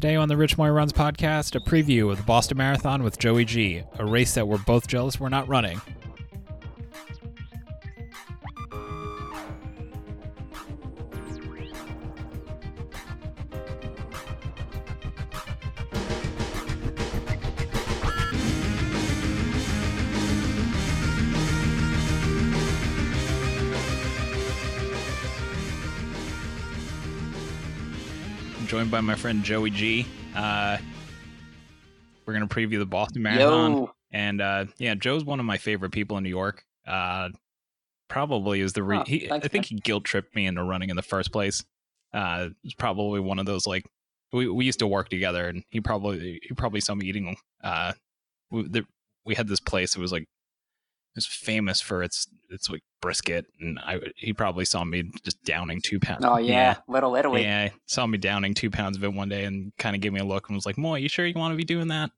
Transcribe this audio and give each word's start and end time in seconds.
Today 0.00 0.16
on 0.16 0.28
the 0.28 0.36
Rich 0.38 0.56
Moy 0.56 0.70
Runs 0.70 0.94
podcast, 0.94 1.54
a 1.54 1.60
preview 1.60 2.10
of 2.10 2.16
the 2.16 2.22
Boston 2.22 2.56
Marathon 2.56 3.02
with 3.02 3.18
Joey 3.18 3.44
G, 3.44 3.82
a 3.98 4.06
race 4.06 4.32
that 4.32 4.48
we're 4.48 4.56
both 4.56 4.86
jealous 4.86 5.20
we're 5.20 5.28
not 5.28 5.46
running. 5.46 5.82
Joined 28.90 29.06
by 29.06 29.12
my 29.12 29.14
friend 29.14 29.44
Joey 29.44 29.70
G. 29.70 30.04
Uh, 30.34 30.76
we're 32.26 32.32
gonna 32.32 32.48
preview 32.48 32.78
the 32.78 32.86
Boston 32.86 33.22
Marathon, 33.22 33.72
Yo, 33.72 33.94
and 34.10 34.40
uh, 34.40 34.64
yeah, 34.78 34.94
Joe's 34.96 35.24
one 35.24 35.38
of 35.38 35.46
my 35.46 35.58
favorite 35.58 35.92
people 35.92 36.16
in 36.16 36.24
New 36.24 36.30
York. 36.30 36.64
Uh, 36.86 37.28
probably 38.08 38.60
is 38.60 38.72
the 38.72 38.82
re- 38.82 38.98
Oh, 38.98 39.04
he, 39.06 39.30
I 39.30 39.38
think 39.38 39.54
man. 39.54 39.62
he 39.64 39.74
guilt 39.76 40.04
tripped 40.04 40.34
me 40.34 40.46
into 40.46 40.64
running 40.64 40.90
in 40.90 40.96
the 40.96 41.02
first 41.02 41.30
place. 41.30 41.64
Uh, 42.12 42.48
it's 42.64 42.74
probably 42.74 43.20
one 43.20 43.38
of 43.38 43.46
those 43.46 43.64
like 43.66 43.84
we 44.32 44.48
we 44.48 44.64
used 44.64 44.80
to 44.80 44.88
work 44.88 45.08
together, 45.08 45.46
and 45.46 45.62
he 45.70 45.80
probably 45.80 46.40
he 46.42 46.54
probably 46.54 46.80
saw 46.80 46.94
me 46.94 47.06
eating. 47.06 47.36
Uh, 47.62 47.92
we, 48.50 48.66
the, 48.66 48.84
we 49.24 49.36
had 49.36 49.46
this 49.46 49.60
place. 49.60 49.94
It 49.94 50.00
was 50.00 50.10
like 50.10 50.26
was 51.14 51.26
famous 51.26 51.80
for 51.80 52.02
its 52.02 52.28
its 52.50 52.70
like 52.70 52.82
brisket, 53.00 53.46
and 53.60 53.78
I 53.78 54.00
he 54.16 54.32
probably 54.32 54.64
saw 54.64 54.84
me 54.84 55.10
just 55.24 55.42
downing 55.44 55.80
two 55.82 56.00
pounds. 56.00 56.24
oh 56.24 56.38
yeah, 56.38 56.76
Little 56.88 57.16
Italy. 57.16 57.42
Yeah, 57.42 57.70
saw 57.86 58.06
me 58.06 58.18
downing 58.18 58.54
two 58.54 58.70
pounds 58.70 58.96
of 58.96 59.04
it 59.04 59.12
one 59.12 59.28
day 59.28 59.44
and 59.44 59.72
kind 59.78 59.94
of 59.96 60.02
gave 60.02 60.12
me 60.12 60.20
a 60.20 60.24
look 60.24 60.48
and 60.48 60.56
was 60.56 60.66
like, 60.66 60.78
"Moy, 60.78 60.98
you 60.98 61.08
sure 61.08 61.26
you 61.26 61.34
want 61.34 61.52
to 61.52 61.56
be 61.56 61.64
doing 61.64 61.88
that?" 61.88 62.10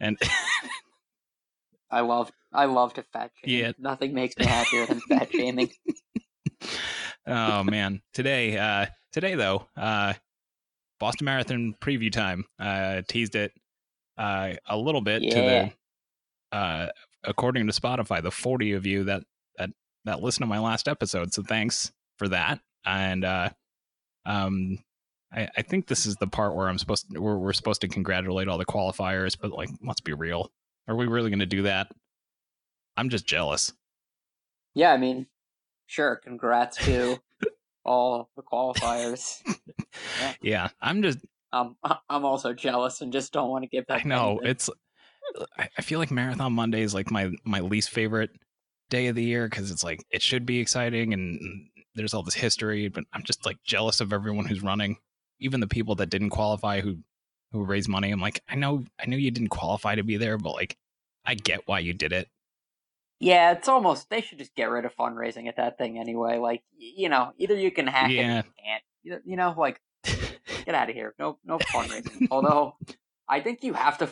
And 0.00 0.18
I 1.90 2.00
love 2.00 2.30
I 2.52 2.66
love 2.66 2.94
to 2.94 3.02
fat 3.02 3.30
shame. 3.44 3.58
Yeah. 3.60 3.72
Nothing 3.78 4.14
makes 4.14 4.36
me 4.36 4.46
happier 4.46 4.86
than 4.86 5.00
fat 5.00 5.30
shaming. 5.32 5.70
oh 7.26 7.64
man, 7.64 8.02
today, 8.12 8.56
uh, 8.58 8.86
today 9.12 9.34
though, 9.34 9.68
uh, 9.76 10.14
Boston 11.00 11.24
Marathon 11.26 11.74
preview 11.80 12.10
time. 12.10 12.44
Uh, 12.58 13.02
teased 13.08 13.34
it 13.34 13.52
uh, 14.18 14.54
a 14.68 14.76
little 14.76 15.00
bit 15.00 15.22
to 15.30 15.40
the, 15.40 16.56
uh, 16.56 16.88
according 17.26 17.66
to 17.66 17.72
Spotify, 17.72 18.22
the 18.22 18.30
forty 18.30 18.72
of 18.72 18.86
you 18.86 19.04
that 19.04 19.22
that 19.56 19.70
that 20.04 20.22
listened 20.22 20.44
to 20.44 20.48
my 20.48 20.58
last 20.58 20.88
episode. 20.88 21.32
So 21.32 21.42
thanks 21.42 21.92
for 22.18 22.28
that. 22.28 22.60
And 22.84 23.24
uh, 23.24 23.50
um, 24.26 24.78
I, 25.32 25.48
I 25.56 25.62
think 25.62 25.86
this 25.86 26.06
is 26.06 26.16
the 26.16 26.26
part 26.26 26.54
where 26.54 26.68
I'm 26.68 26.78
supposed 26.78 27.10
to, 27.10 27.20
where 27.20 27.36
we're 27.36 27.52
supposed 27.52 27.80
to 27.80 27.88
congratulate 27.88 28.48
all 28.48 28.58
the 28.58 28.66
qualifiers, 28.66 29.36
but 29.40 29.50
like, 29.52 29.70
let's 29.82 30.00
be 30.00 30.12
real. 30.12 30.50
Are 30.86 30.94
we 30.94 31.06
really 31.06 31.30
going 31.30 31.38
to 31.40 31.46
do 31.46 31.62
that? 31.62 31.90
I'm 32.96 33.08
just 33.08 33.26
jealous. 33.26 33.72
Yeah, 34.74 34.92
I 34.92 34.96
mean, 34.98 35.26
sure. 35.86 36.16
Congrats 36.16 36.76
to 36.84 37.18
all 37.84 38.30
the 38.36 38.42
qualifiers. 38.42 39.40
Yeah, 40.42 40.70
I'm 40.80 41.02
just 41.02 41.18
Um, 41.52 41.76
I'm 41.84 41.98
I'm 42.08 42.24
also 42.24 42.52
jealous 42.52 43.00
and 43.00 43.12
just 43.12 43.32
don't 43.32 43.48
want 43.48 43.62
to 43.62 43.68
give 43.68 43.86
that. 43.86 44.00
I 44.00 44.02
know 44.08 44.40
it's. 44.42 44.68
I 45.56 45.82
feel 45.82 45.98
like 45.98 46.10
Marathon 46.10 46.52
Monday 46.52 46.82
is 46.82 46.94
like 46.94 47.10
my 47.10 47.30
my 47.44 47.60
least 47.60 47.90
favorite 47.90 48.30
day 48.90 49.06
of 49.08 49.16
the 49.16 49.24
year 49.24 49.48
because 49.48 49.70
it's 49.70 49.82
like 49.84 50.04
it 50.10 50.22
should 50.22 50.46
be 50.46 50.60
exciting 50.60 51.12
and 51.12 51.68
there's 51.94 52.14
all 52.14 52.22
this 52.22 52.34
history, 52.34 52.88
but 52.88 53.04
I'm 53.12 53.22
just 53.22 53.46
like 53.46 53.58
jealous 53.64 54.00
of 54.00 54.12
everyone 54.12 54.46
who's 54.46 54.62
running, 54.62 54.98
even 55.40 55.60
the 55.60 55.66
people 55.66 55.94
that 55.96 56.10
didn't 56.10 56.30
qualify 56.30 56.80
who 56.80 56.98
who 57.52 57.64
raise 57.64 57.88
money. 57.88 58.10
I'm 58.10 58.20
like, 58.20 58.42
I 58.48 58.56
know, 58.56 58.84
I 59.00 59.06
knew 59.06 59.16
you 59.16 59.30
didn't 59.30 59.48
qualify 59.48 59.94
to 59.94 60.02
be 60.02 60.16
there, 60.16 60.36
but 60.36 60.52
like, 60.52 60.76
I 61.24 61.34
get 61.34 61.66
why 61.66 61.78
you 61.78 61.94
did 61.94 62.12
it. 62.12 62.28
Yeah, 63.20 63.52
it's 63.52 63.68
almost. 63.68 64.10
They 64.10 64.20
should 64.20 64.38
just 64.38 64.54
get 64.56 64.70
rid 64.70 64.84
of 64.84 64.94
fundraising 64.96 65.46
at 65.46 65.56
that 65.56 65.78
thing 65.78 65.98
anyway. 65.98 66.38
Like, 66.38 66.62
you 66.76 67.08
know, 67.08 67.32
either 67.38 67.54
you 67.54 67.70
can 67.70 67.86
hack 67.86 68.10
it, 68.10 68.18
or 68.18 68.22
you 68.22 68.42
can't. 68.64 69.22
You- 69.24 69.36
know, 69.36 69.54
like 69.56 69.80
get 70.04 70.74
out 70.74 70.90
of 70.90 70.96
here. 70.96 71.14
No, 71.18 71.38
no 71.44 71.58
fundraising. 71.58 72.26
Although, 72.30 72.76
I 73.28 73.40
think 73.40 73.62
you 73.62 73.72
have 73.72 73.98
to 73.98 74.08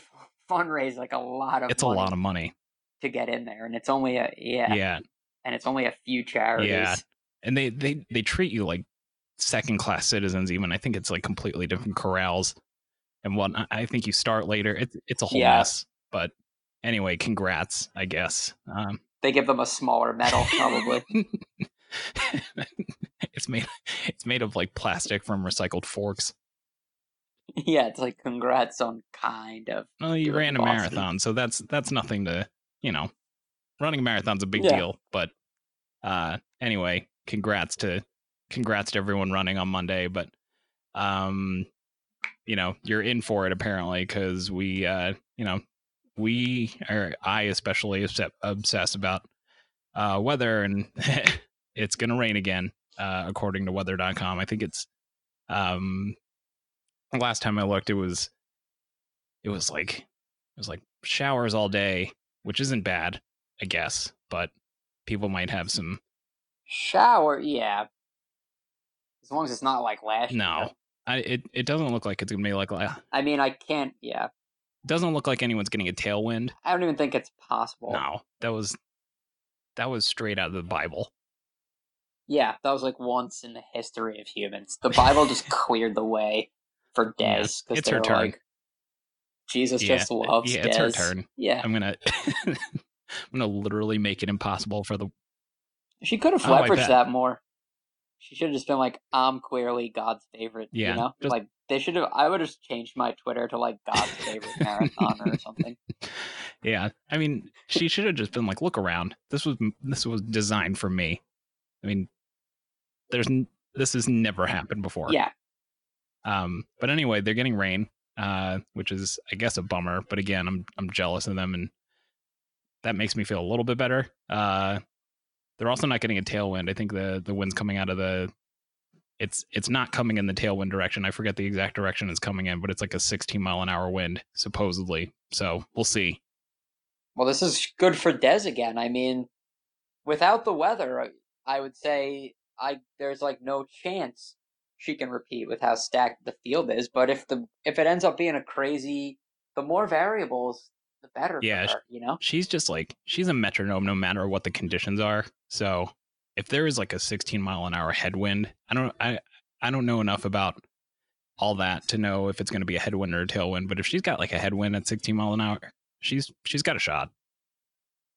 fundraise 0.50 0.96
like 0.96 1.12
a 1.12 1.18
lot 1.18 1.62
of. 1.62 1.70
it's 1.70 1.82
a 1.82 1.86
lot 1.86 2.12
of 2.12 2.18
money. 2.18 2.54
to 3.02 3.08
get 3.08 3.28
in 3.28 3.44
there, 3.44 3.64
and 3.66 3.74
it's 3.74 3.88
only 3.88 4.16
a 4.16 4.32
yeah, 4.36 4.74
Yeah, 4.74 4.98
and 5.44 5.54
it's 5.54 5.66
only 5.66 5.86
a 5.86 5.94
few 6.04 6.24
charities. 6.24 6.70
Yeah. 6.70 6.94
and 7.42 7.56
they 7.56 7.68
they 7.70 8.06
they 8.10 8.22
treat 8.22 8.52
you 8.52 8.64
like 8.64 8.84
second 9.38 9.78
class 9.78 10.06
citizens. 10.06 10.52
Even 10.52 10.72
I 10.72 10.78
think 10.78 10.96
it's 10.96 11.10
like 11.10 11.22
completely 11.22 11.66
different 11.66 11.96
corrals 11.96 12.54
and 13.24 13.36
whatnot. 13.36 13.66
I 13.70 13.86
think 13.86 14.06
you 14.06 14.12
start 14.12 14.46
later. 14.46 14.74
It's 14.74 14.96
it's 15.08 15.22
a 15.22 15.26
whole 15.26 15.40
Yeah. 15.40 15.58
mess. 15.58 15.84
But 16.10 16.30
anyway, 16.84 17.16
congrats, 17.16 17.88
I 17.96 18.04
guess. 18.04 18.52
Um, 18.72 19.00
They 19.22 19.32
give 19.32 19.46
them 19.46 19.60
a 19.60 19.66
smaller 19.66 20.12
medal, 20.12 20.44
probably. 20.50 21.02
it's 23.32 23.48
made 23.48 23.66
it's 24.06 24.26
made 24.26 24.42
of 24.42 24.56
like 24.56 24.74
plastic 24.74 25.24
from 25.24 25.44
recycled 25.44 25.84
forks. 25.84 26.34
yeah, 27.66 27.86
it's 27.86 27.98
like 27.98 28.18
congrats 28.18 28.80
on 28.80 29.02
kind 29.12 29.68
of. 29.68 29.86
Well, 30.00 30.16
you 30.16 30.34
ran 30.34 30.56
a 30.56 30.58
Boston. 30.58 30.76
marathon, 30.76 31.18
so 31.18 31.32
that's 31.32 31.58
that's 31.68 31.90
nothing 31.90 32.24
to 32.26 32.48
you 32.82 32.92
know. 32.92 33.10
Running 33.80 34.00
a 34.00 34.02
marathon's 34.02 34.42
a 34.42 34.46
big 34.46 34.64
Yeah. 34.64 34.76
deal, 34.76 34.96
but 35.10 35.30
uh, 36.04 36.38
anyway, 36.60 37.08
congrats 37.26 37.76
to 37.76 38.04
congrats 38.50 38.92
to 38.92 38.98
everyone 38.98 39.30
running 39.32 39.58
on 39.58 39.68
Monday. 39.68 40.06
But 40.06 40.28
um, 40.94 41.66
you 42.46 42.56
know, 42.56 42.76
you're 42.84 43.02
in 43.02 43.22
for 43.22 43.46
it 43.46 43.52
apparently 43.52 44.02
because 44.02 44.50
we 44.50 44.86
uh, 44.86 45.14
you 45.36 45.44
know, 45.44 45.60
we 46.16 46.74
or 46.88 47.14
I 47.22 47.42
especially 47.42 48.06
obsess 48.42 48.94
about 48.94 49.22
uh 49.94 50.18
weather 50.22 50.62
and 50.62 50.86
it's 51.74 51.96
gonna 51.96 52.16
rain 52.16 52.36
again 52.36 52.72
uh 52.96 53.24
according 53.26 53.66
to 53.66 53.72
weather.com 53.72 54.38
i 54.38 54.44
think 54.46 54.62
it's 54.62 54.86
um 55.50 56.14
last 57.18 57.42
time 57.42 57.58
i 57.58 57.62
looked 57.62 57.90
it 57.90 57.94
was 57.94 58.30
it 59.44 59.50
was 59.50 59.70
like 59.70 60.00
it 60.00 60.58
was 60.58 60.68
like 60.68 60.80
showers 61.04 61.54
all 61.54 61.68
day 61.68 62.10
which 62.42 62.60
isn't 62.60 62.82
bad 62.82 63.20
i 63.60 63.64
guess 63.64 64.12
but 64.30 64.50
people 65.06 65.28
might 65.28 65.50
have 65.50 65.70
some 65.70 65.98
Shower, 66.74 67.38
yeah. 67.38 67.84
As 69.22 69.30
long 69.30 69.44
as 69.44 69.50
it's 69.50 69.62
not 69.62 69.82
like 69.82 70.02
last 70.02 70.32
no 70.32 70.58
year. 70.58 70.70
I, 71.06 71.16
it, 71.18 71.42
it 71.52 71.66
doesn't 71.66 71.92
look 71.92 72.06
like 72.06 72.22
it's 72.22 72.32
gonna 72.32 72.42
be 72.42 72.54
like 72.54 72.72
it 72.72 72.90
I 73.12 73.20
mean, 73.20 73.40
I 73.40 73.50
can't. 73.50 73.92
Yeah, 74.00 74.28
doesn't 74.86 75.12
look 75.12 75.26
like 75.26 75.42
anyone's 75.42 75.68
getting 75.68 75.88
a 75.88 75.92
tailwind 75.92 76.50
I 76.64 76.72
don't 76.72 76.82
even 76.82 76.96
think 76.96 77.14
it's 77.14 77.30
possible. 77.38 77.92
no 77.92 78.22
that 78.40 78.48
was 78.52 78.74
that 79.76 79.90
was 79.90 80.06
straight 80.06 80.38
out 80.38 80.48
of 80.48 80.54
the 80.54 80.62
bible 80.62 81.12
Yeah, 82.26 82.54
that 82.64 82.72
was 82.72 82.82
like 82.82 82.98
once 82.98 83.44
in 83.44 83.52
the 83.52 83.62
history 83.74 84.20
of 84.20 84.26
humans. 84.28 84.78
The 84.82 84.90
Bible 84.90 85.26
just 85.26 85.48
cleared 85.50 85.94
the 85.94 86.04
way 86.04 86.50
for 86.94 87.14
Yeah, 87.18 87.36
Des 87.38 87.42
because 87.42 87.78
it's 87.78 87.88
her 87.88 88.00
turn. 88.00 88.16
like, 88.16 88.40
Jesus 89.48 89.82
Yeah, 89.82 89.96
just 89.98 90.10
loves 90.10 90.54
yeah, 90.54 90.64
it's 90.66 90.76
her 90.76 90.90
turn. 90.90 91.26
Yeah, 91.36 91.60
i'm 91.62 91.72
gonna 91.72 91.96
i'm 92.46 92.56
gonna 93.32 93.46
literally 93.46 93.98
make 93.98 94.22
it 94.22 94.28
impossible 94.28 94.84
for 94.84 94.96
the 94.96 95.08
she 96.02 96.18
could 96.18 96.32
have 96.32 96.44
Oh, 96.46 96.48
leveraged 96.48 96.76
bet. 96.76 96.88
that 96.88 97.08
more. 97.10 97.40
She 98.18 98.34
should 98.36 98.46
have 98.48 98.54
just 98.54 98.66
been 98.68 98.78
like, 98.78 99.00
"I'm 99.12 99.40
clearly 99.40 99.88
God's 99.88 100.26
favorite." 100.34 100.68
Yeah, 100.72 100.90
you 100.90 100.96
know, 100.96 101.12
just- 101.20 101.30
like 101.30 101.46
they 101.68 101.78
should 101.80 101.96
have. 101.96 102.08
I 102.12 102.28
would 102.28 102.40
have 102.40 102.50
changed 102.62 102.96
my 102.96 103.12
Twitter 103.22 103.48
to 103.48 103.58
like 103.58 103.78
God's 103.84 104.12
favorite 104.24 104.56
marathoner 104.58 105.20
or 105.34 105.38
something. 105.38 105.76
Yeah, 106.64 106.90
I 107.10 107.18
mean, 107.18 107.50
she 107.66 107.88
should 107.88 108.04
have 108.04 108.14
just 108.14 108.30
been 108.30 108.46
like, 108.46 108.62
"Look 108.62 108.78
around. 108.78 109.16
This 109.30 109.44
was 109.44 109.56
this 109.82 110.06
was 110.06 110.22
designed 110.22 110.78
for 110.78 110.88
me." 110.88 111.20
I 111.82 111.88
mean, 111.88 112.08
there's 113.10 113.26
this 113.74 113.94
has 113.94 114.08
never 114.08 114.46
happened 114.46 114.82
before. 114.82 115.12
Yeah, 115.12 115.30
Um, 116.24 116.64
but 116.80 116.90
anyway, 116.90 117.20
they're 117.20 117.34
getting 117.34 117.54
rain, 117.56 117.88
uh, 118.16 118.58
which 118.74 118.92
is, 118.92 119.18
I 119.30 119.36
guess, 119.36 119.56
a 119.56 119.62
bummer. 119.62 120.02
But 120.08 120.18
again, 120.18 120.46
I'm 120.48 120.64
I'm 120.78 120.90
jealous 120.90 121.26
of 121.26 121.34
them, 121.36 121.54
and 121.54 121.70
that 122.82 122.96
makes 122.96 123.16
me 123.16 123.24
feel 123.24 123.40
a 123.40 123.48
little 123.48 123.64
bit 123.64 123.78
better. 123.78 124.08
Uh, 124.28 124.80
they're 125.58 125.68
also 125.70 125.86
not 125.86 126.00
getting 126.00 126.18
a 126.18 126.22
tailwind. 126.22 126.68
I 126.70 126.74
think 126.74 126.92
the 126.92 127.22
the 127.24 127.34
wind's 127.34 127.54
coming 127.54 127.76
out 127.76 127.88
of 127.88 127.96
the. 127.96 128.30
It's 129.18 129.44
it's 129.52 129.68
not 129.68 129.92
coming 129.92 130.18
in 130.18 130.26
the 130.26 130.34
tailwind 130.34 130.70
direction. 130.70 131.04
I 131.04 131.10
forget 131.12 131.36
the 131.36 131.46
exact 131.46 131.76
direction 131.76 132.10
it's 132.10 132.18
coming 132.18 132.46
in, 132.46 132.60
but 132.60 132.70
it's 132.70 132.80
like 132.80 132.94
a 132.94 133.00
16 133.00 133.40
mile 133.40 133.62
an 133.62 133.68
hour 133.68 133.88
wind 133.90 134.22
supposedly. 134.34 135.12
So 135.32 135.64
we'll 135.74 135.84
see. 135.84 136.20
Well, 137.14 137.28
this 137.28 137.42
is 137.42 137.68
good 137.78 137.96
for 137.96 138.12
Des 138.12 138.48
again. 138.48 138.78
I 138.78 138.88
mean, 138.88 139.28
without 140.04 140.44
the 140.44 140.52
weather, 140.52 141.00
I- 141.00 141.10
I 141.46 141.60
would 141.60 141.76
say 141.76 142.34
I 142.58 142.80
there's 142.98 143.20
like 143.22 143.42
no 143.42 143.64
chance 143.82 144.36
she 144.82 144.96
can 144.96 145.10
repeat 145.10 145.46
with 145.46 145.60
how 145.60 145.76
stacked 145.76 146.24
the 146.24 146.34
field 146.42 146.68
is. 146.72 146.88
But 146.88 147.08
if 147.08 147.28
the 147.28 147.46
if 147.64 147.78
it 147.78 147.86
ends 147.86 148.02
up 148.02 148.16
being 148.16 148.34
a 148.34 148.42
crazy, 148.42 149.16
the 149.54 149.62
more 149.62 149.86
variables, 149.86 150.70
the 151.02 151.08
better 151.14 151.38
Yeah, 151.40 151.66
for 151.68 151.74
her. 151.74 151.82
You 151.88 152.00
know? 152.00 152.18
she's 152.20 152.48
just 152.48 152.68
like 152.68 152.96
she's 153.04 153.28
a 153.28 153.34
metronome 153.34 153.86
no 153.86 153.94
matter 153.94 154.26
what 154.26 154.42
the 154.42 154.50
conditions 154.50 154.98
are. 154.98 155.24
So 155.48 155.90
if 156.36 156.48
there 156.48 156.66
is 156.66 156.78
like 156.78 156.92
a 156.92 156.98
16 156.98 157.40
mile 157.40 157.64
an 157.66 157.74
hour 157.74 157.92
headwind, 157.92 158.52
I 158.68 158.74
don't 158.74 158.92
I 158.98 159.20
I 159.60 159.70
don't 159.70 159.86
know 159.86 160.00
enough 160.00 160.24
about 160.24 160.64
all 161.38 161.54
that 161.56 161.86
to 161.88 161.98
know 161.98 162.28
if 162.28 162.40
it's 162.40 162.50
going 162.50 162.62
to 162.62 162.66
be 162.66 162.76
a 162.76 162.80
headwind 162.80 163.14
or 163.14 163.22
a 163.22 163.26
tailwind. 163.26 163.68
But 163.68 163.78
if 163.78 163.86
she's 163.86 164.02
got 164.02 164.18
like 164.18 164.32
a 164.32 164.38
headwind 164.38 164.74
at 164.74 164.88
16 164.88 165.14
mile 165.14 165.32
an 165.32 165.40
hour, 165.40 165.60
she's 166.00 166.28
she's 166.44 166.62
got 166.62 166.74
a 166.74 166.80
shot. 166.80 167.10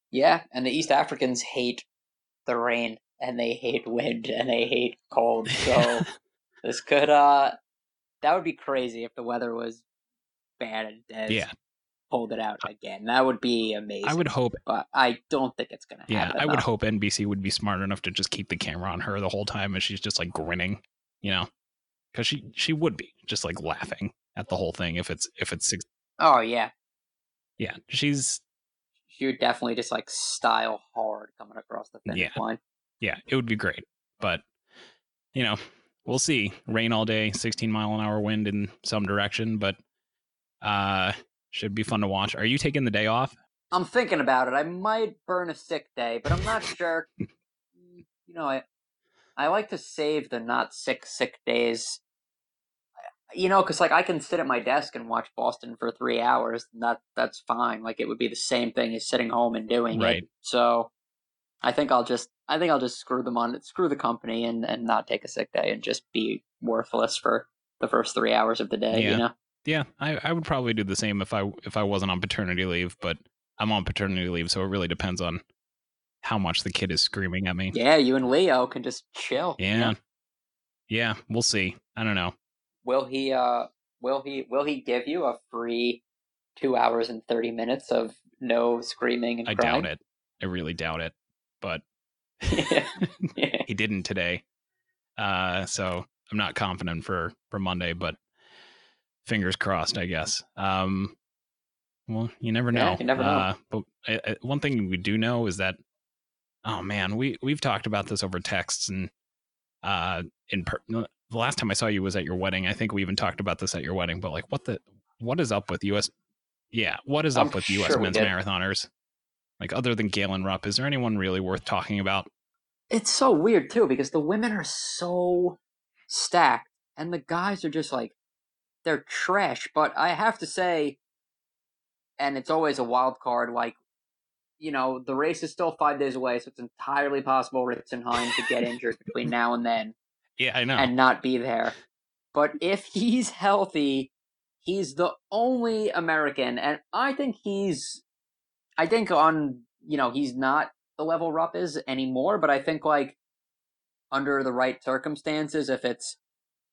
Yeah, 0.09 0.41
and 0.51 0.65
the 0.65 0.71
East 0.71 0.91
Africans 0.91 1.44
hate 1.44 1.85
the 2.47 2.57
rain 2.57 2.97
and 3.21 3.39
they 3.39 3.53
hate 3.53 3.85
wind 3.85 4.29
and 4.29 4.50
they 4.50 4.65
hate 4.65 4.97
cold. 5.12 5.47
So 5.47 6.01
this 6.65 6.81
could 6.81 7.09
uh 7.09 7.51
that 8.21 8.33
would 8.33 8.44
be 8.44 8.53
crazy 8.53 9.03
if 9.03 9.13
the 9.15 9.23
weather 9.23 9.53
was 9.53 9.83
bad 10.59 10.88
and 10.88 11.01
Des 11.09 11.33
yeah, 11.33 11.51
pulled 12.09 12.31
it 12.31 12.39
out 12.39 12.59
again. 12.67 13.06
That 13.06 13.25
would 13.25 13.39
be 13.41 13.73
amazing. 13.73 14.09
I 14.09 14.13
would 14.13 14.27
hope. 14.27 14.53
but 14.65 14.88
I 14.94 15.19
don't 15.29 15.56
think 15.56 15.69
it's 15.71 15.85
gonna 15.85 16.06
Yeah, 16.07 16.25
happen. 16.25 16.41
I 16.41 16.45
would 16.45 16.59
though. 16.59 16.65
hope 16.65 16.81
NBC 16.81 17.25
would 17.25 17.41
be 17.41 17.50
smart 17.50 17.81
enough 17.81 18.01
to 18.03 18.12
just 18.12 18.31
keep 18.31 18.50
the 18.50 18.57
camera 18.57 18.89
on 18.91 19.01
her 19.01 19.19
the 19.19 19.29
whole 19.29 19.45
time, 19.45 19.73
and 19.75 19.83
she's 19.83 20.00
just 20.00 20.17
like 20.19 20.31
grinning, 20.31 20.81
you 21.21 21.31
know, 21.31 21.47
because 22.12 22.25
she 22.27 22.44
she 22.56 22.73
would 22.73 22.97
be 22.97 23.13
just 23.27 23.44
like 23.45 23.62
laughing 23.62 24.12
at 24.35 24.50
the 24.50 24.56
whole 24.57 24.71
thing 24.71 24.95
if 24.95 25.09
it's 25.12 25.29
if 25.39 25.53
it's 25.53 25.67
six. 25.67 25.83
Oh 26.19 26.39
yeah. 26.39 26.71
Yeah, 27.57 27.75
she's 27.88 28.41
She 29.07 29.25
would 29.27 29.39
definitely 29.39 29.75
just 29.75 29.91
like 29.91 30.09
style 30.09 30.81
hard 30.94 31.29
coming 31.38 31.57
across 31.57 31.89
the 31.89 32.00
finish 32.00 32.21
Yeah. 32.35 32.41
line. 32.41 32.59
yeah, 33.00 33.17
it 33.27 33.35
would 33.35 33.45
be 33.45 33.56
great, 33.56 33.83
but 34.19 34.41
you 35.33 35.44
know, 35.44 35.57
we'll 36.05 36.19
see. 36.19 36.53
Rain 36.67 36.91
all 36.91 37.05
day, 37.05 37.31
16 37.31 37.71
mile 37.71 37.93
an 37.95 38.01
hour 38.01 38.19
wind 38.19 38.47
in 38.47 38.69
some 38.83 39.03
direction, 39.05 39.57
but 39.57 39.75
uh, 40.61 41.11
should 41.51 41.75
be 41.75 41.83
fun 41.83 42.01
to 42.01 42.07
watch. 42.07 42.35
Are 42.35 42.45
you 42.45 42.57
taking 42.57 42.85
the 42.85 42.91
day 42.91 43.07
off? 43.07 43.35
I'm 43.71 43.85
thinking 43.85 44.19
about 44.19 44.47
it. 44.47 44.53
I 44.53 44.63
might 44.63 45.15
burn 45.27 45.49
a 45.49 45.55
sick 45.55 45.87
day, 45.95 46.19
but 46.23 46.31
I'm 46.31 46.43
not 46.43 46.63
sure. 46.63 47.07
You 48.27 48.33
know, 48.33 48.45
I 48.49 48.63
I 49.37 49.47
like 49.47 49.69
to 49.69 49.77
save 49.77 50.29
the 50.29 50.39
not 50.39 50.73
sick 50.73 51.05
sick 51.05 51.39
days. 51.45 52.01
You 53.33 53.49
know, 53.49 53.61
because 53.61 53.79
like 53.79 53.91
I 53.91 54.01
can 54.01 54.19
sit 54.19 54.39
at 54.39 54.47
my 54.47 54.59
desk 54.59 54.95
and 54.95 55.07
watch 55.07 55.29
Boston 55.37 55.75
for 55.77 55.91
three 55.91 56.19
hours. 56.19 56.65
And 56.73 56.81
that 56.81 57.01
that's 57.15 57.43
fine. 57.47 57.83
Like 57.83 57.99
it 57.99 58.07
would 58.07 58.17
be 58.17 58.27
the 58.27 58.35
same 58.35 58.71
thing 58.71 58.95
as 58.95 59.07
sitting 59.07 59.29
home 59.29 59.55
and 59.55 59.69
doing 59.69 59.99
Right. 59.99 60.23
it. 60.23 60.29
So 60.41 60.91
I 61.61 61.71
think 61.71 61.91
I'll 61.91 62.03
just 62.03 62.29
I 62.47 62.59
think 62.59 62.71
I'll 62.71 62.80
just 62.80 63.00
screw 63.00 63.24
them 63.24 63.38
on 63.38 63.59
screw 63.62 63.89
the 63.89 63.95
company 63.95 64.45
and 64.45 64.65
and 64.65 64.83
not 64.86 65.07
take 65.07 65.24
a 65.24 65.27
sick 65.27 65.50
day 65.53 65.71
and 65.71 65.81
just 65.81 66.03
be 66.13 66.44
worthless 66.62 67.18
for 67.18 67.47
the 67.81 67.88
first 67.88 68.13
three 68.15 68.33
hours 68.33 68.59
of 68.59 68.69
the 68.69 68.77
day. 68.77 69.01
Yeah. 69.03 69.12
You 69.12 69.18
know. 69.18 69.30
Yeah, 69.65 69.83
I, 70.00 70.19
I 70.24 70.31
would 70.31 70.45
probably 70.45 70.74
do 70.75 70.83
the 70.83 70.95
same 70.95 71.24
if 71.24 71.33
I 71.33 71.51
if 71.63 71.75
I 71.75 71.81
wasn't 71.83 72.12
on 72.12 72.21
paternity 72.21 72.65
leave, 72.65 72.95
but 73.01 73.18
I'm 73.57 73.71
on 73.71 73.83
paternity 73.83 74.30
leave, 74.30 74.51
so 74.51 74.62
it 74.62 74.68
really 74.68 74.88
depends 74.88 75.21
on 75.21 75.42
how 76.21 76.38
much 76.38 76.62
the 76.63 76.71
kid 76.71 76.92
is 76.92 77.01
screaming 77.01 77.47
at 77.47 77.56
me. 77.56 77.71
Yeah, 77.74 77.95
you 77.95 78.15
and 78.15 78.30
Leo 78.30 78.68
can 78.68 78.83
just 78.83 79.06
chill. 79.15 79.56
you 79.57 79.65
Yeah. 79.65 79.80
know? 79.80 79.94
Yeah, 80.88 81.13
we'll 81.30 81.41
see. 81.41 81.75
I 81.95 82.03
don't 82.03 82.13
know. 82.15 82.36
Will 82.83 83.06
he 83.06 83.33
uh 83.33 83.65
will 84.01 84.21
he 84.21 84.45
will 84.50 84.63
he 84.65 84.81
give 84.81 85.07
you 85.07 85.25
a 85.25 85.38
free 85.50 86.03
two 86.57 86.75
hours 86.75 87.09
and 87.09 87.24
thirty 87.27 87.50
minutes 87.50 87.91
of 87.91 88.13
no 88.39 88.81
screaming 88.81 89.39
and 89.39 89.50
I 89.50 89.56
crying? 89.56 89.81
doubt 89.81 89.91
it. 89.94 90.00
I 90.44 90.45
really 90.45 90.74
doubt 90.75 91.01
it. 91.01 91.13
But 91.59 91.81
yeah. 92.51 92.87
yeah. 93.35 93.61
he 93.67 93.73
didn't 93.73 94.03
today. 94.03 94.43
Uh 95.17 95.65
so 95.65 96.05
I'm 96.31 96.37
not 96.37 96.55
confident 96.55 97.05
for 97.05 97.31
for 97.49 97.59
Monday, 97.59 97.93
but 97.93 98.15
fingers 99.27 99.55
crossed, 99.55 99.97
I 99.97 100.05
guess. 100.05 100.43
Um 100.57 101.15
well, 102.07 102.29
you 102.39 102.51
never 102.51 102.71
know. 102.71 102.91
Yeah, 102.91 102.97
you 102.99 103.05
never 103.05 103.23
know. 103.23 103.29
Uh, 103.29 103.53
but 103.71 103.83
uh, 104.07 104.17
uh, 104.31 104.35
one 104.41 104.59
thing 104.59 104.89
we 104.89 104.97
do 104.97 105.17
know 105.17 105.47
is 105.47 105.57
that 105.57 105.75
oh 106.63 106.81
man, 106.81 107.15
we 107.15 107.37
we've 107.41 107.61
talked 107.61 107.87
about 107.87 108.07
this 108.07 108.23
over 108.23 108.39
texts 108.39 108.89
and 108.89 109.09
uh 109.83 110.23
in 110.49 110.63
per- 110.63 110.81
the 110.88 111.07
last 111.31 111.57
time 111.57 111.71
I 111.71 111.73
saw 111.73 111.88
you 111.88 112.03
was 112.03 112.15
at 112.15 112.23
your 112.23 112.35
wedding. 112.35 112.67
I 112.67 112.73
think 112.73 112.91
we 112.93 113.01
even 113.01 113.15
talked 113.15 113.39
about 113.39 113.59
this 113.59 113.73
at 113.75 113.83
your 113.83 113.93
wedding, 113.95 114.19
but 114.19 114.31
like 114.31 114.45
what 114.49 114.65
the 114.65 114.79
what 115.19 115.39
is 115.39 115.51
up 115.51 115.69
with 115.71 115.83
US 115.85 116.09
Yeah, 116.71 116.97
what 117.05 117.25
is 117.25 117.38
I'm 117.38 117.47
up 117.47 117.55
with 117.55 117.69
US 117.69 117.88
sure 117.88 117.97
we 117.97 118.03
men's 118.03 118.17
marathoners? 118.17 118.88
Like 119.59 119.73
other 119.73 119.95
than 119.95 120.09
Galen 120.09 120.43
Rupp, 120.43 120.65
is 120.67 120.77
there 120.77 120.85
anyone 120.85 121.17
really 121.17 121.39
worth 121.39 121.65
talking 121.65 121.99
about? 121.99 122.27
It's 122.89 123.09
so 123.09 123.31
weird 123.31 123.69
too 123.69 123.87
because 123.87 124.11
the 124.11 124.19
women 124.19 124.51
are 124.51 124.63
so 124.63 125.57
stacked 126.07 126.69
and 126.97 127.11
the 127.13 127.19
guys 127.19 127.65
are 127.65 127.69
just 127.69 127.91
like 127.91 128.11
they're 128.83 129.05
trash. 129.07 129.67
But 129.73 129.93
I 129.97 130.09
have 130.09 130.37
to 130.39 130.45
say, 130.45 130.97
and 132.19 132.37
it's 132.37 132.49
always 132.49 132.79
a 132.79 132.83
wild 132.83 133.19
card. 133.19 133.51
Like 133.51 133.75
you 134.59 134.71
know, 134.71 134.99
the 135.05 135.15
race 135.15 135.43
is 135.43 135.51
still 135.51 135.75
five 135.77 135.99
days 135.99 136.15
away, 136.15 136.39
so 136.39 136.49
it's 136.49 136.59
entirely 136.59 137.21
possible 137.21 137.65
Ritzenhein 137.65 138.33
to 138.35 138.43
get 138.47 138.63
injured 138.63 138.97
between 139.05 139.29
now 139.29 139.53
and 139.53 139.65
then. 139.65 139.93
Yeah, 140.37 140.51
I 140.53 140.65
know. 140.65 140.75
and 140.75 140.97
not 140.97 141.21
be 141.21 141.37
there. 141.37 141.71
But 142.33 142.51
if 142.59 142.83
he's 142.83 143.29
healthy, 143.29 144.11
he's 144.59 144.95
the 144.95 145.11
only 145.31 145.91
American, 145.91 146.59
and 146.59 146.79
I 146.91 147.13
think 147.13 147.37
he's, 147.41 148.03
I 148.77 148.88
think 148.88 149.12
on 149.12 149.62
you 149.88 149.98
know 149.98 150.12
he's 150.12 150.36
not 150.36 150.72
the 150.98 151.06
level 151.06 151.31
Rupp 151.31 151.56
is 151.56 151.80
anymore, 151.88 152.38
but 152.38 152.50
I 152.50 152.62
think 152.62 152.86
like 152.86 153.18
under 154.12 154.44
the 154.44 154.54
right 154.54 154.81
circumstances, 154.83 155.69
if 155.69 155.83
it's 155.86 156.18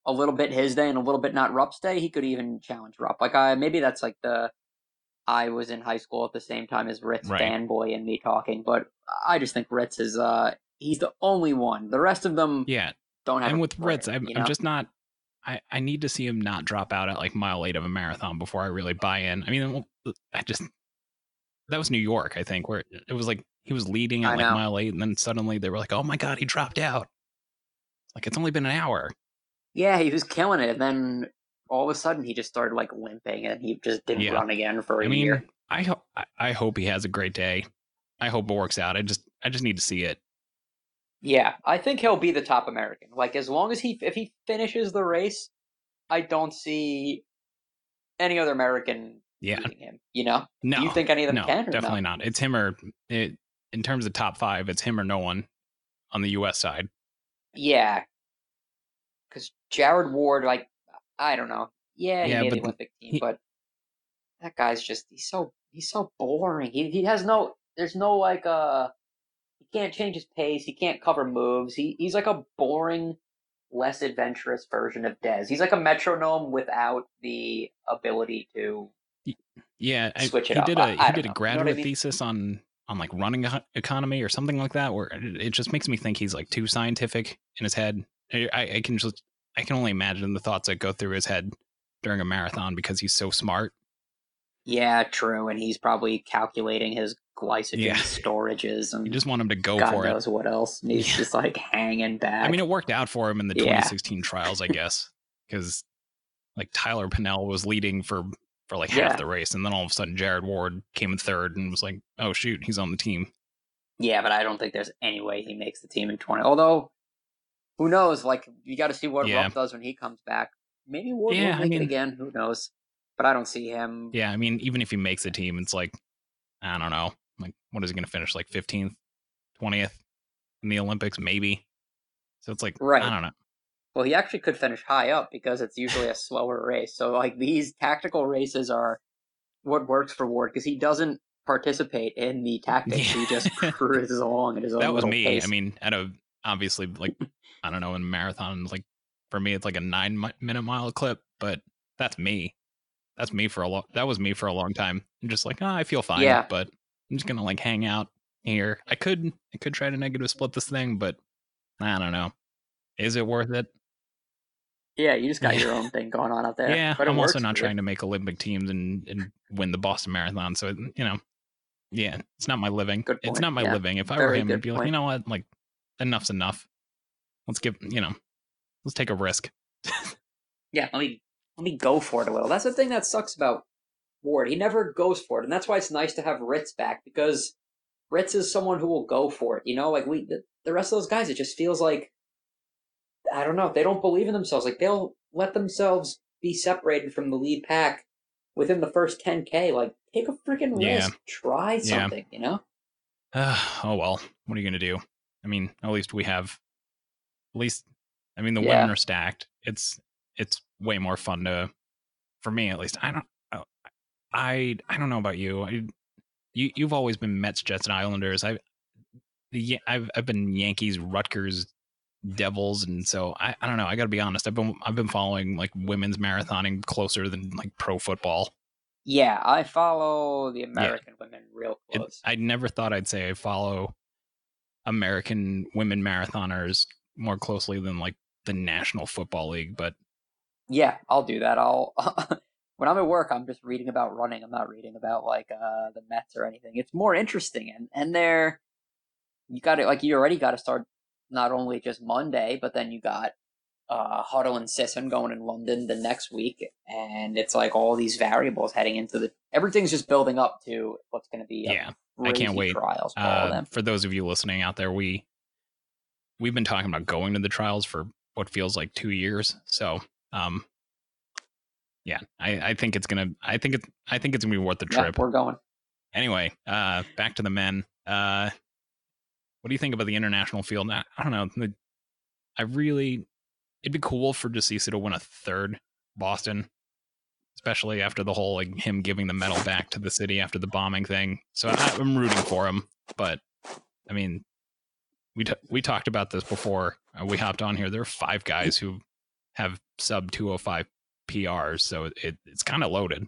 a 0.05 0.11
little 0.11 0.33
bit 0.33 0.51
his 0.51 0.75
day 0.75 0.89
and 0.89 0.97
a 0.97 1.01
little 1.01 1.21
bit 1.21 1.33
not 1.33 1.53
Rupp's 1.53 1.79
day, 1.79 1.99
he 1.99 2.09
could 2.09 2.25
even 2.25 2.59
challenge 2.61 2.95
Rupp. 2.99 3.17
Like 3.21 3.35
I 3.35 3.55
maybe 3.55 3.79
that's 3.79 4.03
like 4.03 4.17
the 4.23 4.51
I 5.27 5.49
was 5.49 5.69
in 5.69 5.81
high 5.81 5.97
school 5.97 6.25
at 6.25 6.33
the 6.33 6.41
same 6.41 6.67
time 6.67 6.89
as 6.89 7.01
Ritz 7.01 7.29
Right. 7.29 7.41
fanboy 7.41 7.95
and 7.95 8.05
me 8.05 8.19
talking, 8.19 8.63
but 8.65 8.87
I 9.25 9.39
just 9.39 9.53
think 9.53 9.67
Ritz 9.69 9.99
is 9.99 10.17
uh 10.17 10.55
he's 10.79 10.99
the 10.99 11.13
only 11.21 11.53
one. 11.53 11.89
The 11.89 11.99
rest 11.99 12.25
of 12.25 12.35
them 12.35 12.65
yeah, 12.67 12.91
don't 13.25 13.41
have. 13.41 13.51
and 13.51 13.61
with 13.61 13.77
Ritz, 13.79 14.07
I'm, 14.07 14.27
you 14.27 14.35
I'm 14.35 14.45
just 14.45 14.63
not. 14.63 14.87
I, 15.45 15.59
I 15.69 15.81
need 15.81 16.01
to 16.01 16.09
see 16.09 16.25
him 16.25 16.39
not 16.39 16.63
drop 16.63 16.93
out 16.93 17.09
at 17.09 17.17
like 17.17 17.35
mile 17.35 17.65
eight 17.65 17.75
of 17.75 17.83
a 17.83 17.89
marathon 17.89 18.37
before 18.37 18.61
I 18.61 18.67
really 18.67 18.93
buy 18.93 19.19
in. 19.19 19.43
I 19.43 19.49
mean, 19.49 19.83
I 20.33 20.41
just 20.41 20.61
that 21.73 21.79
was 21.79 21.89
New 21.91 21.97
York, 21.97 22.37
I 22.37 22.43
think, 22.43 22.67
where 22.69 22.83
it 23.07 23.13
was 23.13 23.27
like 23.27 23.43
he 23.63 23.73
was 23.73 23.89
leading 23.89 24.25
I 24.25 24.33
at 24.33 24.37
like 24.37 24.47
know. 24.47 24.53
mile 24.53 24.77
eight, 24.77 24.93
and 24.93 25.01
then 25.01 25.15
suddenly 25.15 25.57
they 25.57 25.69
were 25.71 25.79
like, 25.79 25.91
"Oh 25.91 26.03
my 26.03 26.17
god, 26.17 26.37
he 26.37 26.45
dropped 26.45 26.77
out!" 26.77 27.07
Like 28.15 28.27
it's 28.27 28.37
only 28.37 28.51
been 28.51 28.65
an 28.65 28.71
hour. 28.71 29.09
Yeah, 29.73 29.97
he 29.97 30.11
was 30.11 30.23
killing 30.23 30.59
it, 30.59 30.69
and 30.69 30.81
then 30.81 31.29
all 31.69 31.89
of 31.89 31.95
a 31.95 31.97
sudden 31.99 32.23
he 32.23 32.35
just 32.35 32.49
started 32.49 32.75
like 32.75 32.93
limping, 32.93 33.47
and 33.47 33.59
he 33.59 33.79
just 33.83 34.05
didn't 34.05 34.21
Yeah. 34.21 34.33
run 34.33 34.51
again 34.51 34.81
for 34.83 35.01
a 35.01 35.05
I 35.05 35.07
mean, 35.07 35.25
year. 35.25 35.45
I 35.69 35.81
hope 35.81 36.03
I, 36.15 36.25
I 36.37 36.51
hope 36.51 36.77
he 36.77 36.85
has 36.85 37.05
a 37.05 37.09
great 37.09 37.33
day. 37.33 37.65
I 38.19 38.29
hope 38.29 38.49
it 38.51 38.53
works 38.53 38.77
out. 38.77 38.95
I 38.95 39.01
just 39.01 39.23
I 39.43 39.49
just 39.49 39.63
need 39.63 39.77
to 39.77 39.83
see 39.83 40.03
it. 40.03 40.19
Yeah, 41.21 41.55
I 41.65 41.79
think 41.79 42.01
he'll 42.01 42.17
be 42.17 42.31
the 42.31 42.41
top 42.43 42.67
American. 42.67 43.09
Like 43.15 43.35
as 43.35 43.49
long 43.49 43.71
as 43.71 43.79
he 43.79 43.97
if 44.01 44.13
he 44.13 44.31
finishes 44.45 44.91
the 44.91 45.03
race, 45.03 45.49
I 46.11 46.21
don't 46.21 46.53
see 46.53 47.23
any 48.19 48.37
other 48.37 48.51
American 48.51 49.22
Yeah, 49.43 49.59
him. 49.77 49.99
You 50.13 50.23
know? 50.23 50.45
no, 50.63 50.77
Do 50.77 50.83
you 50.83 50.91
think 50.91 51.09
any 51.09 51.25
of 51.25 51.27
them 51.27 51.35
no, 51.35 51.45
can? 51.45 51.67
Or 51.67 51.71
definitely 51.71 51.99
no? 52.01 52.11
not. 52.11 52.25
It's 52.25 52.39
him 52.39 52.55
or 52.55 52.77
it, 53.09 53.37
in 53.73 53.83
terms 53.83 54.05
of 54.05 54.13
top 54.13 54.37
five. 54.37 54.69
It's 54.69 54.81
him 54.81 54.97
or 54.99 55.03
no 55.03 55.19
one 55.19 55.47
on 56.13 56.21
the 56.21 56.29
U.S. 56.31 56.57
side. 56.57 56.87
Yeah, 57.53 58.03
because 59.29 59.51
Jared 59.69 60.13
Ward, 60.13 60.45
like 60.45 60.67
I 61.19 61.35
don't 61.35 61.49
know. 61.49 61.69
Yeah, 61.97 62.23
he 62.25 62.31
Yeah, 62.31 62.41
made 62.43 62.53
the 62.53 62.61
Olympic 62.61 62.91
team, 63.01 63.13
he- 63.13 63.19
but 63.19 63.37
that 64.41 64.55
guy's 64.55 64.81
just 64.81 65.05
he's 65.09 65.27
so 65.27 65.51
he's 65.71 65.89
so 65.89 66.11
boring. 66.17 66.71
He 66.71 66.89
he 66.89 67.03
has 67.03 67.25
no 67.25 67.55
there's 67.75 67.95
no 67.95 68.15
like 68.17 68.45
uh 68.45 68.89
he 69.59 69.65
can't 69.77 69.93
change 69.93 70.15
his 70.15 70.25
pace. 70.25 70.63
He 70.63 70.73
can't 70.73 71.01
cover 71.01 71.25
moves. 71.25 71.73
He 71.75 71.95
he's 71.99 72.13
like 72.13 72.27
a 72.27 72.45
boring, 72.57 73.17
less 73.71 74.01
adventurous 74.01 74.65
version 74.71 75.05
of 75.05 75.19
Des. 75.21 75.47
He's 75.49 75.59
like 75.59 75.73
a 75.73 75.77
metronome 75.77 76.51
without 76.51 77.09
the 77.21 77.71
ability 77.89 78.47
to. 78.55 78.89
Yeah, 79.79 80.11
I, 80.15 80.27
Switch 80.27 80.49
it 80.49 80.53
he 80.55 80.59
up. 80.59 80.65
did 80.65 80.79
I- 80.79 80.91
a 80.93 80.97
I 80.97 81.07
he 81.07 81.13
did 81.13 81.17
a 81.17 81.17
You 81.17 81.23
know 81.25 81.31
I 81.31 81.33
graduate 81.33 81.75
mean? 81.77 81.83
thesis 81.83 82.21
on 82.21 82.61
on 82.87 82.97
like 82.97 83.13
running 83.13 83.45
economy 83.75 84.21
or 84.21 84.29
something 84.29 84.57
like 84.57 84.73
that, 84.73 84.93
where 84.93 85.07
it, 85.07 85.41
it 85.41 85.49
just 85.51 85.71
makes 85.73 85.87
me 85.87 85.97
think 85.97 86.17
he's 86.17 86.33
like 86.33 86.49
too 86.49 86.67
scientific 86.67 87.39
in 87.59 87.63
his 87.63 87.73
head. 87.73 88.05
I, 88.33 88.49
I 88.53 88.61
I 88.75 88.81
can 88.81 88.97
just 88.97 89.23
I 89.57 89.61
can 89.63 89.75
only 89.75 89.91
imagine 89.91 90.33
the 90.33 90.39
thoughts 90.39 90.67
that 90.67 90.75
go 90.79 90.91
through 90.93 91.11
his 91.11 91.25
head 91.25 91.53
during 92.01 92.21
a 92.21 92.25
marathon 92.25 92.75
because 92.75 92.99
he's 92.99 93.13
so 93.13 93.29
smart. 93.29 93.73
Yeah, 94.65 95.03
true, 95.03 95.49
and 95.49 95.59
he's 95.59 95.77
probably 95.77 96.19
calculating 96.19 96.93
his 96.93 97.15
glycogen 97.37 97.79
Yeah. 97.83 97.95
storages 97.95 98.93
and 98.93 99.05
You 99.05 99.11
just 99.11 99.25
want 99.25 99.41
him 99.41 99.49
to 99.49 99.55
go 99.55 99.79
God 99.79 99.91
for 99.91 100.05
it. 100.05 100.09
knows 100.09 100.27
what 100.27 100.45
else. 100.47 100.81
And 100.81 100.91
he's 100.91 101.09
Yeah. 101.09 101.17
just 101.17 101.33
like 101.33 101.57
hanging 101.57 102.17
back. 102.17 102.45
I 102.45 102.49
mean, 102.49 102.59
it 102.61 102.67
worked 102.67 102.89
out 102.91 103.09
for 103.09 103.29
him 103.29 103.39
in 103.41 103.47
the 103.49 103.55
Yeah. 103.55 103.63
2016 103.81 104.21
trials, 104.21 104.61
I 104.61 104.67
guess, 104.67 105.09
because 105.47 105.83
like 106.55 106.69
Tyler 106.73 107.09
Pennel 107.09 107.45
was 107.47 107.65
leading 107.65 108.03
for 108.03 108.23
for 108.69 108.77
like 108.77 108.89
half 108.89 109.17
the 109.17 109.25
race, 109.25 109.53
and 109.53 109.65
then 109.65 109.73
all 109.73 109.83
of 109.83 109.91
a 109.91 109.93
sudden 109.93 110.15
Jared 110.17 110.43
Ward 110.43 110.81
came 110.95 111.11
in 111.11 111.17
third 111.17 111.55
and 111.57 111.69
was 111.71 111.83
like, 111.83 111.99
"Oh 112.19 112.33
shoot, 112.33 112.63
he's 112.63 112.77
on 112.79 112.91
the 112.91 112.97
team." 112.97 113.27
Yeah, 113.99 114.21
but 114.21 114.31
I 114.31 114.43
don't 114.43 114.57
think 114.57 114.73
there's 114.73 114.91
any 115.01 115.21
way 115.21 115.41
he 115.43 115.53
makes 115.53 115.81
the 115.81 115.87
team 115.87 116.09
in 116.09 116.17
20. 116.17 116.43
Although, 116.43 116.91
who 117.77 117.89
knows? 117.89 118.23
Like, 118.25 118.47
you 118.63 118.75
got 118.75 118.87
to 118.87 118.93
see 118.93 119.07
what 119.07 119.27
Yeah. 119.27 119.43
Rupp 119.43 119.53
does 119.53 119.71
when 119.73 119.81
he 119.83 119.93
comes 119.95 120.19
back. 120.25 120.49
Maybe 120.87 121.13
Ward 121.13 121.35
Yeah, 121.35 121.49
will 121.49 121.55
I 121.55 121.59
make 121.59 121.69
mean- 121.69 121.81
it 121.81 121.85
again. 121.85 122.13
Who 122.17 122.31
knows? 122.33 122.71
But 123.17 123.27
I 123.27 123.33
don't 123.33 123.47
see 123.47 123.69
him. 123.69 124.09
Yeah, 124.13 124.31
I 124.31 124.37
mean, 124.37 124.59
even 124.61 124.81
if 124.81 124.89
he 124.89 124.97
makes 124.97 125.23
the 125.23 125.31
team, 125.31 125.59
it's 125.59 125.73
like 125.73 125.91
I 126.61 126.77
don't 126.79 126.91
know, 126.91 127.13
like 127.39 127.53
what 127.71 127.83
is 127.83 127.89
he 127.91 127.93
going 127.93 128.05
to 128.05 128.09
finish 128.09 128.33
like 128.33 128.49
15th, 128.49 128.95
20th 129.61 129.91
in 130.63 130.69
the 130.69 130.79
Olympics, 130.79 131.19
maybe. 131.19 131.65
So 132.41 132.51
it's 132.51 132.63
like 132.63 132.75
Right. 132.81 133.03
I 133.03 133.09
don't 133.09 133.21
know. 133.21 133.31
Well, 133.95 134.05
he 134.05 134.13
actually 134.13 134.39
could 134.39 134.57
finish 134.57 134.83
high 134.83 135.11
up 135.11 135.29
because 135.31 135.61
it's 135.61 135.77
usually 135.77 136.07
a 136.07 136.15
slower 136.15 136.65
race. 136.65 136.95
So 136.95 137.11
like 137.11 137.37
these 137.37 137.73
tactical 137.73 138.25
races 138.25 138.69
are 138.69 138.99
what 139.63 139.87
works 139.87 140.11
for 140.13 140.25
Ward 140.25 140.51
because 140.51 140.65
he 140.65 140.77
doesn't 140.77 141.19
participate 141.45 142.13
in 142.15 142.43
the 142.43 142.59
tactics. 142.59 143.13
Yeah. 143.13 143.21
He 143.21 143.25
just 143.27 143.55
cruises 143.73 144.19
along 144.19 144.57
at 144.57 144.63
his 144.63 144.73
own. 144.73 144.81
That 144.81 144.93
was 144.93 145.05
me. 145.05 145.25
Pace. 145.25 145.43
I 145.43 145.47
mean, 145.47 145.73
at 145.81 145.93
a 145.93 146.11
obviously 146.43 146.87
like 146.87 147.15
I 147.63 147.69
don't 147.69 147.81
know 147.81 147.95
in 147.95 148.09
marathon 148.09 148.65
like 148.65 148.83
for 149.31 149.39
me 149.39 149.53
it's 149.53 149.65
like 149.65 149.77
a 149.77 149.81
nine 149.81 150.23
minute 150.41 150.61
mile 150.63 150.91
clip, 150.91 151.21
but 151.39 151.61
that's 151.97 152.17
me. 152.17 152.55
That's 153.17 153.31
me 153.31 153.47
for 153.47 153.61
a 153.61 153.67
long. 153.67 153.83
That 153.93 154.07
was 154.07 154.19
me 154.19 154.33
for 154.33 154.47
a 154.47 154.53
long 154.53 154.73
time. 154.73 155.03
I'm 155.21 155.29
just 155.29 155.45
like, 155.45 155.61
oh, 155.61 155.67
I 155.67 155.83
feel 155.83 156.01
fine, 156.01 156.21
yeah. 156.21 156.45
but 156.49 156.67
I'm 157.11 157.17
just 157.17 157.27
gonna 157.27 157.43
like 157.43 157.59
hang 157.59 157.85
out 157.85 158.07
here. 158.43 158.79
I 158.87 158.95
could 158.95 159.31
I 159.53 159.57
could 159.57 159.73
try 159.73 159.89
to 159.89 159.97
negative 159.97 160.29
split 160.29 160.53
this 160.53 160.67
thing, 160.67 160.97
but 160.97 161.17
I 161.79 161.99
don't 161.99 162.11
know. 162.11 162.31
Is 162.97 163.15
it 163.15 163.27
worth 163.27 163.51
it? 163.51 163.67
Yeah, 164.95 165.15
you 165.15 165.27
just 165.27 165.41
got 165.41 165.57
your 165.57 165.71
own 165.71 165.89
thing 165.89 166.09
going 166.11 166.31
on 166.31 166.45
out 166.45 166.55
there. 166.55 166.69
Yeah, 166.69 166.93
but 166.97 167.07
I'm 167.07 167.19
also 167.19 167.39
not 167.39 167.55
trying 167.55 167.77
to 167.77 167.81
make 167.81 168.03
Olympic 168.03 168.37
teams 168.37 168.69
and, 168.69 169.07
and 169.07 169.31
win 169.49 169.71
the 169.71 169.77
Boston 169.77 170.13
Marathon. 170.13 170.55
So 170.55 170.67
you 170.67 171.03
know, 171.03 171.17
yeah, 171.91 172.17
it's 172.37 172.47
not 172.47 172.59
my 172.59 172.69
living. 172.69 173.03
It's 173.23 173.39
not 173.39 173.53
my 173.53 173.63
yeah. 173.63 173.73
living. 173.73 173.97
If 173.97 174.11
I 174.11 174.17
Very 174.17 174.29
were 174.29 174.35
him, 174.35 174.51
I'd 174.51 174.61
be 174.61 174.69
point. 174.69 174.79
like, 174.79 174.85
you 174.87 174.91
know 174.91 175.03
what, 175.03 175.27
like 175.27 175.45
enough's 175.99 176.29
enough. 176.29 176.67
Let's 177.47 177.59
give 177.59 177.75
you 177.81 178.01
know, 178.01 178.13
let's 178.85 178.93
take 178.93 179.09
a 179.09 179.15
risk. 179.15 179.51
yeah, 180.71 180.89
let 180.93 180.99
me 180.99 181.21
let 181.57 181.63
me 181.63 181.77
go 181.77 181.99
for 181.99 182.21
it 182.21 182.27
a 182.27 182.31
little. 182.31 182.49
That's 182.49 182.63
the 182.63 182.73
thing 182.73 182.89
that 182.89 183.05
sucks 183.05 183.35
about 183.35 183.63
Ward. 184.21 184.47
He 184.49 184.55
never 184.55 184.91
goes 184.91 185.21
for 185.21 185.39
it, 185.39 185.43
and 185.43 185.51
that's 185.51 185.67
why 185.67 185.77
it's 185.77 185.91
nice 185.91 186.13
to 186.13 186.21
have 186.21 186.39
Ritz 186.41 186.73
back 186.73 187.03
because 187.03 187.55
Ritz 188.11 188.35
is 188.35 188.51
someone 188.51 188.79
who 188.79 188.87
will 188.87 189.05
go 189.05 189.29
for 189.29 189.57
it. 189.57 189.63
You 189.65 189.75
know, 189.75 189.91
like 189.91 190.05
we 190.05 190.25
the, 190.25 190.43
the 190.65 190.73
rest 190.73 190.93
of 190.93 190.97
those 190.97 191.07
guys, 191.07 191.29
it 191.29 191.37
just 191.37 191.57
feels 191.57 191.81
like 191.81 192.11
I 193.33 193.43
don't 193.43 193.55
know. 193.55 193.71
They 193.73 193.83
don't 193.83 194.01
believe 194.01 194.27
in 194.27 194.33
themselves. 194.33 194.65
Like 194.65 194.79
they'll 194.79 195.15
let 195.33 195.53
themselves 195.53 196.19
be 196.41 196.53
separated 196.53 197.13
from 197.13 197.29
the 197.29 197.37
lead 197.37 197.63
pack 197.63 198.05
within 198.55 198.81
the 198.81 198.91
first 198.91 199.23
10k. 199.25 199.73
Like 199.73 199.95
take 200.13 200.27
a 200.27 200.33
freaking 200.47 200.81
yeah. 200.81 200.95
risk. 200.95 201.19
Try 201.27 201.79
something. 201.79 202.25
Yeah. 202.31 202.37
You 202.37 202.45
know. 202.45 202.59
Uh, 203.33 203.59
oh 203.83 203.95
well. 203.95 204.21
What 204.45 204.57
are 204.57 204.61
you 204.61 204.67
gonna 204.67 204.79
do? 204.79 204.99
I 205.43 205.47
mean, 205.47 205.71
at 205.83 205.91
least 205.91 206.13
we 206.13 206.23
have. 206.25 206.59
At 207.55 207.59
least, 207.59 207.85
I 208.37 208.41
mean, 208.41 208.55
the 208.55 208.61
yeah. 208.61 208.79
women 208.79 208.89
are 208.89 208.95
stacked. 208.95 209.47
It's 209.63 209.99
it's 210.37 210.61
way 210.81 210.97
more 210.97 211.17
fun 211.17 211.43
to, 211.43 211.69
for 212.41 212.51
me 212.51 212.69
at 212.69 212.79
least. 212.79 212.97
I 213.01 213.11
don't. 213.11 213.25
Uh, 213.51 213.63
I 214.33 214.77
I 214.89 214.97
don't 214.97 215.09
know 215.09 215.19
about 215.19 215.37
you. 215.37 215.63
I, 215.63 215.83
you 216.53 216.71
you've 216.75 216.93
always 216.93 217.17
been 217.17 217.39
Mets, 217.39 217.61
Jets, 217.61 217.85
and 217.85 217.93
Islanders. 217.93 218.43
I 218.43 218.57
the 219.51 219.79
I've 219.87 220.09
I've 220.15 220.25
been 220.25 220.55
Yankees, 220.55 220.99
Rutgers, 220.99 221.67
Devils, 222.35 222.85
and 222.85 223.07
so 223.07 223.33
I, 223.39 223.55
I 223.61 223.67
don't 223.67 223.77
know. 223.77 223.85
I 223.85 223.95
got 223.95 224.03
to 224.03 224.09
be 224.09 224.19
honest. 224.19 224.47
I've 224.47 224.53
been 224.53 224.75
I've 224.83 224.95
been 224.95 225.07
following 225.07 225.57
like 225.57 225.71
women's 225.75 226.17
marathoning 226.17 226.85
closer 226.85 227.29
than 227.29 227.51
like 227.51 227.75
pro 227.77 227.99
football. 227.99 228.53
Yeah, 229.05 229.41
I 229.43 229.63
follow 229.63 230.51
the 230.51 230.63
American 230.63 231.15
yeah. 231.19 231.25
women 231.25 231.41
real 231.53 231.79
close. 231.91 232.21
It, 232.25 232.29
I 232.29 232.35
never 232.35 232.69
thought 232.69 232.93
I'd 232.93 233.07
say 233.07 233.29
I 233.29 233.33
follow 233.33 233.95
American 234.85 235.65
women 235.75 236.01
marathoners 236.01 236.87
more 237.17 237.37
closely 237.37 237.79
than 237.79 237.99
like 237.99 238.15
the 238.45 238.53
National 238.53 239.05
Football 239.05 239.49
League, 239.49 239.75
but 239.75 239.95
yeah, 240.69 240.97
I'll 241.09 241.23
do 241.23 241.39
that. 241.39 241.57
I'll 241.57 241.93
when 242.77 242.89
I'm 242.89 242.97
at 242.97 243.07
work, 243.07 243.29
I'm 243.31 243.45
just 243.45 243.63
reading 243.63 243.89
about 243.89 244.15
running. 244.15 244.43
I'm 244.43 244.51
not 244.51 244.69
reading 244.69 244.95
about 244.95 245.25
like 245.25 245.47
uh, 245.51 245.91
the 245.93 246.01
Mets 246.09 246.35
or 246.35 246.45
anything. 246.45 246.73
It's 246.75 246.93
more 246.93 247.13
interesting, 247.13 247.73
and 247.75 247.89
and 247.93 248.15
they're 248.15 248.59
you 249.49 249.61
got 249.61 249.79
it 249.79 249.85
like 249.85 250.03
you 250.03 250.15
already 250.15 250.37
got 250.37 250.51
to 250.51 250.57
start 250.57 250.85
not 251.33 251.51
only 251.51 251.79
just 251.79 252.01
Monday, 252.01 252.57
but 252.61 252.73
then 252.73 252.91
you 252.91 253.01
got 253.01 253.31
uh, 253.89 254.23
Huddle 254.23 254.57
and 254.57 254.69
Sisson 254.69 255.09
going 255.09 255.31
in 255.31 255.39
London 255.39 255.87
the 255.87 255.95
next 255.95 256.31
week, 256.31 256.65
and 256.87 257.37
it's 257.37 257.53
like 257.53 257.75
all 257.75 257.95
these 257.95 258.15
variables 258.15 258.71
heading 258.73 258.95
into 258.95 259.19
the 259.19 259.31
everything's 259.51 259.91
just 259.91 260.07
building 260.07 260.39
up 260.39 260.61
to 260.65 260.97
what's 261.11 261.27
going 261.27 261.43
to 261.43 261.47
be 261.47 261.67
yeah. 261.69 261.91
I 262.23 262.31
can't 262.31 262.55
wait. 262.55 262.73
Trials 262.73 263.13
for, 263.13 263.21
uh, 263.21 263.63
for 263.71 263.81
those 263.81 264.05
of 264.05 264.13
you 264.13 264.25
listening 264.25 264.61
out 264.61 264.75
there, 264.75 264.91
we 264.91 265.25
we've 266.39 266.53
been 266.53 266.63
talking 266.63 266.87
about 266.89 267.05
going 267.05 267.33
to 267.33 267.39
the 267.39 267.49
trials 267.49 267.85
for 267.85 268.07
what 268.35 268.49
feels 268.49 268.75
like 268.75 268.93
two 268.93 269.11
years. 269.11 269.55
So, 269.65 270.01
um, 270.31 270.65
yeah, 272.05 272.19
I, 272.39 272.59
I 272.59 272.73
think 272.73 272.95
it's 272.95 273.07
gonna. 273.07 273.27
I 273.41 273.57
think 273.57 273.75
it's. 273.75 273.85
I 274.09 274.17
think 274.17 274.35
it's 274.35 274.45
gonna 274.45 274.53
be 274.53 274.57
worth 274.57 274.79
the 274.79 274.85
trip. 274.85 275.15
Yeah, 275.17 275.23
we're 275.23 275.31
going. 275.31 275.55
Anyway, 276.13 276.51
uh, 276.67 277.03
back 277.17 277.35
to 277.35 277.43
the 277.43 277.49
men. 277.49 277.85
Uh, 278.05 278.49
what 279.63 279.69
do 279.69 279.75
you 279.75 279.79
think 279.79 279.93
about 279.93 280.07
the 280.07 280.15
international 280.17 280.61
field? 280.61 280.91
I, 280.91 281.05
I 281.17 281.23
don't 281.23 281.31
know. 281.31 281.67
I 282.59 282.63
really, 282.63 283.25
it'd 283.81 283.93
be 283.93 283.99
cool 283.99 284.33
for 284.33 284.49
Desisa 284.49 284.91
to 284.91 284.97
win 284.97 285.13
a 285.13 285.19
third 285.19 285.79
Boston, 286.17 286.69
especially 287.55 288.01
after 288.01 288.25
the 288.25 288.33
whole 288.33 288.55
like 288.55 288.77
him 288.77 289.01
giving 289.01 289.27
the 289.27 289.33
medal 289.33 289.63
back 289.63 289.89
to 289.91 289.99
the 289.99 290.11
city 290.11 290.41
after 290.41 290.59
the 290.59 290.67
bombing 290.67 291.05
thing. 291.05 291.39
So 291.53 291.69
I, 291.69 291.95
am 291.97 292.17
rooting 292.17 292.37
for 292.39 292.67
him, 292.67 292.89
but 293.15 293.39
I 294.09 294.13
mean, 294.13 294.43
we 295.33 295.45
t- 295.45 295.53
we 295.69 295.81
talked 295.81 296.09
about 296.09 296.29
this 296.29 296.43
before 296.43 296.97
uh, 297.17 297.25
we 297.25 297.37
hopped 297.37 297.61
on 297.61 297.77
here. 297.77 297.89
There 297.89 298.01
are 298.01 298.05
five 298.05 298.43
guys 298.43 298.77
who 298.77 298.99
have 299.53 299.79
sub 299.97 300.31
205 300.31 300.87
PRs, 301.29 301.79
so 301.79 302.09
it, 302.21 302.37
it's 302.45 302.63
kind 302.63 302.83
of 302.83 302.91
loaded. 302.91 303.27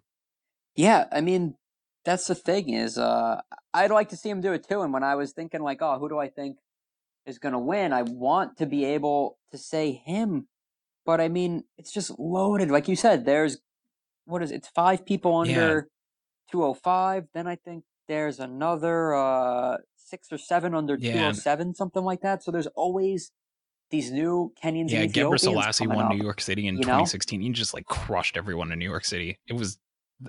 Yeah, 0.76 1.06
I 1.14 1.22
mean, 1.22 1.56
that's 2.06 2.28
the 2.28 2.36
thing 2.36 2.70
is, 2.70 2.98
uh, 2.98 3.42
I'd 3.74 3.92
like 3.92 4.10
to 4.10 4.18
see 4.18 4.30
him 4.30 4.42
do 4.42 4.54
it 4.54 4.68
too. 4.68 4.82
And 4.82 4.94
when 4.94 5.04
I 5.04 5.16
was 5.16 5.34
thinking 5.34 5.62
like, 5.62 5.82
oh, 5.82 6.00
who 6.00 6.08
do 6.08 6.20
I 6.20 6.30
think 6.30 6.58
is 7.26 7.40
going 7.40 7.54
to 7.54 7.60
win? 7.60 7.92
I 7.92 8.04
want 8.04 8.58
to 8.58 8.66
be 8.66 8.86
able 8.86 9.38
to 9.52 9.58
say 9.58 9.92
him, 9.92 10.48
but 11.06 11.20
I 11.20 11.28
mean, 11.28 11.64
it's 11.78 11.92
just 11.92 12.18
loaded. 12.20 12.72
Like 12.72 12.88
you 12.88 12.96
said, 12.96 13.26
there's 13.26 13.58
what 14.26 14.42
is 14.42 14.52
it? 14.52 14.56
It's 14.56 14.68
five 14.70 15.06
people 15.06 15.36
under 15.36 15.52
yeah. 15.52 16.52
205. 16.52 17.28
Then 17.34 17.48
I 17.48 17.56
think 17.56 17.84
there's 18.08 18.40
another 18.40 19.14
uh, 19.14 19.78
six 19.96 20.32
or 20.32 20.38
seven 20.38 20.76
under 20.76 20.96
yeah. 20.96 21.14
207, 21.14 21.76
something 21.76 22.04
like 22.04 22.22
that. 22.22 22.44
So 22.44 22.52
there's 22.52 22.68
always 22.68 23.32
these 23.92 24.12
new 24.12 24.52
Kenyans. 24.62 24.92
Yeah, 24.92 25.06
Ghebreslassie 25.06 25.94
won 25.94 26.10
New 26.10 26.24
York 26.24 26.42
City 26.42 26.68
in 26.68 26.78
2016. 26.78 27.40
Know? 27.40 27.46
He 27.46 27.52
just 27.52 27.74
like 27.74 27.86
crushed 27.86 28.38
everyone 28.38 28.72
in 28.72 28.80
New 28.80 28.90
York 28.90 29.06
City. 29.06 29.40
It 29.48 29.54
was, 29.54 29.78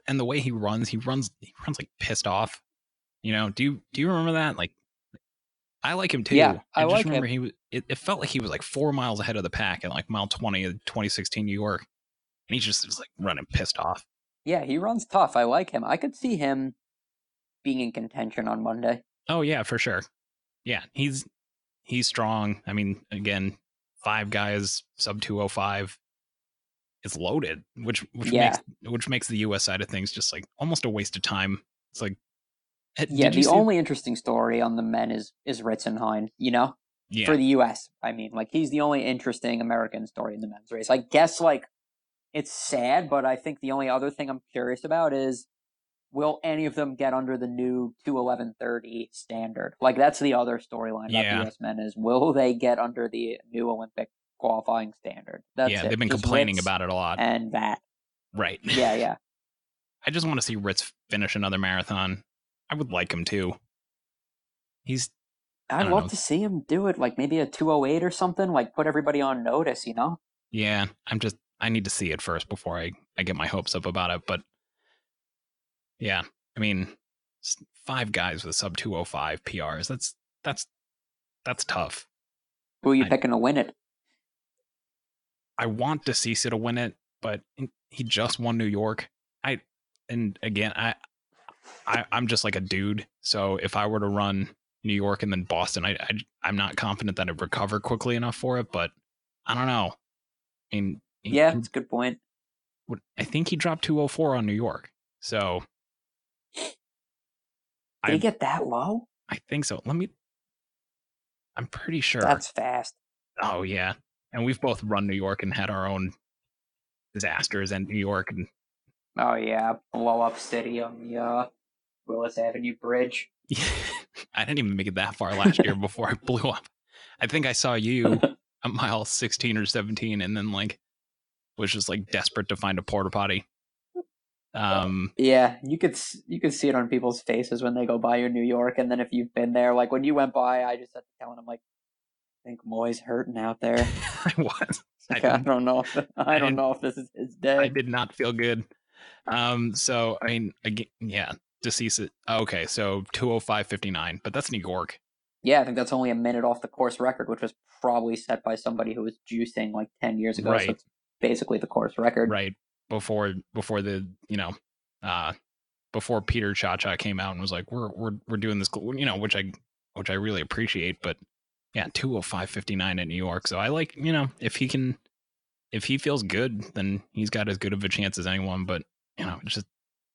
and 0.07 0.19
the 0.19 0.25
way 0.25 0.40
he 0.40 0.50
runs, 0.50 0.88
he 0.88 0.97
runs, 0.97 1.31
he 1.40 1.52
runs 1.66 1.78
like 1.78 1.90
pissed 2.00 2.26
off. 2.26 2.61
You 3.23 3.33
know, 3.33 3.50
do 3.50 3.64
you 3.64 3.83
do 3.93 4.00
you 4.00 4.09
remember 4.09 4.33
that? 4.33 4.57
Like, 4.57 4.73
I 5.83 5.95
like 5.95 6.12
him 6.12 6.25
too. 6.25 6.37
Yeah, 6.37 6.61
I, 6.75 6.83
I 6.83 6.85
just 6.85 6.93
like 6.93 7.05
remember 7.05 7.26
him. 7.26 7.33
he 7.33 7.38
was. 7.38 7.50
It, 7.71 7.85
it, 7.88 7.99
felt 7.99 8.21
like 8.21 8.28
he 8.28 8.40
was 8.40 8.50
like 8.50 8.62
four 8.62 8.93
miles 8.93 9.21
ahead 9.21 9.37
of 9.37 9.43
the 9.43 9.50
pack 9.50 9.85
at 9.85 9.90
like 9.90 10.09
mile 10.09 10.26
twenty 10.26 10.64
of 10.64 10.73
2016 10.87 11.45
New 11.45 11.52
York, 11.52 11.87
and 12.49 12.55
he 12.55 12.61
just 12.61 12.87
was 12.87 12.99
like 12.99 13.09
running 13.19 13.47
pissed 13.52 13.78
off. 13.78 14.05
Yeah, 14.45 14.64
he 14.64 14.78
runs 14.78 15.05
tough. 15.05 15.37
I 15.37 15.43
like 15.43 15.71
him. 15.71 15.85
I 15.85 15.97
could 15.97 16.14
see 16.14 16.37
him 16.37 16.75
being 17.64 17.81
in 17.81 17.90
contention 17.93 18.47
on 18.47 18.62
Monday. 18.62 19.02
Oh 19.28 19.40
yeah, 19.40 19.64
for 19.64 19.78
sure. 19.78 20.02
Yeah, 20.64 20.83
he's 20.93 21.26
he's 21.83 22.07
strong. 22.07 22.62
I 22.66 22.73
mean, 22.73 23.00
again, 23.11 23.59
five 24.05 24.31
guys 24.31 24.85
sub 24.97 25.21
205 25.21 25.99
is 27.02 27.16
loaded, 27.16 27.64
which 27.76 28.07
which 28.14 28.31
yeah. 28.31 28.50
makes 28.50 28.59
which 28.88 29.09
makes 29.09 29.28
the 29.28 29.38
US 29.38 29.64
side 29.64 29.81
of 29.81 29.88
things 29.88 30.12
just 30.12 30.33
like 30.33 30.45
almost 30.59 30.85
a 30.85 30.90
waste 30.90 31.16
of 31.16 31.23
time. 31.23 31.62
It's 31.93 32.02
like 32.02 32.16
eh, 32.99 33.07
yeah, 33.11 33.31
the 33.31 33.43
see... 33.43 33.49
only 33.49 33.78
interesting 33.78 34.16
story 34.16 34.61
on 34.61 34.76
the 34.76 34.83
men 34.83 35.11
is 35.11 35.33
is 35.45 35.62
Ritzenhein, 35.62 36.28
you 36.38 36.50
know? 36.50 36.75
Yeah. 37.09 37.26
For 37.26 37.37
the 37.37 37.45
US. 37.45 37.88
I 38.02 38.12
mean, 38.12 38.33
like 38.33 38.49
he's 38.50 38.71
the 38.71 38.81
only 38.81 39.05
interesting 39.05 39.61
American 39.61 40.07
story 40.07 40.35
in 40.35 40.40
the 40.40 40.49
men's 40.49 40.73
race. 40.73 40.90
I 40.90 40.99
guess 40.99 41.40
like 41.40 41.66
it's 42.33 42.52
sad, 42.52 43.09
but 43.09 43.25
I 43.25 43.37
think 43.37 43.61
the 43.61 43.73
only 43.73 43.88
other 43.88 44.11
thing 44.11 44.28
I'm 44.28 44.43
curious 44.52 44.85
about 44.85 45.12
is 45.12 45.47
will 46.12 46.40
any 46.43 46.66
of 46.66 46.75
them 46.75 46.97
get 46.97 47.14
under 47.14 47.37
the 47.37 47.47
new 47.47 47.95
211.30 48.07 49.09
standard? 49.12 49.75
Like 49.81 49.97
that's 49.97 50.19
the 50.19 50.35
other 50.35 50.59
storyline 50.59 51.11
yeah. 51.11 51.21
about 51.21 51.45
the 51.45 51.49
US 51.49 51.57
men 51.61 51.78
is 51.78 51.95
will 51.97 52.33
they 52.33 52.55
get 52.55 52.78
under 52.78 53.09
the 53.09 53.38
new 53.52 53.71
Olympic 53.71 54.09
qualifying 54.38 54.93
standard? 55.05 55.43
That's 55.55 55.71
yeah, 55.71 55.85
it. 55.85 55.90
they've 55.90 55.99
been 55.99 56.09
just 56.09 56.23
complaining 56.23 56.59
about 56.59 56.83
it 56.83 56.88
a 56.88 56.95
lot. 56.95 57.19
And 57.21 57.52
that. 57.52 57.81
Right. 58.37 58.61
Yeah, 58.64 58.95
yeah. 58.95 59.16
I 60.07 60.11
just 60.11 60.26
want 60.26 60.38
to 60.38 60.47
see 60.47 60.57
Ritz 60.57 60.93
finish 61.11 61.35
another 61.35 61.59
marathon. 61.59 62.23
I 62.71 62.76
would 62.76 62.93
like 62.93 63.12
him 63.12 63.25
to. 63.26 63.55
He's. 64.85 65.11
I'd 65.69 65.88
love 65.88 66.05
know. 66.05 66.09
to 66.09 66.16
see 66.16 66.40
him 66.40 66.62
do 66.69 66.87
it, 66.87 66.97
like 66.97 67.19
maybe 67.19 67.40
a 67.40 67.47
208 67.47 68.05
or 68.05 68.11
something, 68.12 68.52
like 68.52 68.73
put 68.73 68.87
everybody 68.87 69.21
on 69.21 69.43
notice, 69.43 69.85
you 69.85 69.95
know? 69.95 70.21
Yeah, 70.52 70.87
I'm 71.09 71.19
just. 71.19 71.37
I 71.59 71.71
need 71.71 71.85
to 71.85 71.90
see 71.90 72.12
it 72.12 72.23
first 72.23 72.49
before 72.49 72.78
I, 72.78 72.93
I 73.19 73.25
get 73.25 73.35
my 73.35 73.47
hopes 73.47 73.75
up 73.75 73.87
about 73.87 74.11
it. 74.11 74.23
But 74.28 74.43
yeah, 75.99 76.23
I 76.57 76.61
mean, 76.61 76.88
five 77.85 78.12
guys 78.12 78.45
with 78.45 78.55
sub 78.55 78.76
205 78.76 79.43
PRs. 79.43 79.88
That's 79.88 80.14
that's 80.45 80.66
that's 81.45 81.64
tough. 81.64 82.07
Who 82.83 82.90
are 82.90 82.95
you 82.95 83.07
I, 83.07 83.09
picking 83.09 83.31
to 83.31 83.38
win 83.38 83.57
it? 83.57 83.75
I 85.59 85.66
want 85.66 86.05
Desisa 86.05 86.50
to 86.50 86.57
win 86.57 86.78
it, 86.78 86.95
but 87.26 87.40
he 87.90 88.04
just 88.04 88.38
won 88.38 88.56
New 88.56 88.66
York. 88.66 89.11
I 89.42 89.61
and 90.09 90.38
again, 90.45 90.73
I 90.76 90.95
I, 91.85 92.04
am 92.12 92.28
just 92.28 92.45
like 92.45 92.54
a 92.54 92.61
dude. 92.61 93.04
So 93.21 93.56
if 93.56 93.75
I 93.75 93.88
were 93.88 93.99
to 93.99 94.06
run 94.06 94.49
New 94.85 94.92
York 94.92 95.25
and 95.25 95.33
then 95.33 95.42
Boston, 95.42 95.85
I, 95.85 95.97
I 95.99 96.11
I'm 96.45 96.54
not 96.54 96.76
confident 96.76 97.16
that 97.16 97.28
I'd 97.28 97.40
recover 97.40 97.80
quickly 97.80 98.14
enough 98.14 98.37
for 98.37 98.61
it. 98.61 98.71
But 98.71 98.92
I 99.45 99.54
don't 99.54 99.66
know. 99.66 99.95
I 100.73 100.76
mean, 100.76 101.00
Yeah, 101.25 101.50
that's 101.50 101.66
a 101.66 101.71
good 101.73 101.90
point. 101.90 102.18
I 103.18 103.25
think 103.25 103.49
he 103.49 103.56
dropped 103.56 103.83
204 103.83 104.37
on 104.37 104.47
New 104.47 104.52
York. 104.52 104.92
So 105.21 105.64
Did 106.54 106.75
I- 108.04 108.12
he 108.12 108.18
get 108.18 108.38
that 108.38 108.68
low? 108.68 109.09
I 109.28 109.38
think 109.49 109.64
so. 109.64 109.83
Let 109.85 109.97
me. 109.97 110.11
I'm 111.56 111.66
pretty 111.66 112.00
sure. 112.02 112.23
That's 112.23 112.52
fast. 112.52 112.95
Oh 113.42 113.62
yeah, 113.62 113.95
and 114.33 114.45
we've 114.45 114.61
both 114.61 114.85
run 114.85 115.09
New 115.09 115.16
York 115.16 115.42
and 115.42 115.52
had 115.52 115.71
our 115.71 115.88
own 115.88 116.12
disasters 117.16 117.73
in 117.73 117.85
New 117.85 117.99
York, 117.99 118.30
and 118.30 118.46
Oh 119.18 119.35
yeah, 119.35 119.75
blow 119.92 120.20
up 120.20 120.38
city 120.38 120.82
on 120.82 120.99
the 120.99 121.18
uh, 121.18 121.46
Willis 122.06 122.37
Avenue 122.37 122.76
Bridge. 122.76 123.30
I 124.35 124.44
didn't 124.44 124.58
even 124.58 124.76
make 124.76 124.87
it 124.87 124.96
that 124.96 125.16
far 125.16 125.35
last 125.35 125.64
year 125.64 125.75
before 125.75 126.11
I 126.11 126.14
blew 126.25 126.50
up. 126.50 126.66
I 127.20 127.26
think 127.26 127.46
I 127.46 127.52
saw 127.52 127.75
you 127.75 128.20
a 128.62 128.68
mile 128.68 129.04
16 129.04 129.56
or 129.56 129.64
17, 129.64 130.20
and 130.20 130.37
then 130.37 130.52
like 130.52 130.78
was 131.56 131.73
just 131.73 131.88
like 131.88 132.11
desperate 132.11 132.50
to 132.50 132.56
find 132.56 132.78
a 132.78 132.82
porta 132.82 133.08
potty. 133.08 133.46
Um, 134.52 135.12
Yeah, 135.16 135.56
you 135.62 135.78
could 135.78 135.99
you 136.26 136.40
could 136.40 136.52
see 136.52 136.68
it 136.68 136.75
on 136.75 136.88
people's 136.88 137.23
faces 137.23 137.62
when 137.62 137.75
they 137.75 137.87
go 137.87 137.99
by 137.99 138.16
your 138.16 138.28
New 138.28 138.42
York, 138.42 138.75
and 138.76 138.90
then 138.90 139.00
if 139.00 139.08
you've 139.12 139.32
been 139.35 139.54
there, 139.54 139.75
like 139.75 139.90
when 139.92 140.04
you 140.04 140.14
went 140.14 140.35
by, 140.35 140.64
I 140.64 140.76
just 140.76 140.92
had 140.94 141.00
to 141.00 141.06
tell 141.18 141.32
him, 141.32 141.38
I'm 141.38 141.46
like, 141.46 141.61
I 142.44 142.49
think 142.49 142.61
Moy's 142.64 143.00
hurting 143.00 143.38
out 143.38 143.61
there. 143.61 143.87
I 144.25 144.32
was. 144.37 144.85
I 145.11 145.17
I, 145.35 145.37
don't 145.39 145.65
know. 145.65 145.81
If, 145.81 145.97
I 146.17 146.39
don't 146.39 146.49
didn't- 146.49 146.57
know 146.57 146.73
if 146.73 146.81
this 146.81 146.97
is 146.97 147.09
his 147.15 147.35
day. 147.37 147.57
I 147.59 147.69
did 147.69 147.89
not 147.89 148.13
feel 148.15 148.33
good. 148.33 148.65
Um, 149.27 149.75
so 149.75 150.19
I 150.23 150.27
mean, 150.27 150.53
again, 150.65 150.87
yeah, 151.01 151.33
Desisa. 151.63 152.09
Okay, 152.29 152.67
so 152.67 153.03
205.59, 153.15 154.21
but 154.23 154.33
that's 154.33 154.53
New 154.53 154.59
York. 154.61 155.01
Yeah, 155.43 155.61
I 155.61 155.65
think 155.65 155.77
that's 155.77 155.93
only 155.93 156.11
a 156.11 156.15
minute 156.15 156.45
off 156.45 156.61
the 156.61 156.69
course 156.69 156.99
record, 157.01 157.29
which 157.29 157.41
was 157.41 157.55
probably 157.81 158.17
set 158.17 158.43
by 158.43 158.55
somebody 158.57 158.95
who 158.95 159.03
was 159.03 159.19
juicing 159.31 159.73
like 159.73 159.89
ten 160.01 160.19
years 160.19 160.39
ago. 160.39 160.51
Right. 160.51 160.67
So 160.67 160.73
it's 160.73 160.85
basically 161.21 161.59
the 161.59 161.67
course 161.67 161.95
record. 161.99 162.31
right 162.31 162.55
before 162.89 163.35
before 163.55 163.83
the 163.83 164.07
you 164.29 164.37
know 164.37 164.53
uh 165.03 165.33
before 165.93 166.21
Peter 166.23 166.53
Ciaccia 166.53 166.97
came 166.99 167.19
out 167.19 167.33
and 167.33 167.41
was 167.41 167.51
like 167.51 167.73
we're 167.73 167.89
we're 167.91 168.13
we're 168.29 168.37
doing 168.37 168.59
this 168.59 168.69
you 168.97 169.05
know 169.07 169.17
which 169.17 169.35
I 169.35 169.51
which 169.95 170.11
I 170.11 170.15
really 170.15 170.41
appreciate 170.41 170.99
but 171.03 171.17
yeah 171.76 171.87
205.59 171.88 173.00
at 173.00 173.06
New 173.09 173.14
York 173.14 173.47
so 173.47 173.59
I 173.59 173.68
like 173.68 173.95
you 173.97 174.12
know 174.12 174.28
if 174.40 174.56
he 174.56 174.66
can 174.68 174.97
if 175.73 175.85
he 175.85 175.99
feels 175.99 176.23
good 176.23 176.62
then 176.75 177.02
he's 177.12 177.30
got 177.30 177.49
as 177.49 177.59
good 177.59 177.73
of 177.73 177.85
a 177.85 177.88
chance 177.88 178.18
as 178.18 178.26
anyone 178.26 178.64
but 178.64 178.83
you 179.18 179.26
know 179.26 179.38
just 179.45 179.66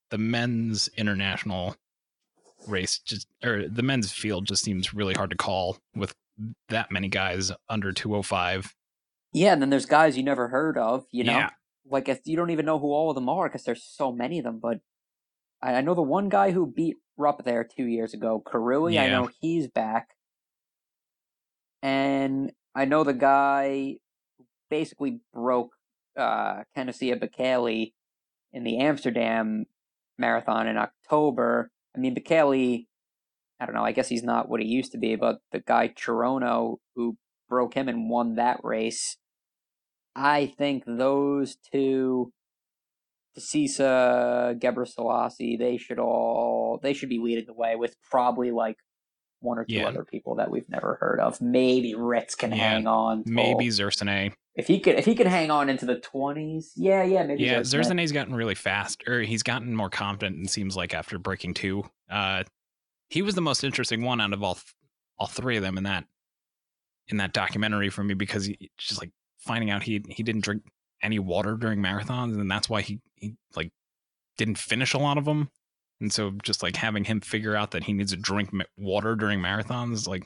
the 0.10 0.18
men's 0.18 0.90
international 0.98 1.76
race 2.68 3.00
just 3.00 3.28
or 3.44 3.68
the 3.68 3.82
men's 3.84 4.12
field 4.12 4.46
just 4.46 4.64
seems 4.64 4.94
really 4.94 5.14
hard 5.14 5.30
to 5.30 5.38
call 5.38 5.78
with 5.96 6.14
that 6.70 6.92
many 6.92 7.08
guys 7.08 7.52
under 7.70 7.92
205 7.92 8.74
Yeah, 9.34 9.54
and 9.54 9.62
then 9.62 9.70
there's 9.70 9.86
guys 9.86 10.18
you 10.18 10.24
never 10.24 10.48
heard 10.48 10.78
of. 10.78 11.06
You 11.12 11.24
know, 11.24 11.34
Yeah. 11.38 11.50
like 11.86 12.10
if 12.10 12.22
you 12.26 12.36
don't 12.36 12.50
even 12.50 12.66
know 12.66 12.80
who 12.80 12.88
all 12.92 13.10
of 13.10 13.16
them 13.16 13.30
are 13.30 13.48
because 13.48 13.64
there's 13.64 13.84
so 13.84 14.12
many 14.12 14.40
of 14.40 14.46
them. 14.46 14.60
But 14.60 14.80
I, 15.62 15.76
I 15.76 15.82
know 15.82 15.94
the 15.94 16.02
one 16.02 16.30
guy 16.30 16.52
who 16.52 16.66
beat 16.66 16.98
Rupp 17.18 17.44
there 17.46 17.64
two 17.64 17.86
years 17.86 18.14
ago, 18.14 18.42
Kirui. 18.46 19.00
I 19.00 19.08
know 19.10 19.30
he's 19.40 19.68
back, 19.68 20.10
and 21.82 22.52
I 22.76 22.86
know 22.86 23.04
the 23.04 23.14
guy 23.14 23.98
basically 24.70 25.20
broke 25.34 25.72
uh, 26.18 26.64
Kenenisa 26.76 27.22
Bekele 27.22 27.94
in 28.54 28.64
the 28.64 28.80
Amsterdam 28.80 29.66
marathon 30.18 30.68
in 30.68 30.78
October. 30.78 31.72
I 31.96 32.00
mean, 32.00 32.16
Bekele, 32.16 32.86
I 33.60 33.66
don't 33.66 33.76
know. 33.76 33.84
I 33.84 33.92
guess 33.92 34.08
he's 34.08 34.24
not 34.24 34.50
what 34.50 34.62
he 34.62 34.68
used 34.68 34.92
to 34.94 34.98
be, 34.98 35.16
but 35.16 35.40
the 35.52 35.60
guy 35.60 35.90
Cherono 35.90 36.78
who 36.96 37.18
broke 37.50 37.74
him 37.74 37.90
and 37.90 38.10
won 38.10 38.36
that 38.36 38.60
race. 38.64 39.18
I 40.16 40.54
think 40.58 40.84
those 40.86 41.58
two, 41.72 42.32
Desisa, 43.36 44.56
Ghebreslassie, 44.60 45.58
they 45.58 45.78
should 45.78 46.00
all 46.00 46.80
they 46.82 46.94
should 46.94 47.10
be 47.10 47.20
leading 47.20 47.46
the 47.46 47.54
way 47.54 47.76
with 47.76 47.96
probably 48.10 48.52
like 48.52 48.78
one 49.42 49.58
or 49.60 49.66
two 49.66 49.76
Yeah. 49.76 49.88
other 49.88 50.04
people 50.06 50.36
that 50.36 50.50
we've 50.50 50.68
never 50.70 50.96
heard 51.02 51.20
of. 51.20 51.42
Maybe 51.42 51.96
Ritz 51.96 52.36
can 52.36 52.52
Yeah, 52.52 52.58
hang 52.74 52.88
on. 52.88 53.24
till- 53.24 53.34
maybe 53.34 53.68
Zersenay 53.68 54.34
if 54.56 54.68
he 54.68 54.80
could 54.80 54.96
if 54.96 55.06
he 55.06 55.16
could 55.16 55.28
hang 55.28 55.50
on 55.52 55.70
into 55.70 55.86
the 55.86 56.00
twenties. 56.00 56.72
Yeah, 56.76 57.04
yeah, 57.04 57.24
maybe. 57.24 57.44
Yeah, 57.44 57.62
Zersenay. 57.62 57.84
Zersenay's 57.96 58.12
gotten 58.12 58.36
really 58.36 58.56
fast, 58.56 59.04
or 59.08 59.22
he's 59.22 59.44
gotten 59.44 59.76
more 59.76 59.90
confident. 59.90 60.38
and 60.38 60.50
seems 60.50 60.76
like 60.76 60.94
after 60.94 61.18
breaking 61.18 61.54
two, 61.56 61.84
uh, 62.10 62.44
he 63.10 63.22
was 63.22 63.36
the 63.36 63.42
most 63.42 63.64
interesting 63.64 64.04
one 64.04 64.22
out 64.22 64.34
of 64.34 64.44
all 64.44 64.56
th- 64.56 64.74
all 65.18 65.28
three 65.28 65.58
of 65.58 65.64
them 65.64 65.78
in 65.78 65.84
that 65.84 66.06
in 67.08 67.18
that 67.18 67.34
documentary 67.34 67.90
for 67.90 68.04
me 68.04 68.14
because 68.14 68.46
he 68.46 68.70
just 68.78 69.00
like 69.02 69.12
finding 69.40 69.70
out 69.70 69.84
he 69.84 70.02
he 70.10 70.24
didn't 70.24 70.42
drink 70.44 70.64
any 71.02 71.18
water 71.20 71.56
during 71.56 71.80
marathons, 71.80 72.40
and 72.40 72.50
that's 72.52 72.70
why 72.70 72.82
he 72.82 73.00
he 73.16 73.34
like 73.56 73.72
didn't 74.38 74.58
finish 74.58 74.94
a 74.94 74.98
lot 75.00 75.18
of 75.18 75.26
them. 75.26 75.50
And 76.02 76.12
so 76.12 76.32
just 76.44 76.62
like 76.64 76.76
having 76.76 77.04
him 77.06 77.22
figure 77.22 77.56
out 77.56 77.72
that 77.72 77.84
he 77.86 77.94
needs 77.94 78.12
to 78.12 78.18
drink 78.18 78.50
water 78.76 79.16
during 79.16 79.40
marathons, 79.40 80.08
like 80.08 80.26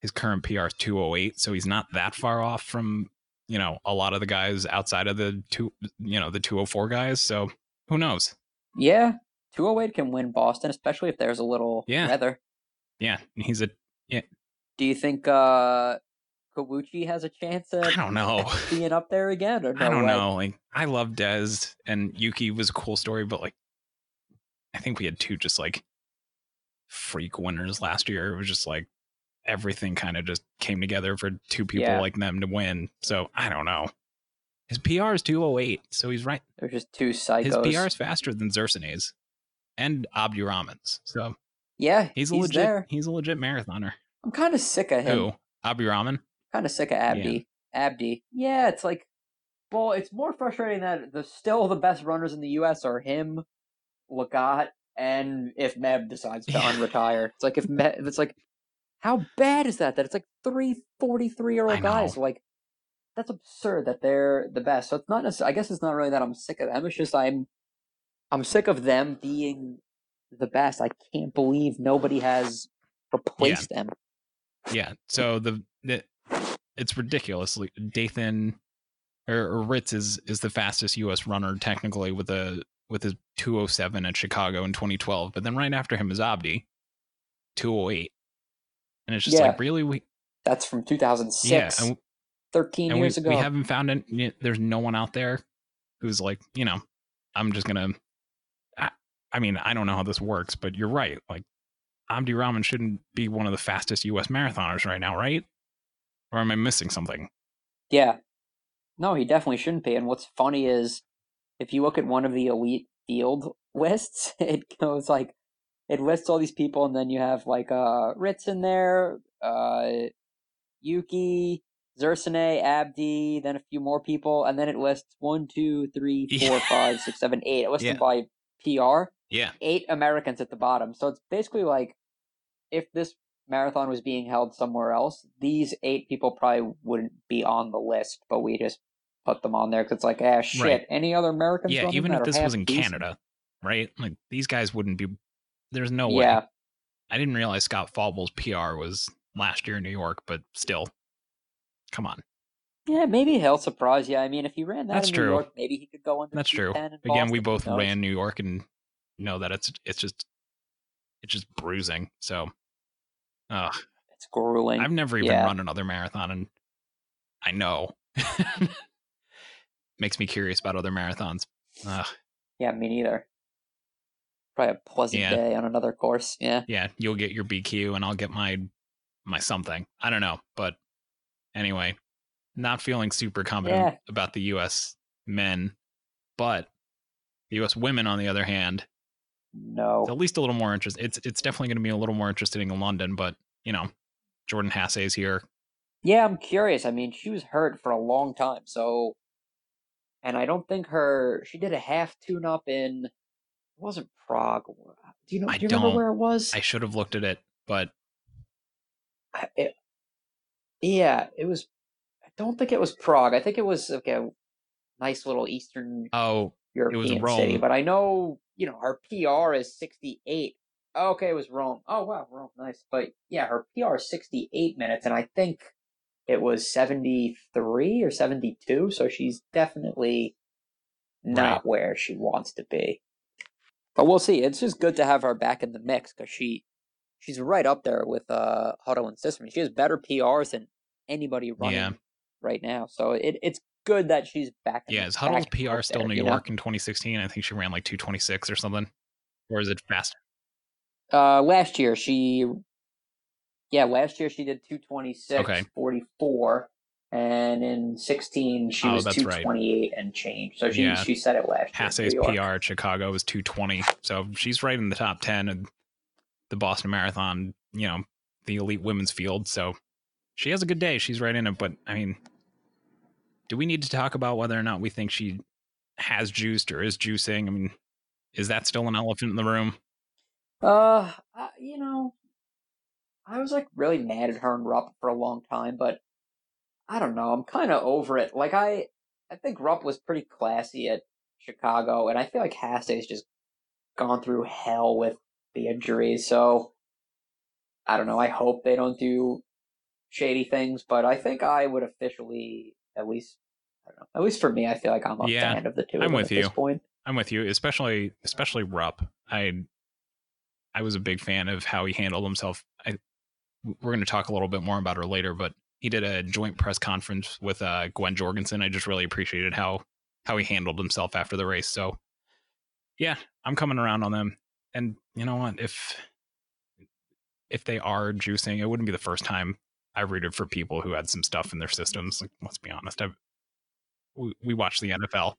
his 0.00 0.10
current 0.10 0.42
PR 0.42 0.66
is 0.66 0.74
208, 0.74 1.38
so 1.38 1.52
he's 1.52 1.66
not 1.66 1.86
that 1.92 2.14
far 2.14 2.42
off 2.42 2.62
from 2.62 3.08
you 3.48 3.58
know 3.58 3.78
a 3.84 3.92
lot 3.92 4.14
of 4.14 4.20
the 4.20 4.26
guys 4.26 4.64
outside 4.66 5.06
of 5.06 5.16
the 5.16 5.42
two 5.50 5.72
you 5.98 6.18
know 6.18 6.30
the 6.30 6.40
204 6.40 6.88
guys 6.88 7.20
so 7.20 7.50
who 7.88 7.98
knows 7.98 8.34
Yeah, 8.76 9.14
two 9.54 9.66
oh 9.68 9.78
eight 9.80 9.94
can 9.94 10.10
win 10.10 10.30
Boston, 10.32 10.70
especially 10.70 11.08
if 11.10 11.18
there's 11.18 11.38
a 11.40 11.44
little 11.44 11.84
Yeah. 11.86 12.08
weather. 12.08 12.40
yeah 12.98 13.18
he's 13.34 13.60
a 13.60 13.68
yeah. 14.08 14.22
Do 14.78 14.84
you 14.86 14.94
think 14.94 15.28
uh 15.28 15.98
Kawauchi 16.56 17.06
has 17.06 17.24
a 17.24 17.28
chance 17.28 17.72
i 17.74 17.90
don't 17.94 18.14
know 18.14 18.44
being 18.70 18.92
up 18.92 19.08
there 19.10 19.30
again? 19.30 19.66
Or 19.66 19.72
no 19.74 19.86
i 19.86 19.88
don't 19.88 20.02
way? 20.02 20.06
know 20.06 20.34
like 20.34 20.58
i 20.72 20.84
love 20.86 21.14
Des 21.16 21.48
and 21.86 22.12
yuki 22.18 22.50
was 22.50 22.70
a 22.70 22.72
cool 22.72 22.96
story 22.96 23.24
but 23.24 23.40
like 23.40 23.54
i 24.74 24.78
think 24.78 24.98
we 24.98 25.04
had 25.04 25.18
two 25.18 25.36
just 25.36 25.58
like 25.58 25.82
freak 26.88 27.38
winners 27.38 27.80
last 27.80 28.08
year 28.08 28.32
it 28.32 28.36
was 28.36 28.46
just 28.46 28.66
like 28.66 28.86
everything 29.46 29.94
kind 29.94 30.16
of 30.16 30.24
just 30.24 30.42
came 30.60 30.80
together 30.80 31.16
for 31.16 31.30
two 31.48 31.64
people 31.64 31.86
Yeah. 31.88 32.00
like 32.00 32.16
them 32.16 32.40
to 32.40 32.46
win 32.46 32.90
so 33.02 33.30
i 33.34 33.48
don't 33.48 33.64
know 33.64 33.86
his 34.68 34.78
pr 34.78 35.12
is 35.14 35.22
208 35.22 35.80
so 35.90 36.10
he's 36.10 36.24
right 36.24 36.42
They're 36.58 36.68
just 36.68 36.92
two 36.92 37.10
psychos. 37.10 37.44
his 37.44 37.56
pr 37.76 37.86
is 37.86 37.94
faster 37.94 38.32
than 38.34 38.50
Zersenay's 38.50 39.14
and 39.78 40.06
Abdirahman's. 40.14 41.00
So 41.04 41.34
yeah, 41.78 42.10
he's 42.14 42.30
a 42.30 42.34
he's 42.34 42.42
legit 42.42 42.54
there. 42.62 42.86
he's 42.90 43.06
a 43.06 43.10
legit 43.10 43.38
marathoner. 43.38 43.92
I'm 44.22 44.30
kind 44.30 44.54
of 44.54 44.60
sick 44.60 44.92
of 44.92 45.02
him. 45.02 45.16
Who? 45.18 45.32
Abdirahman? 45.64 46.20
Kind 46.52 46.66
of 46.66 46.72
sick 46.72 46.90
of 46.90 46.98
Abdi. 46.98 47.46
Abdi. 47.72 48.22
Yeah, 48.30 48.68
it's 48.68 48.84
like, 48.84 49.06
well, 49.72 49.92
it's 49.92 50.12
more 50.12 50.34
frustrating 50.34 50.80
that 50.82 51.10
the 51.12 51.24
still 51.24 51.68
the 51.68 51.76
best 51.76 52.04
runners 52.04 52.34
in 52.34 52.40
the 52.42 52.50
U.S. 52.50 52.84
are 52.84 53.00
him, 53.00 53.44
Lagat, 54.12 54.68
and 54.96 55.52
if 55.56 55.74
Meb 55.76 56.08
decides 56.08 56.46
to 56.46 56.52
Yeah. 56.58 56.72
unretire. 56.72 57.30
It's 57.34 57.42
like 57.42 57.58
if 57.58 57.66
Meb, 57.66 58.06
it's 58.06 58.18
like, 58.18 58.36
how 59.00 59.24
bad 59.36 59.66
is 59.66 59.78
that? 59.78 59.96
That 59.96 60.04
it's 60.04 60.14
like 60.14 60.26
three 60.44 60.76
43 61.00 61.54
year 61.54 61.68
old 61.68 61.82
guys. 61.82 62.16
Like, 62.16 62.42
that's 63.16 63.30
absurd 63.30 63.86
that 63.86 64.00
they're 64.02 64.48
the 64.52 64.60
best. 64.60 64.90
So 64.90 64.96
it's 64.96 65.08
not 65.08 65.24
necessarily. 65.24 65.52
I 65.52 65.54
guess 65.54 65.70
it's 65.70 65.82
not 65.82 65.94
really 65.94 66.10
that 66.10 66.22
I'm 66.22 66.34
sick 66.34 66.60
of 66.60 66.68
them. 66.72 66.86
It's 66.86 66.96
just 66.96 67.14
I'm, 67.14 67.46
I'm 68.30 68.44
sick 68.44 68.68
of 68.68 68.84
them 68.84 69.18
being 69.20 69.78
the 70.38 70.46
best. 70.46 70.80
I 70.80 70.88
can't 71.12 71.34
believe 71.34 71.78
nobody 71.78 72.20
has 72.20 72.68
replaced 73.12 73.70
them. 73.70 73.88
Yeah. 74.72 74.92
So 75.08 75.38
the, 75.38 75.62
the 75.82 76.04
it's 76.76 76.96
ridiculously 76.96 77.70
Dathan 77.90 78.54
or, 79.28 79.36
or 79.36 79.62
Ritz 79.62 79.92
is 79.92 80.18
is 80.26 80.40
the 80.40 80.48
fastest 80.50 80.96
US 80.96 81.26
runner 81.26 81.56
technically 81.58 82.12
with 82.12 82.30
a 82.30 82.62
with 82.92 83.02
his 83.02 83.14
207 83.38 84.06
at 84.06 84.16
Chicago 84.16 84.64
in 84.64 84.72
2012. 84.72 85.32
But 85.32 85.42
then 85.42 85.56
right 85.56 85.72
after 85.72 85.96
him 85.96 86.10
is 86.10 86.20
Abdi, 86.20 86.66
208. 87.56 88.12
And 89.06 89.16
it's 89.16 89.24
just 89.24 89.38
Yeah. 89.38 89.48
like 89.48 89.58
really 89.58 89.82
we 89.82 90.02
That's 90.44 90.64
from 90.64 90.84
2006. 90.84 91.50
yeah, 91.50 91.70
and 91.84 91.96
13 92.52 92.92
and 92.92 93.00
years 93.00 93.16
we, 93.16 93.22
ago. 93.22 93.30
we 93.30 93.36
haven't 93.36 93.64
found 93.64 93.90
it. 93.90 94.36
There's 94.40 94.58
no 94.60 94.78
one 94.78 94.94
out 94.94 95.12
there 95.12 95.40
who's 96.00 96.20
like, 96.20 96.40
you 96.54 96.64
know, 96.64 96.80
I'm 97.34 97.52
just 97.52 97.66
gonna. 97.66 97.88
I, 98.78 98.90
I 99.32 99.38
mean, 99.38 99.56
I 99.56 99.74
don't 99.74 99.86
know 99.86 99.96
how 99.96 100.02
this 100.02 100.20
works, 100.20 100.54
but 100.54 100.74
you're 100.74 100.88
right. 100.88 101.18
Like, 101.30 101.42
Abdirahman 102.10 102.62
shouldn't 102.62 103.00
be 103.14 103.28
one 103.28 103.46
of 103.46 103.52
the 103.52 103.58
fastest 103.58 104.04
U.S. 104.04 104.26
marathoners 104.26 104.84
right 104.84 105.00
now, 105.00 105.16
right? 105.16 105.44
Or 106.30 106.38
am 106.40 106.50
I 106.50 106.56
missing 106.56 106.90
something? 106.90 107.28
Yeah. 107.90 108.16
No, 108.98 109.14
he 109.14 109.24
definitely 109.24 109.56
shouldn't 109.56 109.84
be. 109.84 109.94
And 109.94 110.06
what's 110.06 110.28
funny 110.36 110.66
is 110.66 111.02
if 111.62 111.72
you 111.72 111.82
look 111.82 111.96
at 111.98 112.06
one 112.06 112.24
of 112.24 112.32
the 112.32 112.46
elite 112.46 112.88
field 113.06 113.56
lists, 113.74 114.34
it 114.38 114.64
goes 114.78 115.08
like 115.08 115.34
it 115.88 116.00
lists 116.00 116.28
all 116.28 116.38
these 116.38 116.52
people 116.52 116.84
and 116.84 116.94
then 116.94 117.10
you 117.10 117.18
have 117.20 117.46
like 117.46 117.70
uh 117.70 118.12
Ritz 118.16 118.48
in 118.48 118.60
there, 118.60 119.18
uh 119.40 119.90
Yuki, 120.80 121.62
Zersenay, 122.00 122.62
Abdi, 122.62 123.40
then 123.40 123.56
a 123.56 123.62
few 123.70 123.80
more 123.80 124.00
people, 124.00 124.44
and 124.44 124.58
then 124.58 124.68
it 124.68 124.76
lists 124.76 125.14
one, 125.20 125.46
two, 125.46 125.88
three, 125.88 126.26
four, 126.40 126.48
Yeah. 126.56 126.58
five, 126.68 127.00
six, 127.00 127.20
seven, 127.20 127.40
eight. 127.46 127.64
It 127.64 127.70
lists 127.70 127.84
Yeah. 127.84 127.92
them 127.92 128.00
by 128.00 128.22
PR. 128.64 129.10
Yeah, 129.30 129.52
Eight 129.62 129.86
Americans 129.88 130.40
at 130.40 130.50
the 130.50 130.56
bottom. 130.56 130.92
So 130.94 131.08
it's 131.08 131.20
basically 131.30 131.64
like 131.64 131.96
if 132.70 132.90
this 132.92 133.14
marathon 133.48 133.88
was 133.88 134.00
being 134.02 134.26
held 134.26 134.54
somewhere 134.54 134.92
else, 134.92 135.26
these 135.40 135.74
eight 135.82 136.08
people 136.08 136.32
probably 136.32 136.74
wouldn't 136.82 137.12
be 137.28 137.42
on 137.44 137.70
the 137.70 137.78
list, 137.78 138.24
but 138.28 138.40
we 138.40 138.58
just 138.58 138.78
put 139.24 139.42
them 139.42 139.54
on 139.54 139.70
there 139.70 139.82
because 139.82 139.96
it's 139.96 140.04
like, 140.04 140.20
ah, 140.22 140.40
shit. 140.40 140.62
Right. 140.62 140.86
Any 140.90 141.14
other 141.14 141.28
Americans? 141.28 141.72
Yeah, 141.72 141.90
even 141.92 142.12
if 142.12 142.24
this 142.24 142.38
was 142.38 142.54
in 142.54 142.64
decent? 142.64 142.86
Canada, 142.92 143.18
right? 143.62 143.90
Like 143.98 144.14
these 144.30 144.46
guys 144.46 144.72
wouldn't 144.74 144.98
be. 144.98 145.06
There's 145.70 145.90
no 145.90 146.08
way. 146.08 146.24
Yeah, 146.24 146.42
I 147.10 147.18
didn't 147.18 147.34
realize 147.34 147.64
Scott 147.64 147.90
Fauble's 147.94 148.30
PR 148.30 148.74
was 148.76 149.08
last 149.36 149.66
year 149.66 149.76
in 149.78 149.82
New 149.82 149.90
York, 149.90 150.22
but 150.26 150.42
still, 150.54 150.88
come 151.90 152.06
on. 152.06 152.22
yeah, 152.86 153.06
maybe 153.06 153.38
he'll 153.38 153.58
surprise 153.58 154.08
you. 154.08 154.16
I 154.16 154.28
mean, 154.28 154.44
if 154.44 154.54
he 154.54 154.64
ran 154.64 154.86
that 154.88 154.94
That's 154.94 155.08
in 155.08 155.14
true. 155.14 155.26
New 155.26 155.32
York, 155.32 155.52
maybe 155.56 155.76
he 155.76 155.86
could 155.86 156.02
go 156.02 156.22
into 156.22 156.36
That's 156.36 156.50
true. 156.50 156.72
Again, 157.04 157.30
we 157.30 157.38
Boston, 157.38 157.42
both 157.42 157.78
ran 157.78 158.00
New 158.00 158.10
York 158.10 158.38
and 158.40 158.64
know 159.18 159.38
that 159.38 159.52
it's 159.52 159.72
it's 159.86 159.98
just 159.98 160.26
it's 161.22 161.32
just 161.32 161.46
bruising. 161.54 162.10
So, 162.20 162.50
uh, 163.48 163.70
It's 164.16 164.26
grueling. 164.32 164.80
I've 164.80 164.90
never 164.90 165.16
even 165.16 165.30
Yeah. 165.30 165.44
run 165.44 165.60
another 165.60 165.84
marathon, 165.84 166.30
and 166.32 166.46
I 167.44 167.52
know 167.52 167.92
makes 170.02 170.18
me 170.18 170.26
curious 170.26 170.60
about 170.60 170.76
other 170.76 170.90
marathons. 170.90 171.46
Uh, 171.86 172.04
Yeah, 172.58 172.72
me 172.72 172.88
neither. 172.88 173.26
Probably 174.54 174.74
a 174.74 174.88
pleasant 174.90 175.22
Yeah. 175.22 175.34
day 175.34 175.54
on 175.54 175.64
another 175.64 175.92
course. 175.92 176.36
Yeah. 176.38 176.64
yeah, 176.68 176.88
you'll 176.98 177.14
get 177.14 177.32
your 177.32 177.44
BQ, 177.44 177.94
and 177.96 178.04
I'll 178.04 178.14
get 178.14 178.30
my 178.30 178.58
my 179.24 179.38
something. 179.38 179.86
I 180.00 180.10
don't 180.10 180.20
know, 180.20 180.40
but 180.56 180.74
anyway, 181.54 181.96
not 182.56 182.82
feeling 182.82 183.10
super 183.12 183.44
confident 183.44 183.94
Yeah. 183.94 183.96
about 184.08 184.32
the 184.34 184.42
U.S. 184.54 184.96
men, 185.26 185.74
but 186.36 186.68
the 187.50 187.56
U.S. 187.56 187.76
women, 187.76 188.06
on 188.08 188.18
the 188.18 188.26
other 188.28 188.44
hand, 188.44 188.84
No. 189.54 190.04
at 190.08 190.18
least 190.18 190.36
a 190.36 190.40
little 190.40 190.56
more 190.56 190.74
interested. 190.74 191.04
It's 191.04 191.18
it's 191.24 191.40
definitely 191.40 191.68
going 191.68 191.76
to 191.76 191.82
be 191.82 191.88
a 191.90 191.96
little 191.96 192.14
more 192.16 192.28
interesting 192.28 192.68
in 192.70 192.80
London, 192.80 193.14
but 193.14 193.36
you 193.64 193.72
know, 193.72 193.88
Jordan 194.48 194.72
Hasay's 194.72 195.14
here. 195.14 195.44
Yeah, 196.02 196.24
I'm 196.24 196.36
curious. 196.36 196.84
I 196.84 196.90
mean, 196.90 197.12
she 197.12 197.30
was 197.30 197.44
hurt 197.44 197.80
for 197.80 197.92
a 197.92 197.98
long 197.98 198.34
time, 198.34 198.62
so 198.64 199.14
and 200.22 200.36
I 200.36 200.46
don't 200.46 200.66
think 200.66 200.88
her 200.88 201.42
she 201.46 201.58
did 201.58 201.72
a 201.72 201.78
half 201.78 202.16
tune 202.20 202.44
up 202.44 202.64
in 202.68 203.06
it 203.06 203.12
wasn't 203.78 204.08
Prague. 204.26 204.64
Uh, 204.68 205.10
do 205.28 205.36
you 205.36 205.40
know 205.40 205.48
I 205.48 205.58
do 205.58 205.64
you 205.64 205.68
remember 205.68 205.96
where 205.96 206.08
it 206.08 206.16
was? 206.16 206.52
I 206.54 206.60
should 206.60 206.82
have 206.82 206.94
looked 206.94 207.14
at 207.14 207.24
it, 207.24 207.38
but 207.66 207.90
I- 209.34 209.48
it- 209.56 209.74
yeah, 210.80 211.28
it 211.36 211.46
was 211.46 211.68
I 212.24 212.28
don't 212.36 212.58
think 212.58 212.72
it 212.72 212.80
was 212.80 212.92
Prague. 212.92 213.34
I 213.34 213.40
think 213.40 213.58
it 213.58 213.66
was 213.66 213.90
like 213.90 214.08
a 214.08 214.30
nice 215.00 215.26
little 215.26 215.48
Eastern 215.48 216.08
oh, 216.12 216.52
European 216.74 217.20
Rome. 217.20 217.36
city, 217.36 217.56
but 217.58 217.72
I 217.72 217.82
know, 217.82 218.40
you 218.56 218.66
know, 218.66 218.78
her 218.80 219.00
PR 219.08 219.54
is 219.54 219.76
68. 219.78 220.56
Okay, 220.94 221.30
it 221.30 221.34
was 221.34 221.50
Rome. 221.50 221.80
Oh, 221.88 222.04
wow, 222.04 222.26
Rome, 222.30 222.50
nice. 222.58 222.84
But 222.90 223.12
yeah, 223.28 223.46
her 223.46 223.66
PR 223.76 223.96
is 223.96 224.08
68 224.08 224.78
minutes, 224.78 225.06
and 225.06 225.14
I 225.14 225.28
think 225.34 225.60
it 226.26 226.40
was 226.40 226.70
73 226.72 228.02
or 228.02 228.10
72, 228.10 228.90
so 228.90 229.08
she's 229.08 229.42
definitely 229.52 230.36
not 231.24 231.52
Right. 231.58 231.66
where 231.66 231.96
she 231.96 232.16
wants 232.16 232.52
to 232.54 232.64
be. 232.70 233.00
But 233.94 234.06
we'll 234.06 234.18
see. 234.18 234.42
It's 234.42 234.60
just 234.60 234.80
good 234.80 234.96
to 234.96 235.04
have 235.04 235.22
her 235.22 235.34
back 235.34 235.62
in 235.62 235.72
the 235.72 235.78
mix 235.78 236.12
because 236.12 236.30
she 236.30 236.64
she's 237.18 237.38
right 237.40 237.66
up 237.66 237.84
there 237.84 238.02
with 238.06 238.28
uh 238.30 238.72
Huddle 238.84 239.06
and 239.08 239.18
Sisson. 239.18 239.48
She 239.50 239.60
has 239.60 239.68
better 239.68 239.98
PRs 239.98 240.50
than 240.50 240.66
anybody 241.08 241.52
running 241.52 241.76
Yeah. 241.76 241.90
right 242.40 242.62
now. 242.62 242.86
So 242.86 243.12
it, 243.12 243.36
it's 243.42 243.60
good 243.84 244.08
that 244.08 244.26
she's 244.26 244.50
back. 244.64 244.84
yeah, 244.88 245.06
is 245.06 245.14
Huddle's 245.16 245.46
PR 245.46 245.82
still 245.82 246.00
there, 246.00 246.08
New 246.08 246.14
you 246.14 246.22
know? 246.22 246.30
York 246.30 246.48
in 246.48 246.56
2016? 246.56 247.18
I 247.18 247.28
think 247.28 247.44
she 247.44 247.54
ran 247.54 247.70
like 247.70 247.84
226 247.84 248.48
or 248.50 248.56
something, 248.56 248.88
or 249.50 249.60
is 249.60 249.68
it 249.68 249.80
faster? 249.88 250.18
Uh, 251.12 251.42
last 251.42 251.78
year 251.78 251.94
she, 251.94 252.46
yeah, 253.72 253.84
last 253.84 254.20
year 254.20 254.30
she 254.30 254.44
did 254.44 254.62
two 254.68 254.78
twenty 254.78 255.14
six 255.14 255.40
Okay. 255.40 255.64
forty 255.74 256.04
four, 256.20 256.70
and 257.12 257.64
in 257.64 257.98
sixteen 257.98 258.70
she 258.70 258.88
Oh, 258.88 258.94
was 258.94 259.04
228 259.06 259.92
right. 259.92 259.98
and 259.98 260.14
change. 260.14 260.58
So 260.58 260.70
she 260.70 260.84
Yeah. 260.84 260.94
she 260.94 261.16
said 261.16 261.36
it 261.36 261.48
last 261.48 261.74
year. 261.80 261.92
New 262.00 262.10
York. 262.12 262.36
PR 262.36 262.62
Chicago 262.62 263.12
was 263.12 263.24
220, 263.24 263.84
so 264.02 264.28
she's 264.34 264.62
right 264.62 264.78
in 264.78 264.90
the 264.90 264.96
top 264.96 265.20
10 265.22 265.48
of 265.48 265.70
the 266.50 266.56
Boston 266.56 266.90
Marathon. 266.92 267.54
You 267.74 267.88
know, 267.88 268.04
the 268.46 268.56
elite 268.56 268.82
women's 268.82 269.10
field. 269.12 269.48
So 269.48 269.76
she 270.36 270.50
has 270.50 270.62
a 270.62 270.66
good 270.66 270.78
day. 270.80 270.98
She's 270.98 271.20
right 271.20 271.34
in 271.36 271.46
it. 271.46 271.58
But 271.58 271.74
I 271.86 271.94
mean, 271.94 272.16
do 273.48 273.56
we 273.56 273.66
need 273.66 273.82
to 273.84 273.90
talk 273.90 274.14
about 274.14 274.38
whether 274.38 274.58
or 274.58 274.62
not 274.62 274.80
we 274.80 274.90
think 274.90 275.10
she 275.10 275.40
has 275.98 276.30
juiced 276.30 276.72
or 276.72 276.82
is 276.82 276.98
juicing? 276.98 277.46
I 277.48 277.50
mean, 277.50 277.70
is 278.34 278.48
that 278.48 278.66
still 278.66 278.88
an 278.88 278.96
elephant 278.96 279.30
in 279.30 279.36
the 279.36 279.44
room? 279.44 279.74
Uh, 280.62 281.12
you 281.58 281.78
know, 281.78 282.14
I 283.26 283.38
was 283.38 283.52
like 283.52 283.68
really 283.76 283.98
mad 283.98 284.30
at 284.30 284.36
her 284.38 284.54
and 284.54 284.66
Rupp 284.66 284.94
for 285.00 285.08
a 285.08 285.14
long 285.14 285.42
time, 285.50 285.76
but 285.76 286.00
I 286.88 286.98
don't 286.98 287.14
know. 287.14 287.32
I'm 287.32 287.44
kind 287.44 287.70
of 287.70 287.82
over 287.82 288.18
it. 288.18 288.34
Like 288.34 288.54
I, 288.54 288.86
I 289.30 289.36
think 289.36 289.60
Rupp 289.60 289.84
was 289.84 289.98
pretty 289.98 290.26
classy 290.28 290.88
at 290.88 291.02
Chicago, 291.38 292.08
and 292.08 292.18
I 292.18 292.26
feel 292.26 292.40
like 292.40 292.54
Hasay's 292.54 293.06
just 293.06 293.24
gone 293.96 294.22
through 294.22 294.44
hell 294.44 294.96
with 294.96 295.16
the 295.54 295.68
injuries. 295.68 296.26
So 296.26 296.72
I 297.86 297.96
don't 297.96 298.06
know. 298.06 298.18
I 298.18 298.28
hope 298.28 298.64
they 298.64 298.76
don't 298.76 298.98
do 298.98 299.42
shady 300.10 300.44
things, 300.44 300.84
but 300.86 301.04
I 301.04 301.16
think 301.16 301.42
I 301.42 301.66
would 301.66 301.82
officially 301.82 302.74
at 302.96 303.08
least. 303.08 303.36
I 303.86 303.90
don't 303.90 304.00
know. 304.00 304.20
At 304.20 304.24
least 304.24 304.40
for 304.40 304.52
me, 304.52 304.66
I 304.66 304.78
feel 304.78 304.92
like 304.92 305.06
I'm 305.06 305.20
a 305.20 305.28
Yeah, 305.28 305.54
fan 305.54 305.66
of 305.66 305.74
the 305.74 305.84
two. 305.84 306.00
I'm 306.00 306.12
with 306.12 306.26
at 306.26 306.30
you. 306.32 306.42
This 306.42 306.48
point. 306.50 306.82
I'm 307.04 307.16
with 307.16 307.32
you, 307.32 307.48
especially 307.48 308.12
especially 308.24 308.62
Rupp. 308.62 309.04
I 309.28 309.64
I 310.74 310.82
was 310.82 310.94
a 310.94 311.00
big 311.00 311.20
fan 311.20 311.48
of 311.48 311.64
how 311.64 311.84
he 311.84 311.92
handled 311.92 312.24
himself. 312.24 312.64
I 312.86 312.98
we're 313.64 313.92
going 313.92 314.00
to 314.00 314.06
talk 314.06 314.28
a 314.28 314.32
little 314.32 314.48
bit 314.48 314.62
more 314.62 314.78
about 314.78 314.96
her 314.96 315.06
later, 315.06 315.34
but 315.34 315.52
he 315.80 315.88
did 315.88 316.04
a 316.04 316.22
joint 316.22 316.58
press 316.58 316.78
conference 316.78 317.38
with 317.40 317.60
uh, 317.62 317.88
Gwen 317.94 318.14
Jorgensen. 318.14 318.62
I 318.62 318.68
just 318.68 318.86
really 318.86 319.04
appreciated 319.04 319.54
how 319.54 319.82
how 320.24 320.36
he 320.36 320.44
handled 320.44 320.78
himself 320.78 321.16
after 321.16 321.36
the 321.36 321.46
race. 321.46 321.68
So 321.68 321.96
yeah, 322.98 323.16
I'm 323.44 323.56
coming 323.56 323.78
around 323.78 324.04
on 324.04 324.12
them. 324.12 324.36
And 324.74 324.96
you 325.14 325.24
know 325.24 325.36
what? 325.36 325.60
If 325.60 325.96
if 327.50 327.64
they 327.64 327.78
are 327.78 328.12
juicing, 328.12 328.58
it 328.58 328.66
wouldn't 328.66 328.86
be 328.86 328.92
the 328.92 328.98
first 328.98 329.24
time 329.24 329.58
I 329.94 330.02
rooted 330.02 330.34
for 330.34 330.46
people 330.46 330.80
who 330.80 330.92
had 330.92 331.10
some 331.10 331.22
stuff 331.22 331.52
in 331.52 331.58
their 331.58 331.68
systems. 331.68 332.20
Like, 332.20 332.30
let's 332.40 332.58
be 332.58 332.70
honest, 332.70 333.02
I've, 333.02 333.16
we 334.14 334.32
we 334.42 334.54
watch 334.54 334.80
the 334.80 334.90
NFL. 334.90 335.34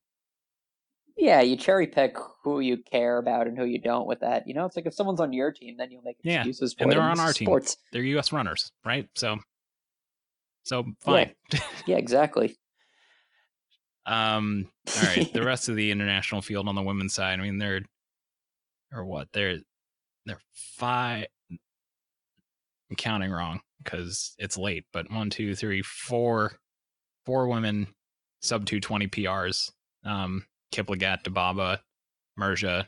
Yeah, 1.16 1.42
you 1.42 1.56
cherry 1.56 1.88
pick 1.88 2.18
who 2.44 2.60
you 2.60 2.78
care 2.78 3.18
about 3.20 3.48
and 3.48 3.58
who 3.58 3.66
you 3.66 3.80
don't 3.80 4.08
with 4.08 4.22
that. 4.22 4.48
You 4.48 4.54
know, 4.56 4.66
it's 4.66 4.76
like 4.76 4.86
if 4.88 4.94
someone's 4.96 5.20
on 5.20 5.32
your 5.32 5.52
team, 5.52 5.78
then 5.78 5.92
you'll 5.92 6.02
make 6.02 6.18
Yeah, 6.24 6.40
excuses 6.40 6.74
for 6.74 6.84
and 6.84 6.92
they're 6.92 7.02
on 7.02 7.20
our 7.20 7.30
is 7.30 7.36
team. 7.36 7.46
Sports. 7.48 7.78
they're 7.92 8.02
U.S. 8.04 8.32
runners, 8.32 8.72
right? 8.84 9.08
So, 9.16 9.38
so 10.64 10.86
fine. 11.02 11.32
Yeah, 11.86 11.98
exactly. 11.98 12.56
um, 14.06 14.70
all 14.98 15.04
right. 15.04 15.32
The 15.34 15.44
rest 15.44 15.70
of 15.70 15.76
the 15.76 15.92
international 15.92 16.42
field 16.42 16.68
on 16.68 16.76
the 16.76 16.82
women's 16.82 17.14
side, 17.14 17.40
I 17.40 17.44
mean, 17.44 17.58
they're 17.60 17.82
or 18.92 19.06
what? 19.06 19.28
They're 19.34 19.60
they're 20.26 20.40
five. 20.78 21.28
I'm 21.52 22.96
counting 22.96 23.32
wrong 23.32 23.62
because 23.84 24.36
it's 24.40 24.58
late, 24.58 24.86
but 24.94 25.12
one, 25.12 25.30
two, 25.30 25.56
three, 25.56 25.82
four, 25.82 26.54
four 27.26 27.48
women 27.48 27.88
sub 28.42 28.66
two 28.66 28.80
twenty 28.80 29.08
PRs. 29.08 29.72
Um, 30.06 30.46
Kiplagat, 30.74 31.24
Dibaba, 31.24 31.80
Mergia. 32.40 32.88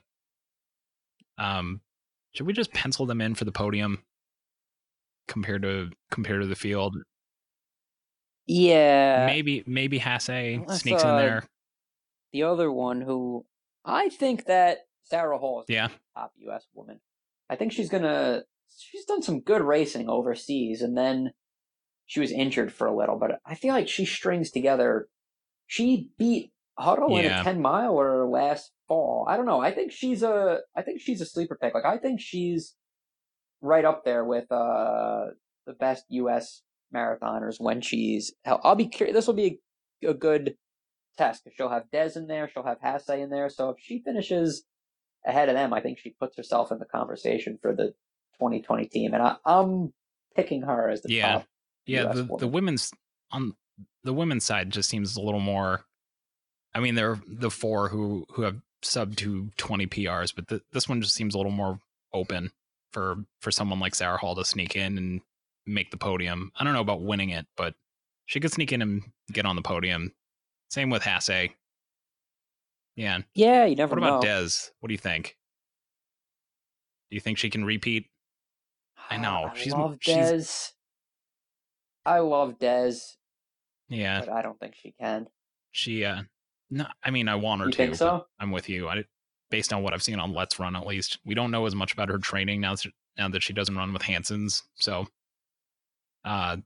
Um, 1.37 1.81
should 2.33 2.47
we 2.47 2.53
just 2.53 2.73
pencil 2.73 3.05
them 3.05 3.21
in 3.21 3.35
for 3.35 3.45
the 3.45 3.51
podium 3.51 4.03
compared 5.27 5.61
to 5.61 5.91
compared 6.11 6.41
to 6.41 6.47
the 6.47 6.55
field? 6.55 6.97
Yeah. 8.47 9.25
maybe 9.25 9.63
maybe 9.65 9.99
Hasay 9.99 10.61
unless, 10.61 10.81
sneaks 10.81 11.03
in 11.03 11.09
uh, 11.09 11.17
there. 11.17 11.43
The 12.33 12.43
other 12.43 12.71
one 12.71 13.01
who 13.01 13.45
I 13.83 14.09
think 14.09 14.45
that 14.45 14.79
Sarah 15.03 15.37
Hall 15.37 15.61
is 15.61 15.65
Yeah, 15.69 15.89
top 16.15 16.33
US 16.47 16.65
woman. 16.73 16.99
I 17.49 17.55
think 17.55 17.71
she's 17.71 17.89
gonna 17.89 18.43
she's 18.77 19.05
done 19.05 19.21
some 19.21 19.41
good 19.41 19.61
racing 19.61 20.09
overseas 20.09 20.81
and 20.81 20.97
then 20.97 21.31
she 22.07 22.19
was 22.19 22.31
injured 22.31 22.71
for 22.71 22.85
a 22.85 22.95
little, 22.95 23.17
but 23.17 23.39
I 23.45 23.55
feel 23.55 23.73
like 23.73 23.87
she 23.87 24.05
strings 24.05 24.51
together 24.51 25.07
she 25.67 26.09
beat 26.17 26.51
Huddle 26.77 27.15
in 27.17 27.25
Yeah. 27.25 27.41
a 27.41 27.43
ten 27.43 27.61
miler 27.61 28.27
last 28.27 28.71
fall. 28.87 29.25
I 29.29 29.37
don't 29.37 29.45
know. 29.45 29.61
I 29.61 29.71
think 29.71 29.91
she's 29.91 30.23
a 30.23 30.59
I 30.75 30.81
think 30.81 30.99
she's 31.01 31.21
a 31.21 31.25
sleeper 31.25 31.57
pick. 31.61 31.73
Like 31.73 31.85
I 31.85 31.97
think 31.97 32.19
she's 32.19 32.75
right 33.61 33.85
up 33.85 34.03
there 34.03 34.25
with 34.25 34.51
uh 34.51 35.27
the 35.65 35.73
best 35.73 36.05
US 36.09 36.61
marathoners 36.93 37.55
when 37.59 37.81
she's 37.81 38.33
hell. 38.43 38.59
I'll 38.63 38.75
be 38.75 38.87
curious 38.87 39.15
this 39.15 39.27
will 39.27 39.33
be 39.35 39.59
a, 40.03 40.09
a 40.09 40.13
good 40.13 40.55
test 41.17 41.43
because 41.43 41.55
she'll 41.55 41.69
have 41.69 41.89
Des 41.91 42.11
in 42.17 42.27
there, 42.27 42.49
she'll 42.49 42.63
have 42.65 42.79
Hasay 42.81 43.19
in 43.23 43.29
there. 43.29 43.49
So 43.49 43.69
if 43.69 43.77
she 43.79 44.01
finishes 44.03 44.65
ahead 45.25 45.49
of 45.49 45.55
them, 45.55 45.73
I 45.73 45.79
think 45.81 45.97
she 45.97 46.11
puts 46.19 46.35
herself 46.37 46.71
in 46.71 46.79
the 46.79 46.85
conversation 46.85 47.57
for 47.61 47.73
the 47.73 47.93
2020 48.39 48.85
team, 48.87 49.13
and 49.13 49.23
I, 49.23 49.37
I'm 49.45 49.93
picking 50.35 50.61
her 50.63 50.89
as 50.89 51.01
the 51.01 51.13
Yeah. 51.13 51.31
top. 51.31 51.45
yeah. 51.85 52.09
US 52.09 52.15
The 52.17 52.37
the 52.39 52.47
women's 52.47 52.91
on 53.31 53.53
the 54.03 54.13
women's 54.13 54.43
side 54.43 54.69
just 54.69 54.89
seems 54.89 55.15
a 55.15 55.21
little 55.21 55.39
more. 55.39 55.85
I 56.75 56.79
mean, 56.81 56.93
there 56.95 57.11
are 57.11 57.19
the 57.27 57.49
four 57.49 57.87
who 57.89 58.25
who 58.29 58.41
have 58.43 58.57
sub 58.83 59.15
to 59.17 59.49
twenty 59.57 59.87
PRs, 59.87 60.35
but 60.35 60.47
th- 60.49 60.61
this 60.73 60.87
one 60.87 61.01
just 61.01 61.15
seems 61.15 61.33
a 61.33 61.37
little 61.37 61.51
more 61.51 61.79
open 62.13 62.51
for 62.91 63.15
for 63.39 63.49
someone 63.49 63.79
like 63.79 63.95
Sarah 63.95 64.17
Hall 64.17 64.35
to 64.35 64.45
sneak 64.45 64.75
in 64.75 64.97
and 64.97 65.21
make 65.65 65.89
the 65.89 65.97
podium. 65.97 66.51
I 66.59 66.63
don't 66.63 66.73
know 66.73 66.81
about 66.81 67.01
winning 67.01 67.29
it, 67.31 67.47
but 67.57 67.73
she 68.25 68.39
could 68.39 68.51
sneak 68.51 68.71
in 68.73 68.81
and 68.81 69.03
get 69.31 69.45
on 69.45 69.55
the 69.55 69.61
podium. 69.61 70.11
Same 70.69 70.89
with 70.89 71.01
Hasay. 71.03 71.51
Yeah. 72.95 73.19
Yeah, 73.33 73.65
you 73.65 73.75
never 73.75 73.95
know. 73.95 74.01
What 74.01 74.07
about 74.07 74.23
know. 74.23 74.43
Des? 74.45 74.49
What 74.79 74.87
do 74.89 74.93
you 74.93 74.97
think? 74.99 75.37
Do 77.09 77.15
you 77.15 77.19
think 77.21 77.37
she 77.37 77.49
can 77.49 77.63
repeat? 77.65 78.07
I 79.09 79.17
know, 79.17 79.49
I 79.53 79.57
she's- 79.57 79.73
love 79.73 79.97
she's- 80.01 80.73
Des. 82.05 82.09
I 82.09 82.19
love 82.19 82.59
Des, 82.59 82.93
Yeah, 83.89 84.19
but 84.19 84.29
I 84.29 84.41
don't 84.43 84.59
think 84.59 84.75
she 84.75 84.93
can. 84.99 85.27
she. 85.71 86.05
uh 86.05 86.21
No, 86.69 86.85
I 87.03 87.11
mean, 87.11 87.27
I 87.27 87.35
want 87.35 87.61
her 87.61 87.67
You 87.67 87.71
to. 87.73 87.77
think 87.77 87.95
so? 87.95 88.25
I'm 88.39 88.51
with 88.51 88.67
you. 88.69 88.87
I, 88.89 89.03
based 89.51 89.71
on 89.71 89.83
what 89.83 89.93
I've 89.93 90.03
seen 90.03 90.19
on 90.19 90.33
Let's 90.33 90.59
Run, 90.59 90.75
at 90.75 90.85
least 90.87 91.19
we 91.25 91.35
don't 91.35 91.51
know 91.51 91.65
as 91.65 91.75
much 91.75 91.93
about 91.93 92.09
her 92.09 92.17
training 92.17 92.61
now. 92.61 92.75
that- 92.75 92.91
Now 93.17 93.29
that 93.29 93.43
she 93.43 93.53
doesn't 93.53 93.75
run 93.77 93.93
with 93.93 94.01
Hanson's, 94.01 94.63
so 94.75 95.07
uh, 96.25 96.57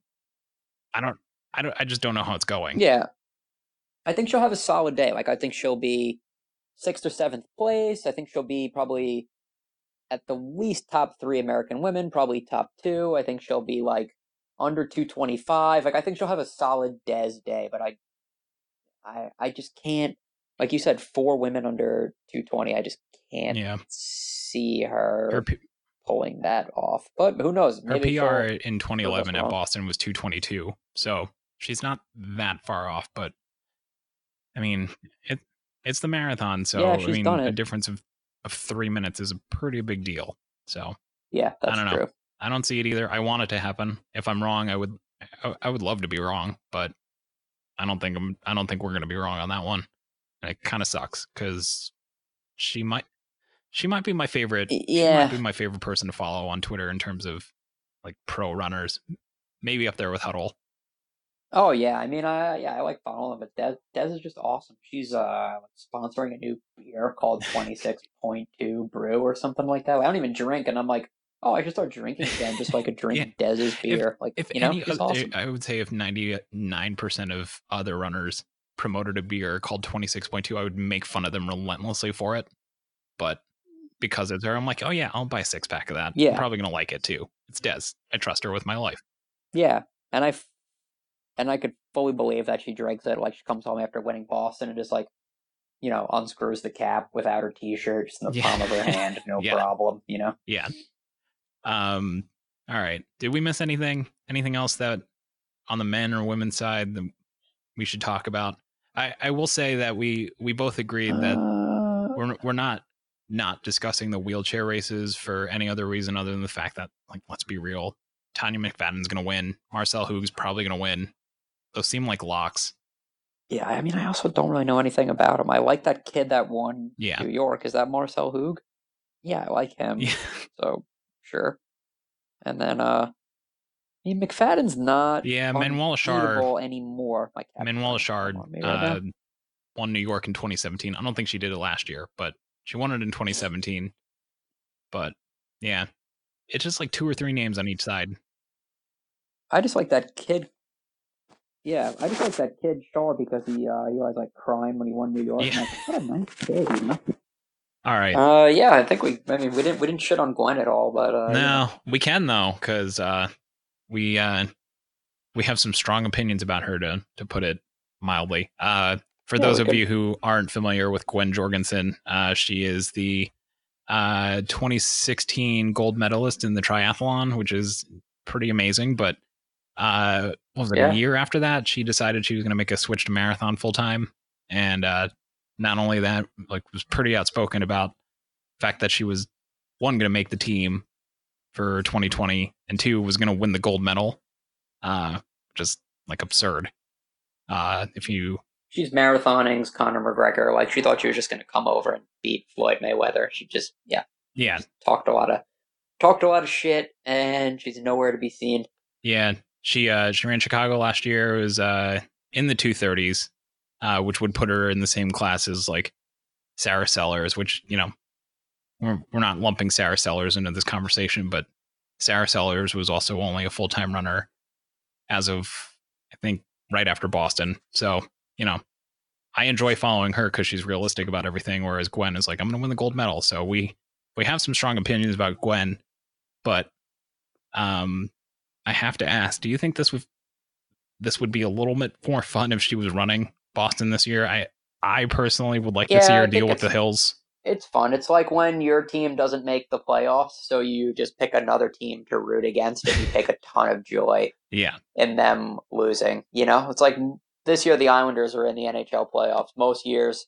I 0.94 1.02
don't. 1.02 1.18
I 1.54 1.62
don't. 1.62 1.76
I 1.80 1.84
just 1.86 2.02
don't 2.02 2.16
know 2.16 2.24
how 2.24 2.36
it's 2.36 2.46
going. 2.46 2.80
Yeah. 2.80 3.08
I 4.06 4.14
think 4.14 4.30
she'll 4.30 4.40
have 4.40 4.52
a 4.52 4.56
solid 4.56 4.96
day. 4.96 5.12
Like 5.12 5.30
I 5.30 5.36
think 5.36 5.54
she'll 5.54 5.76
be 5.76 6.20
sixth 6.76 7.06
or 7.06 7.10
seventh 7.10 7.46
place. 7.58 8.06
I 8.08 8.12
think 8.12 8.30
she'll 8.30 8.42
be 8.44 8.70
probably 8.70 9.28
at 10.10 10.26
the 10.28 10.34
least 10.36 10.90
top 10.90 11.20
three 11.20 11.38
American 11.40 11.82
women, 11.82 12.10
probably 12.10 12.42
top 12.42 12.72
two. 12.82 13.16
I 13.16 13.22
think 13.24 13.42
she'll 13.42 13.62
be 13.62 13.82
like 13.82 14.16
under 14.60 14.88
two 14.88 15.06
twenty 15.06 15.38
five. 15.38 15.86
Like 15.86 15.96
I 15.96 16.02
think 16.02 16.18
she'll 16.18 16.28
have 16.28 16.40
a 16.40 16.46
solid 16.46 17.00
Des 17.06 17.34
day, 17.46 17.68
but 17.72 17.82
I 17.82 17.98
I 19.10 19.30
I 19.40 19.50
just 19.52 19.80
can't 19.84 20.16
like 20.60 20.74
you 20.74 20.80
said, 20.80 21.02
four 21.02 21.38
women 21.38 21.66
under 21.66 22.14
two 22.32 22.44
twenty. 22.44 22.76
I 22.76 22.82
just 22.82 23.00
can't 23.32 23.58
Yeah. 23.58 23.78
see 23.88 24.84
her, 24.84 25.30
Her 25.32 25.42
P- 25.42 25.58
pulling 26.06 26.42
that 26.42 26.70
off. 26.76 27.08
But 27.18 27.40
who 27.40 27.52
knows? 27.54 27.82
her 27.86 27.98
PR 28.00 28.42
in 28.66 28.78
2011 28.80 29.36
at. 29.36 29.50
Boston 29.50 29.86
was 29.86 29.96
222, 29.98 30.74
so 30.96 31.30
she's 31.60 31.82
not 31.84 32.00
that 32.16 32.66
far 32.66 32.90
off. 32.90 33.08
But 33.16 33.34
I 34.56 34.60
mean, 34.60 34.90
it 35.30 35.40
it's 35.86 36.02
the 36.02 36.08
marathon, 36.10 36.66
so 36.66 36.82
Yeah, 36.82 36.94
I 36.94 37.08
mean, 37.08 37.26
a 37.28 37.52
difference 37.52 37.88
of 37.88 38.04
of 38.46 38.52
three 38.54 38.90
minutes 38.90 39.20
is 39.20 39.32
a 39.32 39.40
pretty 39.52 39.82
big 39.82 40.04
deal. 40.04 40.38
So 40.68 40.96
Yeah, 41.32 41.54
that's 41.62 41.78
don't 41.78 41.86
know. 41.86 41.96
true. 41.96 42.08
I 42.42 42.50
don't 42.50 42.66
see 42.66 42.80
it 42.80 42.86
either. 42.86 43.10
I 43.10 43.20
want 43.20 43.44
it 43.44 43.50
to 43.50 43.60
happen. 43.60 44.00
If 44.14 44.28
I'm 44.28 44.42
wrong, 44.44 44.70
I 44.70 44.76
would 44.76 44.98
I, 45.44 45.56
I 45.62 45.70
would 45.70 45.82
love 45.82 46.02
to 46.02 46.08
be 46.08 46.20
wrong, 46.20 46.58
but 46.72 46.94
I 47.80 47.86
don't 47.86 48.00
think 48.00 48.18
I'm 48.18 48.38
I 48.46 48.54
don't 48.54 48.68
think 48.68 48.84
we're 48.84 48.94
gonna 48.94 49.08
be 49.08 49.16
wrong 49.16 49.40
on 49.40 49.50
that 49.50 49.64
one. 49.64 49.86
And 50.42 50.52
it 50.52 50.62
kind 50.62 50.82
of 50.82 50.88
sucks 50.88 51.26
because 51.34 51.92
she 52.56 52.84
might 52.84 53.06
she 53.72 53.88
might 53.88 54.04
be 54.04 54.14
my 54.14 54.28
favorite. 54.28 54.68
Yeah. 54.70 55.26
might 55.26 55.32
be 55.32 55.42
my 55.42 55.52
favorite 55.52 55.82
person 55.82 56.08
to 56.08 56.14
follow 56.14 56.48
on 56.48 56.62
Twitter 56.62 56.90
in 56.90 57.00
terms 57.00 57.26
of 57.26 57.46
like 58.04 58.16
pro 58.28 58.52
runners. 58.52 59.00
Maybe 59.62 59.88
up 59.88 59.98
there 59.98 60.12
with 60.12 60.22
Huddle. 60.22 60.56
Oh 61.52 61.72
yeah, 61.72 61.98
I 61.98 62.06
mean, 62.06 62.26
I 62.26 62.58
yeah, 62.58 62.76
I 62.76 62.82
like 62.82 63.02
following, 63.04 63.40
but 63.40 63.56
Des 63.56 63.76
Des 63.94 64.14
is 64.14 64.22
just 64.22 64.38
awesome. 64.38 64.78
She's 64.84 65.14
uh 65.14 65.56
sponsoring 65.78 66.36
a 66.36 66.38
new 66.38 66.62
beer 66.78 67.16
called 67.18 67.44
Twenty 67.44 67.76
Six 67.76 68.04
Point 68.22 68.48
Two 68.60 68.88
Brew 68.92 69.22
or 69.22 69.34
something 69.36 69.66
like 69.66 69.86
that. 69.88 70.00
I 70.00 70.04
don't 70.04 70.16
even 70.16 70.34
drink, 70.34 70.68
and 70.68 70.78
I'm 70.78 70.86
like, 70.88 71.10
oh, 71.44 71.54
I 71.54 71.64
should 71.64 71.72
start 71.74 71.92
drinking 71.92 72.28
again, 72.36 72.58
just 72.58 72.72
so 72.72 72.78
I 72.80 72.84
could 72.84 72.96
drink 72.98 73.36
Des's 73.38 73.76
beer. 73.82 74.18
like, 74.20 74.34
If 74.36 74.52
you 74.54 74.60
know, 74.62 74.68
any, 74.72 74.84
awesome. 74.84 75.32
I 75.34 75.46
would 75.46 75.64
say 75.64 75.80
if 75.80 75.90
99% 75.90 77.34
of 77.34 77.62
other 77.70 77.98
runners 77.98 78.44
promoted 78.78 79.18
a 79.18 79.22
beer 79.22 79.60
called 79.60 79.84
26.2, 79.84 80.58
I 80.58 80.64
would 80.64 80.78
make 80.78 81.06
fun 81.06 81.26
of 81.26 81.32
them 81.32 81.48
relentlessly 81.48 82.12
for 82.12 82.36
it. 82.36 82.48
But 83.18 83.42
because 84.00 84.32
it's 84.32 84.46
her, 84.46 84.56
I'm 84.56 84.66
like, 84.66 84.84
oh 84.84 84.90
yeah, 84.92 85.12
I'll 85.14 85.26
buy 85.26 85.42
a 85.42 85.46
six 85.46 85.68
pack 85.68 85.90
of 85.90 85.96
that. 85.96 86.14
Yeah. 86.16 86.32
I'm 86.32 86.38
probably 86.38 86.58
gonna 86.58 86.70
like 86.70 86.92
it 86.92 87.04
too. 87.04 87.30
It's 87.50 87.60
Des. 87.60 87.94
I 88.14 88.18
trust 88.18 88.44
her 88.44 88.52
with 88.52 88.66
my 88.66 88.78
life. 88.78 89.02
Yeah, 89.54 89.82
and 90.12 90.24
I 90.24 90.30
f- 90.30 90.46
and 91.38 91.50
I 91.50 91.58
could 91.58 91.74
fully 91.94 92.14
believe 92.14 92.46
that 92.46 92.62
she 92.62 92.74
drinks 92.74 93.06
it. 93.06 93.18
Like 93.18 93.34
she 93.34 93.44
comes 93.46 93.66
home 93.66 93.80
after 93.80 94.00
winning 94.02 94.26
Boston 94.30 94.70
and 94.70 94.78
just 94.78 94.92
like, 94.92 95.08
you 95.82 95.90
know, 95.90 96.08
unscrews 96.12 96.62
the 96.62 96.70
cap 96.70 97.10
without 97.14 97.44
her 97.44 97.52
T-shirt, 97.52 98.10
just 98.10 98.22
in 98.22 98.30
the 98.32 98.38
Yeah. 98.38 98.44
palm 98.44 98.62
of 98.62 98.70
her 98.70 98.84
hand, 98.92 99.20
no 99.28 99.42
Yeah. 99.42 99.56
problem. 99.56 100.02
You 100.08 100.20
know. 100.20 100.36
Yeah. 100.46 100.68
Um. 101.64 102.26
All 102.70 102.78
right. 102.80 103.04
Did 103.20 103.34
we 103.34 103.42
miss 103.42 103.62
anything? 103.62 104.08
Anything 104.30 104.56
else 104.56 104.76
that 104.78 105.02
on 105.68 105.80
the 105.80 105.84
men 105.84 106.14
or 106.14 106.24
women's 106.24 106.56
side 106.56 106.94
that 106.96 107.10
we 107.78 107.86
should 107.86 108.02
talk 108.02 108.28
about? 108.28 108.56
I 108.96 109.14
I 109.22 109.32
will 109.32 109.48
say 109.48 109.76
that 109.78 109.96
we 109.98 110.30
we 110.40 110.54
both 110.54 110.78
agreed 110.80 111.16
that 111.16 111.38
Uh, 111.38 112.08
we're 112.16 112.36
we're 112.44 112.54
not 112.54 112.84
not 113.30 113.64
discussing 113.64 114.10
the 114.12 114.20
wheelchair 114.20 114.66
races 114.66 115.16
for 115.16 115.48
any 115.50 115.70
other 115.70 115.88
reason 115.88 116.18
other 116.18 116.32
than 116.32 116.42
the 116.42 116.48
fact 116.48 116.76
that 116.76 116.90
like 117.10 117.22
let's 117.30 117.44
be 117.44 117.58
real, 117.58 117.96
Tanya 118.36 118.60
McFadden's 118.60 119.08
gonna 119.08 119.26
win. 119.26 119.56
Marcel 119.74 120.06
Hug's 120.06 120.32
probably 120.32 120.64
gonna 120.64 120.78
win. 120.78 121.12
Those 121.74 121.88
seem 121.88 122.08
like 122.08 122.24
locks. 122.24 122.74
Yeah, 123.50 123.68
I 123.68 123.82
mean, 123.82 123.96
I 123.96 124.06
also 124.06 124.30
don't 124.30 124.50
really 124.50 124.66
know 124.66 124.78
anything 124.80 125.10
about 125.10 125.40
him. 125.40 125.50
I 125.50 125.58
like 125.58 125.84
that 125.86 126.06
kid 126.06 126.30
that 126.30 126.50
won 126.50 126.92
Yeah. 126.98 127.20
New 127.22 127.30
York. 127.30 127.66
Is 127.66 127.74
that 127.74 127.90
Marcel 127.90 128.32
Hug? 128.32 128.62
Yeah, 129.24 129.46
I 129.48 129.52
like 129.52 129.76
him. 129.76 130.00
Yeah. 130.00 130.14
So 130.60 130.84
sure. 131.30 131.60
And 132.46 132.60
then, 132.60 132.80
uh, 132.80 133.12
I 133.12 134.10
mean, 134.10 134.22
McFadden's 134.22 134.78
not 134.78 135.26
Yeah, 135.26 135.52
Manuel 135.52 135.94
unbeatable 135.94 136.58
anymore. 136.60 137.32
Captain 137.36 137.66
Manuel 137.66 137.94
doesn't 137.94 138.08
Achard 138.08 138.32
come 138.34 138.42
on 138.42 138.52
me 138.52 138.62
right 138.62 138.82
now. 138.82 138.96
uh, 138.96 139.00
won 139.76 139.94
New 139.94 140.00
York 140.00 140.28
in 140.28 140.34
2017. 140.34 140.96
I 140.96 141.02
don't 141.02 141.16
think 141.16 141.28
she 141.28 141.38
did 141.38 141.52
it 141.52 141.58
last 141.58 141.90
year, 141.90 142.08
but 142.18 142.34
she 142.64 142.78
won 142.78 142.92
it 142.92 143.02
in 143.02 143.12
2017. 143.12 143.92
But 144.92 145.14
yeah, 145.62 145.86
it's 146.48 146.64
just 146.64 146.80
like 146.80 146.92
two 146.92 147.08
or 147.08 147.14
three 147.14 147.34
names 147.34 147.58
on 147.58 147.68
each 147.68 147.82
side. 147.84 148.16
I 149.52 149.62
just 149.62 149.76
like 149.76 149.90
that 149.90 150.16
kid. 150.16 150.50
Yeah, 151.64 151.92
I 152.00 152.08
just 152.08 152.22
like 152.22 152.36
that 152.38 152.54
kid 152.62 152.84
Shaw 152.94 153.14
because 153.14 153.46
he 153.46 153.68
uh 153.68 153.86
he 153.86 153.96
was 153.96 154.16
like 154.16 154.34
crying 154.34 154.80
when 154.80 154.88
he 154.88 154.94
won 154.94 155.14
New 155.14 155.24
York. 155.24 155.44
Yeah. 155.44 155.52
And 155.52 155.60
I 155.60 155.62
was 155.62 155.70
like, 155.70 155.88
what 155.88 156.02
a 156.02 156.86
nice 156.86 156.98
kid. 156.98 157.00
All 157.86 157.98
right. 157.98 158.14
Uh, 158.14 158.48
yeah, 158.48 158.74
I 158.76 158.84
think 158.84 159.04
we. 159.04 159.20
I 159.30 159.38
mean, 159.38 159.52
we 159.52 159.64
didn't 159.64 159.80
we 159.80 159.88
didn't 159.88 160.02
shit 160.02 160.20
on 160.20 160.34
Gwen 160.34 160.58
at 160.58 160.68
all, 160.68 160.92
but 160.92 161.16
uh, 161.16 161.32
no, 161.32 161.70
we 161.86 161.98
can 162.00 162.26
though, 162.28 162.56
because 162.60 163.00
uh, 163.00 163.30
we 163.90 164.18
uh, 164.18 164.48
we 165.36 165.44
have 165.46 165.60
some 165.60 165.74
strong 165.74 166.06
opinions 166.06 166.42
about 166.42 166.64
her 166.64 166.78
to 166.80 167.02
to 167.18 167.26
put 167.26 167.44
it 167.44 167.60
mildly. 168.02 168.52
Uh, 168.60 168.98
for 169.28 169.38
Yeah, 169.38 169.44
those 169.44 169.60
of 169.60 169.74
you 169.74 169.86
who 169.86 170.18
aren't 170.22 170.52
familiar 170.52 170.90
with 170.90 171.06
Gwen 171.08 171.32
Jorgensen, 171.32 171.96
uh, 172.06 172.34
she 172.34 172.64
is 172.66 172.92
the 172.92 173.30
uh, 173.88 174.42
2016 174.42 175.72
gold 175.74 175.98
medalist 175.98 176.44
in 176.44 176.54
the 176.56 176.62
triathlon, 176.62 177.36
which 177.38 177.52
is 177.52 177.86
pretty 178.26 178.50
amazing. 178.50 178.96
But 178.96 179.18
uh, 179.78 180.34
what 180.54 180.64
was 180.64 180.72
it 180.74 180.78
Yeah. 180.80 180.92
a 180.92 180.96
year 180.96 181.16
after 181.16 181.40
that? 181.40 181.68
She 181.68 181.84
decided 181.84 182.26
she 182.26 182.36
was 182.36 182.44
going 182.44 182.52
to 182.52 182.56
make 182.56 182.72
a 182.72 182.78
switch 182.78 183.06
to 183.06 183.12
marathon 183.12 183.56
full 183.56 183.72
time, 183.72 184.12
and 184.50 184.84
uh, 184.84 185.10
not 185.60 185.78
only 185.78 186.00
that, 186.00 186.26
like 186.50 186.64
was 186.74 186.84
pretty 186.84 187.16
outspoken 187.16 187.62
about 187.62 187.92
the 188.60 188.66
fact 188.66 188.80
that 188.80 188.92
she 188.92 189.04
was 189.04 189.28
one 189.78 189.96
going 189.96 190.06
to 190.06 190.10
make 190.10 190.30
the 190.30 190.38
team 190.38 190.86
for 191.54 191.84
2020, 191.84 192.56
and 192.68 192.80
two 192.80 193.02
was 193.02 193.18
going 193.18 193.28
to 193.28 193.34
win 193.34 193.52
the 193.52 193.60
gold 193.60 193.82
medal. 193.82 194.22
Uh, 194.82 195.20
just 195.56 195.80
like 196.08 196.22
absurd. 196.22 196.72
Uh, 197.50 197.88
if 197.96 198.08
you 198.10 198.40
she's 198.70 198.94
marathoning's 198.94 199.70
Conor 199.70 200.02
McGregor. 200.02 200.54
Like 200.54 200.72
she 200.72 200.82
thought 200.82 201.02
she 201.02 201.08
was 201.08 201.16
just 201.16 201.30
going 201.30 201.42
to 201.42 201.46
come 201.46 201.68
over 201.68 201.92
and 201.92 202.04
beat 202.24 202.46
Floyd 202.56 202.78
Mayweather. 202.82 203.28
She 203.32 203.46
just 203.46 203.74
yeah 203.86 204.04
yeah 204.34 204.60
talked 204.86 205.08
a 205.08 205.14
lot 205.14 205.30
of 205.30 205.42
talked 206.00 206.24
a 206.24 206.30
lot 206.30 206.44
of 206.44 206.50
shit, 206.50 206.92
and 207.06 207.62
she's 207.62 207.80
nowhere 207.80 208.12
to 208.12 208.18
be 208.18 208.30
seen. 208.30 208.66
Yeah, 209.04 209.34
she 209.62 209.90
uh 209.90 210.12
she 210.12 210.28
ran 210.28 210.40
Chicago 210.40 210.78
last 210.78 211.06
year. 211.06 211.38
It 211.38 211.42
was 211.42 211.60
uh 211.60 212.00
in 212.32 212.48
the 212.48 212.56
two 212.56 212.74
thirties, 212.74 213.30
uh, 213.82 214.02
which 214.02 214.22
would 214.22 214.36
put 214.36 214.50
her 214.50 214.70
in 214.70 214.80
the 214.80 214.88
same 214.88 215.12
class 215.12 215.48
as 215.48 215.70
like 215.70 215.94
Sarah 216.58 216.88
Sellers, 216.88 217.38
which 217.38 217.64
you 217.68 217.78
know 217.78 217.92
we're 218.80 219.00
we're 219.12 219.20
not 219.20 219.40
lumping 219.40 219.70
Sarah 219.70 219.98
Sellers 219.98 220.38
into 220.38 220.52
this 220.52 220.64
conversation, 220.64 221.30
but 221.30 221.46
Sarah 222.00 222.28
Sellers 222.28 222.76
was 222.76 222.90
also 222.90 223.22
only 223.22 223.46
a 223.46 223.50
full 223.50 223.70
time 223.70 223.94
runner 223.94 224.30
as 225.10 225.30
of 225.30 225.76
I 226.14 226.18
think 226.22 226.44
right 226.72 226.88
after 226.88 227.08
Boston. 227.08 227.58
So 227.72 228.06
you 228.38 228.46
know. 228.46 228.60
I 229.36 229.46
enjoy 229.46 229.76
following 229.76 230.14
her 230.14 230.26
because 230.26 230.48
she's 230.48 230.66
realistic 230.66 231.08
about 231.08 231.28
everything, 231.28 231.64
whereas 231.64 231.88
Gwen 231.88 232.16
is 232.16 232.28
like, 232.28 232.42
"I'm 232.42 232.48
going 232.48 232.60
to 232.60 232.62
win 232.62 232.72
the 232.72 232.76
gold 232.76 232.96
medal." 232.96 233.22
So 233.22 233.44
we 233.44 233.76
we 234.18 234.26
have 234.26 234.42
some 234.42 234.56
strong 234.56 234.78
opinions 234.78 235.14
about 235.14 235.40
Gwen, 235.40 235.78
but 236.44 236.70
um, 237.54 238.10
I 238.66 238.74
have 238.74 238.98
to 238.98 239.08
ask: 239.08 239.40
Do 239.40 239.48
you 239.48 239.58
think 239.58 239.76
this 239.76 239.94
would 239.94 240.04
this 241.00 241.22
would 241.22 241.32
be 241.32 241.44
a 241.44 241.48
little 241.48 241.76
bit 241.76 241.96
more 242.08 242.24
fun 242.24 242.52
if 242.52 242.62
she 242.62 242.76
was 242.76 242.90
running 242.92 243.32
Boston 243.54 243.90
this 243.90 244.08
year? 244.08 244.26
I 244.26 244.48
I 244.82 245.06
personally 245.06 245.60
would 245.60 245.76
like 245.76 245.90
to 245.90 246.02
see 246.02 246.14
her 246.14 246.28
deal 246.28 246.48
with 246.48 246.60
the 246.60 246.70
hills. 246.70 247.16
It's 247.46 247.66
fun. 247.66 247.94
It's 247.94 248.10
like 248.10 248.32
when 248.32 248.62
your 248.62 248.84
team 248.84 249.16
doesn't 249.16 249.46
make 249.46 249.70
the 249.70 249.80
playoffs, 249.80 250.34
so 250.42 250.60
you 250.60 250.94
just 250.94 251.18
pick 251.18 251.34
another 251.34 251.70
team 251.70 252.06
to 252.10 252.20
root 252.20 252.46
against, 252.46 252.88
and 252.88 252.98
you 253.00 253.08
take 253.08 253.30
a 253.30 253.38
ton 253.44 253.70
of 253.70 253.84
joy 253.84 254.34
Yeah, 254.52 254.76
in 254.96 255.16
them 255.16 255.60
losing. 255.72 256.24
You 256.32 256.46
know, 256.46 256.70
it's 256.70 256.82
like 256.82 256.98
this 257.46 257.66
year 257.66 257.78
the 257.78 257.90
Islanders 257.90 258.36
are 258.36 258.46
in 258.46 258.56
the 258.56 258.64
NHL 258.66 259.10
playoffs. 259.12 259.50
Most 259.58 259.86
years 259.86 260.28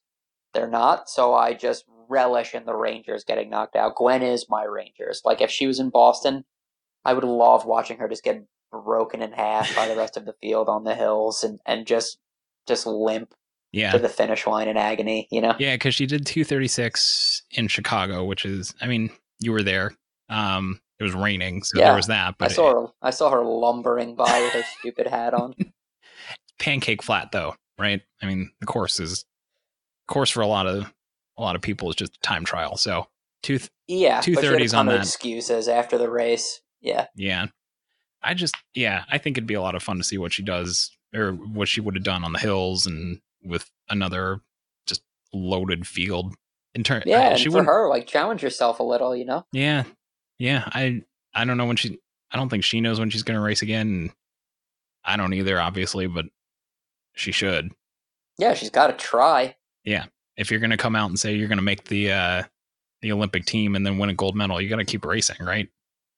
they're 0.53 0.67
not, 0.67 1.09
so 1.09 1.33
I 1.33 1.53
just 1.53 1.85
relish 2.09 2.53
in 2.53 2.65
the 2.65 2.75
Rangers 2.75 3.23
getting 3.23 3.49
knocked 3.49 3.75
out. 3.75 3.95
Gwen 3.95 4.21
is 4.21 4.47
my 4.49 4.63
Rangers. 4.63 5.21
Like 5.23 5.41
if 5.41 5.49
she 5.51 5.67
was 5.67 5.79
in 5.79 5.89
Boston, 5.89 6.43
I 7.05 7.13
would 7.13 7.23
love 7.23 7.65
watching 7.65 7.97
her 7.97 8.09
just 8.09 8.23
get 8.23 8.43
broken 8.71 9.21
in 9.21 9.31
half 9.33 9.75
by 9.75 9.87
the 9.87 9.95
rest 9.95 10.17
of 10.17 10.25
the 10.25 10.35
field 10.41 10.69
on 10.69 10.83
the 10.85 10.95
hills 10.95 11.43
and 11.43 11.59
and 11.65 11.85
just 11.85 12.17
just 12.67 12.85
limp 12.85 13.33
Yeah. 13.71 13.91
to 13.91 13.99
the 13.99 14.09
finish 14.09 14.45
line 14.47 14.67
in 14.67 14.77
agony. 14.77 15.27
You 15.31 15.41
know? 15.41 15.55
Yeah, 15.59 15.75
because 15.75 15.95
she 15.95 16.05
did 16.05 16.25
236 16.25 17.43
in 17.51 17.67
Chicago, 17.67 18.23
which 18.25 18.45
is, 18.45 18.73
I 18.81 18.87
mean, 18.87 19.09
you 19.39 19.51
were 19.51 19.63
there. 19.63 19.93
Um, 20.29 20.79
it 20.99 21.03
was 21.03 21.13
raining, 21.13 21.63
so 21.63 21.79
Yeah, 21.79 21.85
there 21.87 21.95
was 21.95 22.07
that. 22.07 22.35
But 22.37 22.51
I 22.51 22.53
saw 22.53 22.81
her. 22.81 22.87
I 23.01 23.09
saw 23.09 23.29
her 23.31 23.43
lumbering 23.43 24.15
by 24.15 24.41
with 24.41 24.53
her 24.53 24.63
stupid 24.79 25.07
hat 25.07 25.33
on. 25.33 25.55
pancake 26.59 27.01
flat, 27.01 27.31
though, 27.31 27.55
right? 27.79 28.01
I 28.21 28.25
mean, 28.27 28.51
the 28.59 28.67
course 28.67 28.99
is 28.99 29.25
course 30.07 30.29
for 30.29 30.41
a 30.41 30.47
lot 30.47 30.67
of 30.67 30.93
a 31.37 31.41
lot 31.41 31.55
of 31.55 31.61
people 31.61 31.89
is 31.89 31.95
just 31.95 32.21
time 32.21 32.43
trial. 32.45 32.77
So 32.77 33.07
two, 33.41 33.59
Yeah, 33.87 34.17
but 34.17 34.25
she 34.25 34.35
230s 34.35 34.77
on 34.77 34.85
that. 34.87 34.99
excuses 34.99 35.67
after 35.67 35.97
the 35.97 36.09
race. 36.09 36.61
Yeah, 36.81 37.07
yeah. 37.15 37.47
I 38.21 38.33
just, 38.35 38.53
yeah, 38.75 39.05
I 39.09 39.17
think 39.17 39.37
it'd 39.37 39.47
be 39.47 39.55
a 39.55 39.61
lot 39.61 39.73
of 39.73 39.81
fun 39.81 39.97
to 39.97 40.03
see 40.03 40.17
what 40.19 40.31
she 40.33 40.43
does 40.43 40.91
or 41.13 41.33
what 41.33 41.67
she 41.67 41.81
would 41.81 41.95
have 41.95 42.03
done 42.03 42.23
on 42.23 42.33
the 42.33 42.39
hills 42.39 42.85
and 42.85 43.19
with 43.43 43.69
another 43.89 44.41
just 44.85 45.01
loaded 45.33 45.87
field. 45.87 46.35
In 46.73 46.83
turn, 46.83 47.03
yeah. 47.05 47.35
she 47.35 47.49
for 47.49 47.65
her, 47.65 47.89
like 47.89 48.07
challenge 48.07 48.41
yourself 48.41 48.79
a 48.79 48.83
little. 48.83 49.13
You 49.13 49.25
know? 49.25 49.45
Yeah, 49.51 49.83
yeah. 50.39 50.63
I 50.67 51.03
I 51.33 51.43
don't 51.43 51.57
know 51.57 51.65
when 51.65 51.75
she. 51.75 51.99
I 52.31 52.37
don't 52.37 52.47
think 52.47 52.63
she 52.63 52.79
knows 52.79 52.97
when 52.97 53.09
she's 53.09 53.23
going 53.23 53.37
to 53.37 53.43
race 53.43 53.61
again. 53.61 53.87
And 53.87 54.11
I 55.03 55.17
don't 55.17 55.33
either, 55.33 55.59
obviously, 55.59 56.07
but 56.07 56.27
she 57.13 57.33
should. 57.33 57.71
Yeah, 58.37 58.53
she's 58.53 58.69
got 58.69 58.87
to 58.87 58.93
try. 58.93 59.57
Yeah, 59.83 60.05
if 60.37 60.49
you're 60.49 60.61
going 60.61 60.71
to 60.71 60.77
come 60.77 60.95
out 60.95 61.09
and 61.09 61.19
say 61.19 61.35
you're 61.35 61.49
going 61.49 61.57
to 61.57 61.63
make 61.63 61.85
the 61.85 62.11
uh, 62.11 62.43
the 63.01 63.11
Olympic 63.11 63.45
team 63.45 63.75
and 63.75 63.85
then 63.85 63.97
win 63.97 64.09
a 64.09 64.13
gold 64.13 64.35
medal, 64.35 64.61
you 64.61 64.69
got 64.69 64.77
to 64.77 64.85
keep 64.85 65.05
racing, 65.05 65.37
right? 65.41 65.67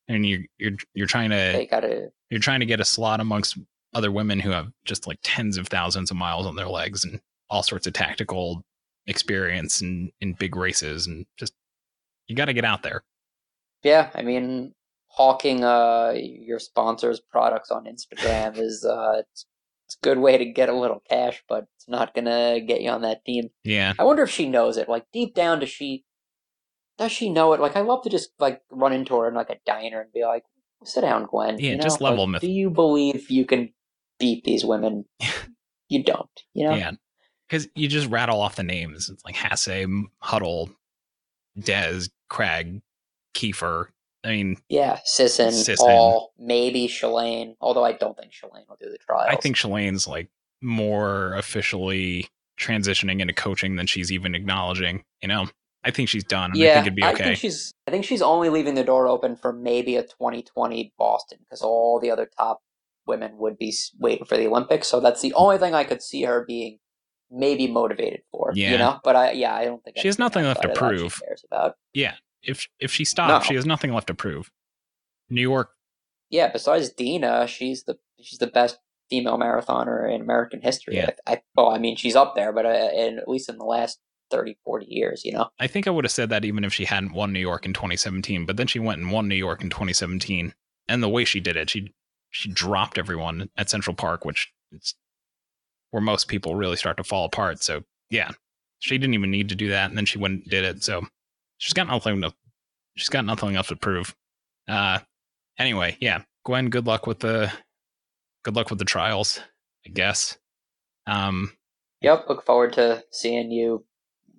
And 0.07 0.25
you're 0.25 0.43
you're 0.57 0.77
you're 0.93 1.07
trying 1.07 1.31
to 1.31 1.65
got 1.69 1.79
to. 1.79 2.11
you're 2.29 2.39
trying 2.39 2.59
to 2.59 2.65
get 2.65 2.79
a 2.79 2.85
slot 2.85 3.19
amongst 3.19 3.57
other 3.93 4.11
women 4.11 4.39
who 4.39 4.51
have 4.51 4.71
just 4.85 5.07
like 5.07 5.19
tens 5.23 5.57
of 5.57 5.67
thousands 5.67 6.11
of 6.11 6.17
miles 6.17 6.45
on 6.45 6.55
their 6.55 6.67
legs 6.67 7.03
and 7.03 7.19
all 7.49 7.63
sorts 7.63 7.87
of 7.87 7.93
tactical 7.93 8.63
experience 9.07 9.81
and 9.81 10.11
in 10.21 10.33
big 10.33 10.55
races 10.55 11.07
and 11.07 11.25
just 11.37 11.53
you 12.27 12.35
got 12.35 12.45
to 12.45 12.53
get 12.53 12.65
out 12.65 12.83
there. 12.83 13.03
Yeah, 13.83 14.09
I 14.15 14.21
mean, 14.21 14.73
hawking 15.07 15.63
uh 15.63 16.13
your 16.15 16.57
sponsors' 16.59 17.19
products 17.19 17.69
on 17.69 17.85
Instagram 17.85 18.57
is 18.57 18.83
uh 18.85 19.17
it's, 19.19 19.45
it's 19.85 19.97
a 20.01 20.03
good 20.03 20.17
way 20.17 20.37
to 20.37 20.45
get 20.45 20.69
a 20.69 20.73
little 20.73 21.03
cash, 21.09 21.43
but 21.47 21.67
it's 21.75 21.87
not 21.87 22.15
gonna 22.15 22.59
get 22.61 22.81
you 22.81 22.89
on 22.89 23.01
that 23.01 23.23
team. 23.25 23.49
Yeah, 23.63 23.93
I 23.99 24.03
wonder 24.05 24.23
if 24.23 24.29
she 24.29 24.47
knows 24.47 24.77
it. 24.77 24.89
Like 24.89 25.05
deep 25.11 25.35
down, 25.35 25.59
does 25.59 25.69
she? 25.69 26.05
Does 26.97 27.11
she 27.11 27.29
know 27.29 27.53
it? 27.53 27.59
Like 27.59 27.75
I 27.75 27.81
love 27.81 28.03
to 28.03 28.09
just 28.09 28.31
like 28.39 28.61
run 28.71 28.93
into 28.93 29.15
her 29.17 29.27
in 29.27 29.33
like 29.33 29.49
a 29.49 29.57
diner 29.65 29.99
and 29.99 30.13
be 30.13 30.23
like, 30.23 30.43
"Sit 30.85 31.01
down, 31.01 31.25
Gwen." 31.25 31.59
Yeah, 31.59 31.71
you 31.71 31.77
know? 31.77 31.83
just 31.83 32.01
level 32.01 32.25
Like, 32.25 32.31
myth- 32.33 32.41
Do 32.41 32.51
you 32.51 32.69
believe 32.69 33.29
you 33.29 33.45
can 33.45 33.73
beat 34.23 34.43
these 34.45 34.63
women? 34.63 35.05
you 35.89 36.03
don't. 36.03 36.29
You 36.53 36.69
know? 36.69 36.75
Yeah, 36.75 36.91
because 37.47 37.67
you 37.75 37.87
just 37.89 38.09
rattle 38.09 38.39
off 38.39 38.55
the 38.55 38.63
names. 38.63 39.09
It's 39.09 39.23
like 39.25 39.35
Hasay, 39.35 40.03
Huddle, 40.19 40.69
Des, 41.59 42.03
Cragg, 42.31 42.81
Kieffer. 43.35 43.87
I 44.23 44.29
mean, 44.29 44.57
Yeah, 44.69 44.99
Sisson, 45.03 45.51
Sisson. 45.51 45.85
Paul, 45.85 46.31
maybe 46.39 46.87
Shalane. 46.87 47.55
Although 47.59 47.83
I 47.83 47.91
don't 47.91 48.17
think 48.17 48.31
Shalane 48.31 48.67
will 48.69 48.77
do 48.79 48.89
the 48.89 48.97
trials. 48.97 49.27
I 49.29 49.35
think 49.35 49.57
Shalane's 49.57 50.07
like 50.07 50.29
more 50.61 51.33
officially 51.33 52.29
transitioning 52.57 53.19
into 53.19 53.33
coaching 53.33 53.75
than 53.75 53.85
she's 53.85 54.11
even 54.13 54.33
acknowledging. 54.33 55.03
You 55.21 55.27
know, 55.27 55.47
I 55.83 55.91
think 55.91 56.07
she's 56.07 56.23
done. 56.23 56.51
And 56.51 56.61
I 56.61 56.65
yeah, 56.65 56.73
think 56.75 56.87
it'd 56.87 56.95
be 56.95 57.03
okay. 57.03 57.23
think 57.23 57.37
she's. 57.37 57.73
I 57.85 57.91
think 57.91 58.05
she's 58.05 58.21
only 58.21 58.47
leaving 58.47 58.75
the 58.75 58.83
door 58.85 59.09
open 59.09 59.35
for 59.35 59.51
maybe 59.51 59.97
a 59.97 60.03
2020 60.03 60.93
Boston 60.97 61.39
because 61.41 61.61
all 61.61 61.99
the 61.99 62.09
other 62.09 62.29
top 62.37 62.61
women 63.05 63.37
would 63.37 63.57
be 63.57 63.73
waiting 63.99 64.25
for 64.25 64.37
the 64.37 64.47
Olympics. 64.47 64.87
So 64.87 64.99
that's 64.99 65.21
the 65.21 65.33
only 65.33 65.57
thing 65.57 65.73
I 65.73 65.83
could 65.83 66.01
see 66.01 66.23
her 66.23 66.43
being 66.47 66.79
maybe 67.31 67.67
motivated 67.67 68.21
for. 68.31 68.51
Yeah. 68.55 68.71
you 68.71 68.77
know. 68.77 68.99
But 69.03 69.15
I, 69.15 69.31
yeah, 69.31 69.55
I 69.55 69.65
don't 69.65 69.83
think 69.83 69.97
She 69.97 70.07
has 70.07 70.19
nothing 70.19 70.43
left 70.45 70.61
to 70.63 70.69
prove. 70.69 71.19
cares 71.25 71.43
about. 71.49 71.75
Yeah, 71.93 72.15
if 72.41 72.67
if 72.79 72.91
she 72.91 73.05
stops, 73.05 73.45
No. 73.45 73.47
she 73.47 73.55
has 73.55 73.65
nothing 73.65 73.93
left 73.93 74.07
to 74.07 74.13
prove. 74.13 74.51
New 75.29 75.41
York, 75.41 75.69
Yeah, 76.29 76.51
besides 76.51 76.89
Deena, 76.89 77.47
she's 77.47 77.83
the 77.85 77.97
she's 78.21 78.39
the 78.39 78.47
best 78.47 78.77
female 79.09 79.37
marathoner 79.37 80.13
in 80.13 80.21
American 80.21 80.61
history. 80.61 80.95
Yeah. 80.95 81.11
I, 81.27 81.33
I 81.33 81.41
well, 81.55 81.69
I 81.69 81.77
mean, 81.77 81.95
she's 81.95 82.15
up 82.15 82.35
there, 82.35 82.51
but 82.53 82.65
uh, 82.65 82.89
in, 82.95 83.19
at 83.19 83.27
least 83.27 83.49
in 83.49 83.57
the 83.57 83.65
last 83.65 83.99
30, 84.31 84.57
40 84.65 84.85
years, 84.89 85.23
you 85.25 85.31
know. 85.31 85.49
I 85.59 85.67
think 85.67 85.87
I 85.87 85.91
would 85.91 86.05
have 86.05 86.11
said 86.11 86.29
that 86.29 86.45
even 86.45 86.63
if 86.63 86.73
she 86.73 86.85
hadn't 86.85 87.13
won 87.13 87.31
New 87.33 87.39
York 87.39 87.65
in 87.65 87.73
2017. 87.73 88.45
But 88.45 88.57
then 88.57 88.67
she 88.67 88.79
went 88.79 88.99
and 89.01 89.11
won 89.11 89.27
New 89.27 89.35
York 89.35 89.61
in 89.61 89.69
2017, 89.69 90.53
and 90.87 91.03
the 91.03 91.09
way 91.09 91.23
she 91.25 91.39
did 91.39 91.55
it, 91.55 91.69
she 91.69 91.93
she 92.33 92.49
dropped 92.49 92.97
everyone 92.97 93.49
at 93.57 93.69
Central 93.69 93.95
Park, 93.95 94.25
which 94.25 94.51
is 94.71 94.95
where 95.91 96.01
most 96.01 96.27
people 96.27 96.55
really 96.55 96.75
start 96.75 96.97
to 96.97 97.03
fall 97.03 97.25
apart. 97.25 97.63
So 97.63 97.83
yeah, 98.09 98.31
she 98.79 98.97
didn't 98.97 99.13
even 99.13 99.31
need 99.31 99.49
to 99.49 99.55
do 99.55 99.69
that, 99.69 99.89
and 99.89 99.97
then 99.97 100.05
she 100.05 100.17
went 100.17 100.41
and 100.41 100.49
did 100.49 100.65
it. 100.65 100.83
So 100.83 101.05
she's 101.57 101.73
got 101.73 101.87
nothing 101.87 102.21
to 102.21 102.33
she's 102.95 103.09
got 103.09 103.23
nothing 103.25 103.55
else 103.55 103.67
to 103.67 103.75
prove. 103.75 104.15
Uh, 104.67 104.99
anyway, 105.57 105.95
yeah, 106.01 106.23
Gwen, 106.43 106.69
good 106.69 106.87
luck 106.87 107.05
with 107.07 107.19
the 107.19 107.51
good 108.43 108.55
luck 108.55 108.69
with 108.69 108.79
the 108.79 108.85
trials, 108.85 109.39
I 109.85 109.89
guess. 109.89 110.37
Um, 111.07 111.53
Yep, 112.01 112.25
look 112.27 112.45
forward 112.45 112.73
to 112.73 113.01
seeing 113.11 113.49
you 113.49 113.85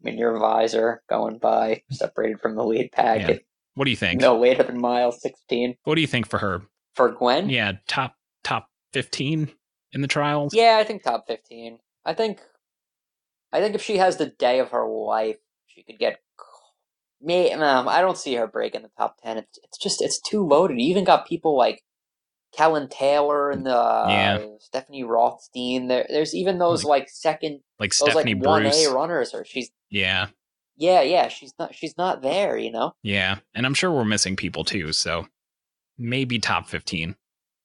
in 0.05 0.19
your 0.19 0.39
visor 0.39 1.03
going 1.09 1.39
by, 1.39 1.83
separated 1.91 2.39
from 2.41 2.57
the 2.57 2.65
lead 2.65 2.93
pack 2.93 3.21
Yeah. 3.27 3.37
what 3.75 3.87
do 3.87 3.91
you 3.91 3.97
think? 3.97 4.21
no 4.21 4.39
later 4.39 4.63
than 4.65 4.79
mile 4.79 5.13
16. 5.13 5.77
What 5.85 5.95
do 5.95 6.03
you 6.03 6.07
think 6.07 6.29
for 6.29 6.39
her? 6.41 6.63
For 6.95 7.11
Gwen? 7.11 7.49
Yeah, 7.51 7.73
top 7.87 8.15
top 8.43 8.69
15 8.93 9.51
in 9.93 10.01
the 10.01 10.09
trials. 10.09 10.55
Yeah, 10.55 10.77
I 10.79 10.85
think 10.85 11.03
top 11.03 11.27
15. 11.27 11.79
I 12.05 12.15
think 12.15 12.41
I 13.53 13.61
think 13.61 13.75
if 13.75 13.83
she 13.83 13.97
has 13.99 14.17
the 14.17 14.27
day 14.27 14.59
of 14.61 14.71
her 14.71 14.87
life, 14.87 15.39
she 15.67 15.83
could 15.83 15.99
get 15.99 16.21
me 17.21 17.53
um, 17.53 17.89
I 17.89 18.01
don't 18.01 18.19
see 18.19 18.35
her 18.35 18.47
breaking 18.47 18.83
the 18.83 18.91
top 18.99 19.17
10. 19.23 19.39
It's, 19.39 19.59
it's 19.63 19.79
just 19.79 20.03
it's 20.03 20.21
too 20.21 20.47
loaded. 20.47 20.81
You 20.81 20.91
even 20.91 21.05
got 21.05 21.27
people 21.27 21.57
like 21.57 21.83
Kellyn 22.55 22.89
Taylor 22.89 23.51
and 23.51 23.67
the 23.67 23.71
Yeah. 23.73 24.47
Stephanie 24.61 25.05
Rothstein. 25.05 25.89
There, 25.89 26.07
there's 26.09 26.35
even 26.35 26.59
those 26.59 26.85
like, 26.85 27.09
second, 27.09 27.61
like 27.81 27.91
those 27.97 28.13
Stephanie 28.13 28.35
like 28.35 28.65
1A 28.65 28.95
runners, 28.95 29.35
or 29.35 29.45
she's 29.45 29.71
Yeah, 29.91 30.29
yeah, 30.77 31.03
yeah. 31.03 31.29
She's 31.29 31.53
not 31.59 31.75
she's 31.75 31.97
not 31.97 32.23
there. 32.23 32.57
You 32.57 32.71
know. 32.71 32.95
yeah, 33.03 33.39
and 33.55 33.67
I'm 33.67 33.75
sure 33.75 33.91
we're 33.91 34.05
missing 34.05 34.37
people 34.37 34.65
too. 34.65 34.93
So 34.93 35.27
maybe 35.99 36.39
top 36.39 36.69
15, 36.69 37.17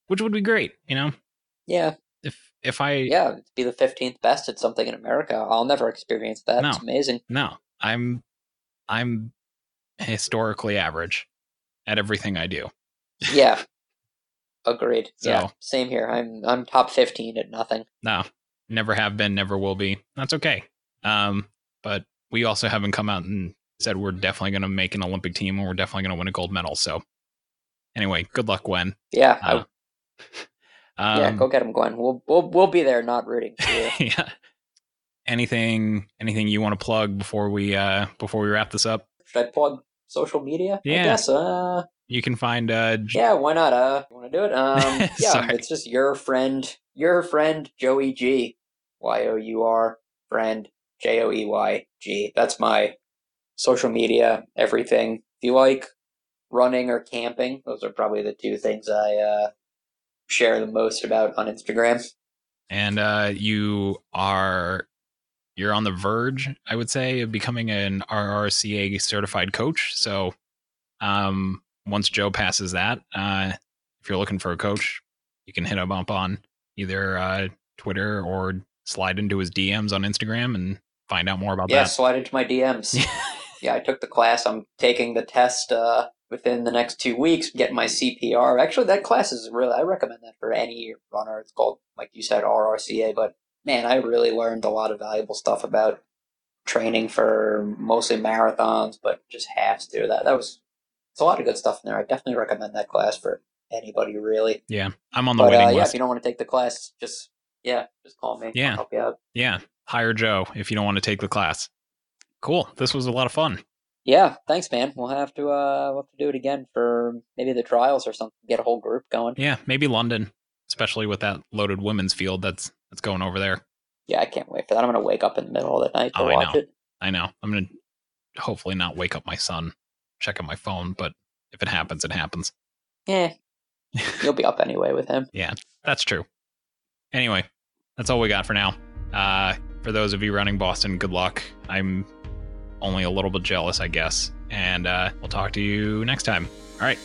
which 0.07 0.21
would 0.21 0.31
be 0.31 0.41
great. 0.41 0.73
You 0.87 0.95
know, 0.95 1.11
Yeah, 1.67 1.95
if 2.23 2.51
if 2.61 2.81
I 2.81 2.93
yeah. 2.93 3.35
Be 3.55 3.63
the 3.63 3.71
fifteenth 3.73 4.21
best 4.21 4.49
at 4.49 4.59
something 4.59 4.85
in 4.87 4.93
America, 4.93 5.35
I'll 5.35 5.65
never 5.65 5.87
experience 5.89 6.43
that. 6.43 6.63
It's 6.65 6.77
No. 6.77 6.83
amazing. 6.83 7.21
no, 7.29 7.57
I'm 7.81 8.23
I'm 8.87 9.31
historically 9.97 10.77
average 10.77 11.27
at 11.87 11.97
everything 11.99 12.37
I 12.37 12.47
do. 12.47 12.69
Yeah. 13.33 13.61
Agreed. 14.65 15.11
yeah. 15.21 15.49
Same 15.59 15.87
here. 15.89 16.07
I'm 16.07 16.43
I'm 16.45 16.65
top 16.65 16.89
fifteen 16.89 17.37
at 17.37 17.49
nothing. 17.49 17.85
No, 18.03 18.23
never 18.67 18.93
have 18.93 19.15
been, 19.17 19.35
never 19.35 19.57
will 19.57 19.75
be. 19.75 19.99
That's 20.15 20.33
okay. 20.33 20.63
Um, 21.03 21.47
but 21.81 22.03
we 22.31 22.43
also 22.43 22.67
haven't 22.67 22.91
come 22.91 23.09
out 23.09 23.23
and 23.23 23.55
said 23.79 23.95
we're 23.97 24.11
definitely 24.11 24.51
going 24.51 24.61
to 24.63 24.67
make 24.67 24.93
an 24.95 25.03
Olympic 25.03 25.33
team 25.33 25.57
and 25.57 25.65
we're 25.67 25.73
definitely 25.73 26.03
going 26.03 26.15
to 26.15 26.19
win 26.19 26.27
a 26.27 26.31
gold 26.33 26.51
medal. 26.51 26.75
So 26.75 27.01
anyway, 27.95 28.27
good 28.33 28.47
luck, 28.47 28.63
Gwen. 28.63 28.95
Yeah. 29.11 29.37
Uh, 29.41 29.63
Um, 30.97 31.19
yeah. 31.19 31.31
Go 31.31 31.47
get 31.47 31.61
him, 31.61 31.71
Gwen. 31.71 31.95
We'll 31.97 32.21
we'll 32.27 32.49
we'll 32.49 32.67
be 32.67 32.83
there, 32.83 33.01
not 33.01 33.25
rooting 33.27 33.55
for 33.59 33.71
you. 33.71 33.89
yeah. 34.17 34.29
Anything 35.27 36.07
anything 36.19 36.47
you 36.47 36.59
want 36.61 36.79
to 36.79 36.83
plug 36.83 37.17
before 37.17 37.49
we 37.49 37.75
uh 37.75 38.07
before 38.17 38.41
we 38.41 38.49
wrap 38.49 38.71
this 38.71 38.85
up? 38.85 39.07
Should 39.25 39.45
I 39.47 39.51
plug 39.51 39.81
social 40.07 40.41
media? 40.41 40.81
Yeah. 40.83 41.01
I 41.01 41.03
guess. 41.03 41.29
Uh. 41.29 41.83
You 42.07 42.21
can 42.23 42.35
find 42.35 42.71
uh 42.71 42.97
J- 42.97 43.19
Yeah. 43.19 43.33
Why 43.33 43.53
not? 43.53 43.71
Uh. 43.73 44.03
You 44.09 44.15
want 44.17 44.31
to 44.31 44.37
do 44.37 44.43
it? 44.45 44.53
Um. 44.53 45.09
Yeah. 45.19 45.47
It's 45.51 45.69
just 45.69 45.87
your 45.87 46.15
friend, 46.15 46.65
your 46.95 47.21
friend 47.21 47.69
Joey 47.79 48.13
G. 48.13 48.57
Y 49.01 49.27
o 49.27 49.35
u 49.37 49.63
r 49.63 49.97
friend 50.29 50.67
J 51.01 51.21
o 51.21 51.31
e 51.31 51.45
y 51.45 51.85
g. 52.01 52.33
That's 52.35 52.59
my 52.59 52.95
social 53.55 53.89
media. 53.91 54.43
Everything. 54.57 55.15
If 55.37 55.43
you 55.43 55.53
like 55.53 55.87
running 56.51 56.89
or 56.89 56.99
camping, 56.99 57.61
those 57.65 57.83
are 57.83 57.91
probably 57.91 58.21
the 58.23 58.33
two 58.33 58.57
things 58.57 58.89
I 58.89 59.15
uh 59.15 59.49
share 60.27 60.59
the 60.59 60.67
most 60.67 61.03
about 61.03 61.33
on 61.37 61.47
Instagram. 61.47 62.03
and 62.69 62.99
uh 62.99 63.31
you 63.33 63.97
are 64.13 64.87
you're 65.55 65.73
on 65.73 65.83
the 65.83 65.91
verge, 65.91 66.49
I 66.67 66.75
would 66.77 66.89
say, 66.89 67.19
of 67.21 67.31
becoming 67.33 67.69
an 67.69 68.01
RRCA 68.09 69.01
certified 69.01 69.53
coach. 69.53 69.91
So 69.95 70.33
um 71.01 71.61
once 71.85 72.09
Joe 72.09 72.31
passes 72.31 72.71
that, 72.73 72.99
uh 73.15 73.53
if 74.01 74.09
you're 74.09 74.17
looking 74.17 74.39
for 74.39 74.51
a 74.51 74.57
coach, 74.57 75.01
you 75.45 75.53
can 75.53 75.65
hit 75.65 75.77
him 75.77 75.91
up 75.91 76.11
on 76.11 76.39
either 76.77 77.17
uh 77.17 77.47
Twitter 77.77 78.21
or 78.21 78.61
slide 78.85 79.19
into 79.19 79.37
his 79.37 79.51
DMs 79.51 79.93
on 79.93 80.01
Instagram 80.03 80.55
and 80.55 80.79
find 81.07 81.27
out 81.29 81.39
more 81.39 81.53
about 81.53 81.69
Yeah, 81.69 81.77
that. 81.77 81.81
Yeah, 81.81 81.85
slide 81.85 82.15
into 82.15 82.33
my 82.33 82.43
DMs. 82.45 83.05
yeah, 83.61 83.75
I 83.75 83.79
took 83.79 84.01
the 84.01 84.07
class. 84.07 84.45
I'm 84.45 84.65
taking 84.77 85.13
the 85.13 85.21
test 85.23 85.71
uh, 85.71 86.07
within 86.29 86.63
the 86.63 86.71
next 86.71 86.99
two 86.99 87.15
weeks, 87.15 87.49
get 87.51 87.73
my 87.73 87.85
CPR. 87.85 88.59
Actually, 88.61 88.87
that 88.87 89.03
class 89.03 89.31
is 89.31 89.49
really, 89.51 89.73
I 89.73 89.81
recommend 89.81 90.19
that 90.23 90.35
for 90.39 90.51
any 90.53 90.93
runner. 91.11 91.39
It's 91.39 91.51
called, 91.51 91.79
like 91.97 92.09
you 92.13 92.21
said, 92.23 92.43
RRCA. 92.43 93.15
But 93.15 93.35
man, 93.65 93.85
I 93.85 93.95
really 93.95 94.31
learned 94.31 94.65
a 94.65 94.69
lot 94.69 94.91
of 94.91 94.99
valuable 94.99 95.35
stuff 95.35 95.63
about 95.63 96.03
training 96.65 97.09
for 97.09 97.73
mostly 97.77 98.17
marathons, 98.17 98.97
but 99.01 99.27
just 99.29 99.47
halves 99.55 99.87
too. 99.87 100.07
That 100.07 100.25
that 100.25 100.35
was 100.37 100.59
it's 101.13 101.21
a 101.21 101.25
lot 101.25 101.39
of 101.39 101.45
good 101.45 101.57
stuff 101.57 101.81
in 101.83 101.89
there. 101.89 101.99
I 101.99 102.03
definitely 102.03 102.35
recommend 102.35 102.75
that 102.75 102.87
class 102.89 103.17
for 103.17 103.41
anybody 103.71 104.17
really. 104.17 104.63
Yeah, 104.67 104.89
I'm 105.13 105.27
on 105.27 105.37
the 105.37 105.43
But 105.43 105.51
waiting 105.51 105.67
uh, 105.67 105.69
yeah, 105.71 105.77
list. 105.77 105.89
if 105.89 105.93
you 105.95 105.99
don't 105.99 106.07
want 106.09 106.21
to 106.21 106.29
take 106.29 106.37
the 106.37 106.45
class, 106.45 106.93
just 106.99 107.29
yeah, 107.63 107.87
just 108.05 108.17
call 108.17 108.37
me. 108.37 108.47
I'll 108.47 108.53
Yeah. 108.55 108.75
help 108.75 108.89
you 108.93 108.99
out. 108.99 109.19
Yeah, 109.33 109.59
hire 109.85 110.13
Joe 110.13 110.45
if 110.55 110.69
you 110.69 110.75
don't 110.75 110.85
want 110.85 110.97
to 110.97 111.01
take 111.01 111.21
the 111.21 111.27
class. 111.27 111.69
Cool. 112.41 112.69
This 112.77 112.93
was 112.93 113.05
a 113.05 113.11
lot 113.11 113.25
of 113.25 113.31
fun. 113.33 113.59
Yeah, 114.09 114.37
thanks, 114.47 114.71
man. 114.71 114.91
We'll 114.95 115.09
have 115.09 115.31
to 115.35 115.49
uh, 115.51 115.91
we'll 115.93 116.01
have 116.01 116.09
to 116.09 116.17
do 116.17 116.29
it 116.29 116.35
again 116.35 116.65
for 116.73 117.13
maybe 117.37 117.53
the 117.53 117.61
trials 117.61 118.07
or 118.07 118.13
something. 118.13 118.33
Get 118.47 118.59
a 118.59 118.63
whole 118.63 118.79
group 118.79 119.03
going. 119.11 119.35
Yeah, 119.37 119.57
maybe 119.67 119.85
London, 119.85 120.31
especially 120.67 121.05
with 121.05 121.19
that 121.19 121.41
loaded 121.51 121.79
women's 121.79 122.15
field 122.15 122.41
that's 122.41 122.71
that's 122.89 123.01
going 123.01 123.21
over 123.21 123.37
there. 123.37 123.61
Yeah, 124.07 124.19
I 124.19 124.25
can't 124.25 124.51
wait 124.51 124.67
for 124.67 124.73
that. 124.73 124.83
I'm 124.83 124.87
gonna 124.87 124.99
wake 125.05 125.23
up 125.23 125.37
in 125.37 125.45
the 125.45 125.51
middle 125.51 125.79
of 125.79 125.91
the 125.93 125.99
night 125.99 126.13
to 126.15 126.21
Oh, 126.21 126.27
I 126.27 126.33
watch 126.33 126.53
know. 126.55 126.59
it. 126.61 126.69
I 126.99 127.11
know. 127.11 127.27
I'm 127.43 127.51
gonna 127.53 127.67
hopefully 128.39 128.73
not 128.73 128.97
wake 128.97 129.15
up 129.15 129.27
my 129.27 129.35
son 129.35 129.73
checking 130.19 130.47
my 130.47 130.55
phone, 130.55 130.93
but 130.97 131.13
if 131.53 131.61
it 131.61 131.67
happens, 131.67 132.03
it 132.03 132.11
happens. 132.11 132.51
Yeah, 133.05 133.33
you'll 134.23 134.33
be 134.33 134.43
up 134.43 134.59
anyway 134.59 134.91
with 134.91 135.07
him. 135.07 135.27
Yeah, 135.33 135.53
that's 135.83 136.03
true. 136.03 136.25
Anyway, 137.13 137.43
that's 137.95 138.09
all 138.09 138.19
we 138.19 138.27
got 138.27 138.47
for 138.47 138.53
now. 138.53 138.73
Uh, 139.13 139.53
for 139.83 139.91
those 139.91 140.13
of 140.13 140.23
you 140.23 140.33
running 140.33 140.57
Boston, 140.57 140.97
good 140.97 141.11
luck. 141.11 141.43
I'm 141.67 142.07
only 142.81 143.03
a 143.03 143.09
little 143.09 143.31
bit 143.31 143.43
jealous, 143.43 143.79
I 143.79 143.87
guess. 143.87 144.31
And 144.49 144.87
uh, 144.87 145.11
we'll 145.21 145.29
talk 145.29 145.53
to 145.53 145.61
you 145.61 146.05
next 146.05 146.23
time. 146.23 146.47
All 146.75 146.87
right. 146.87 146.99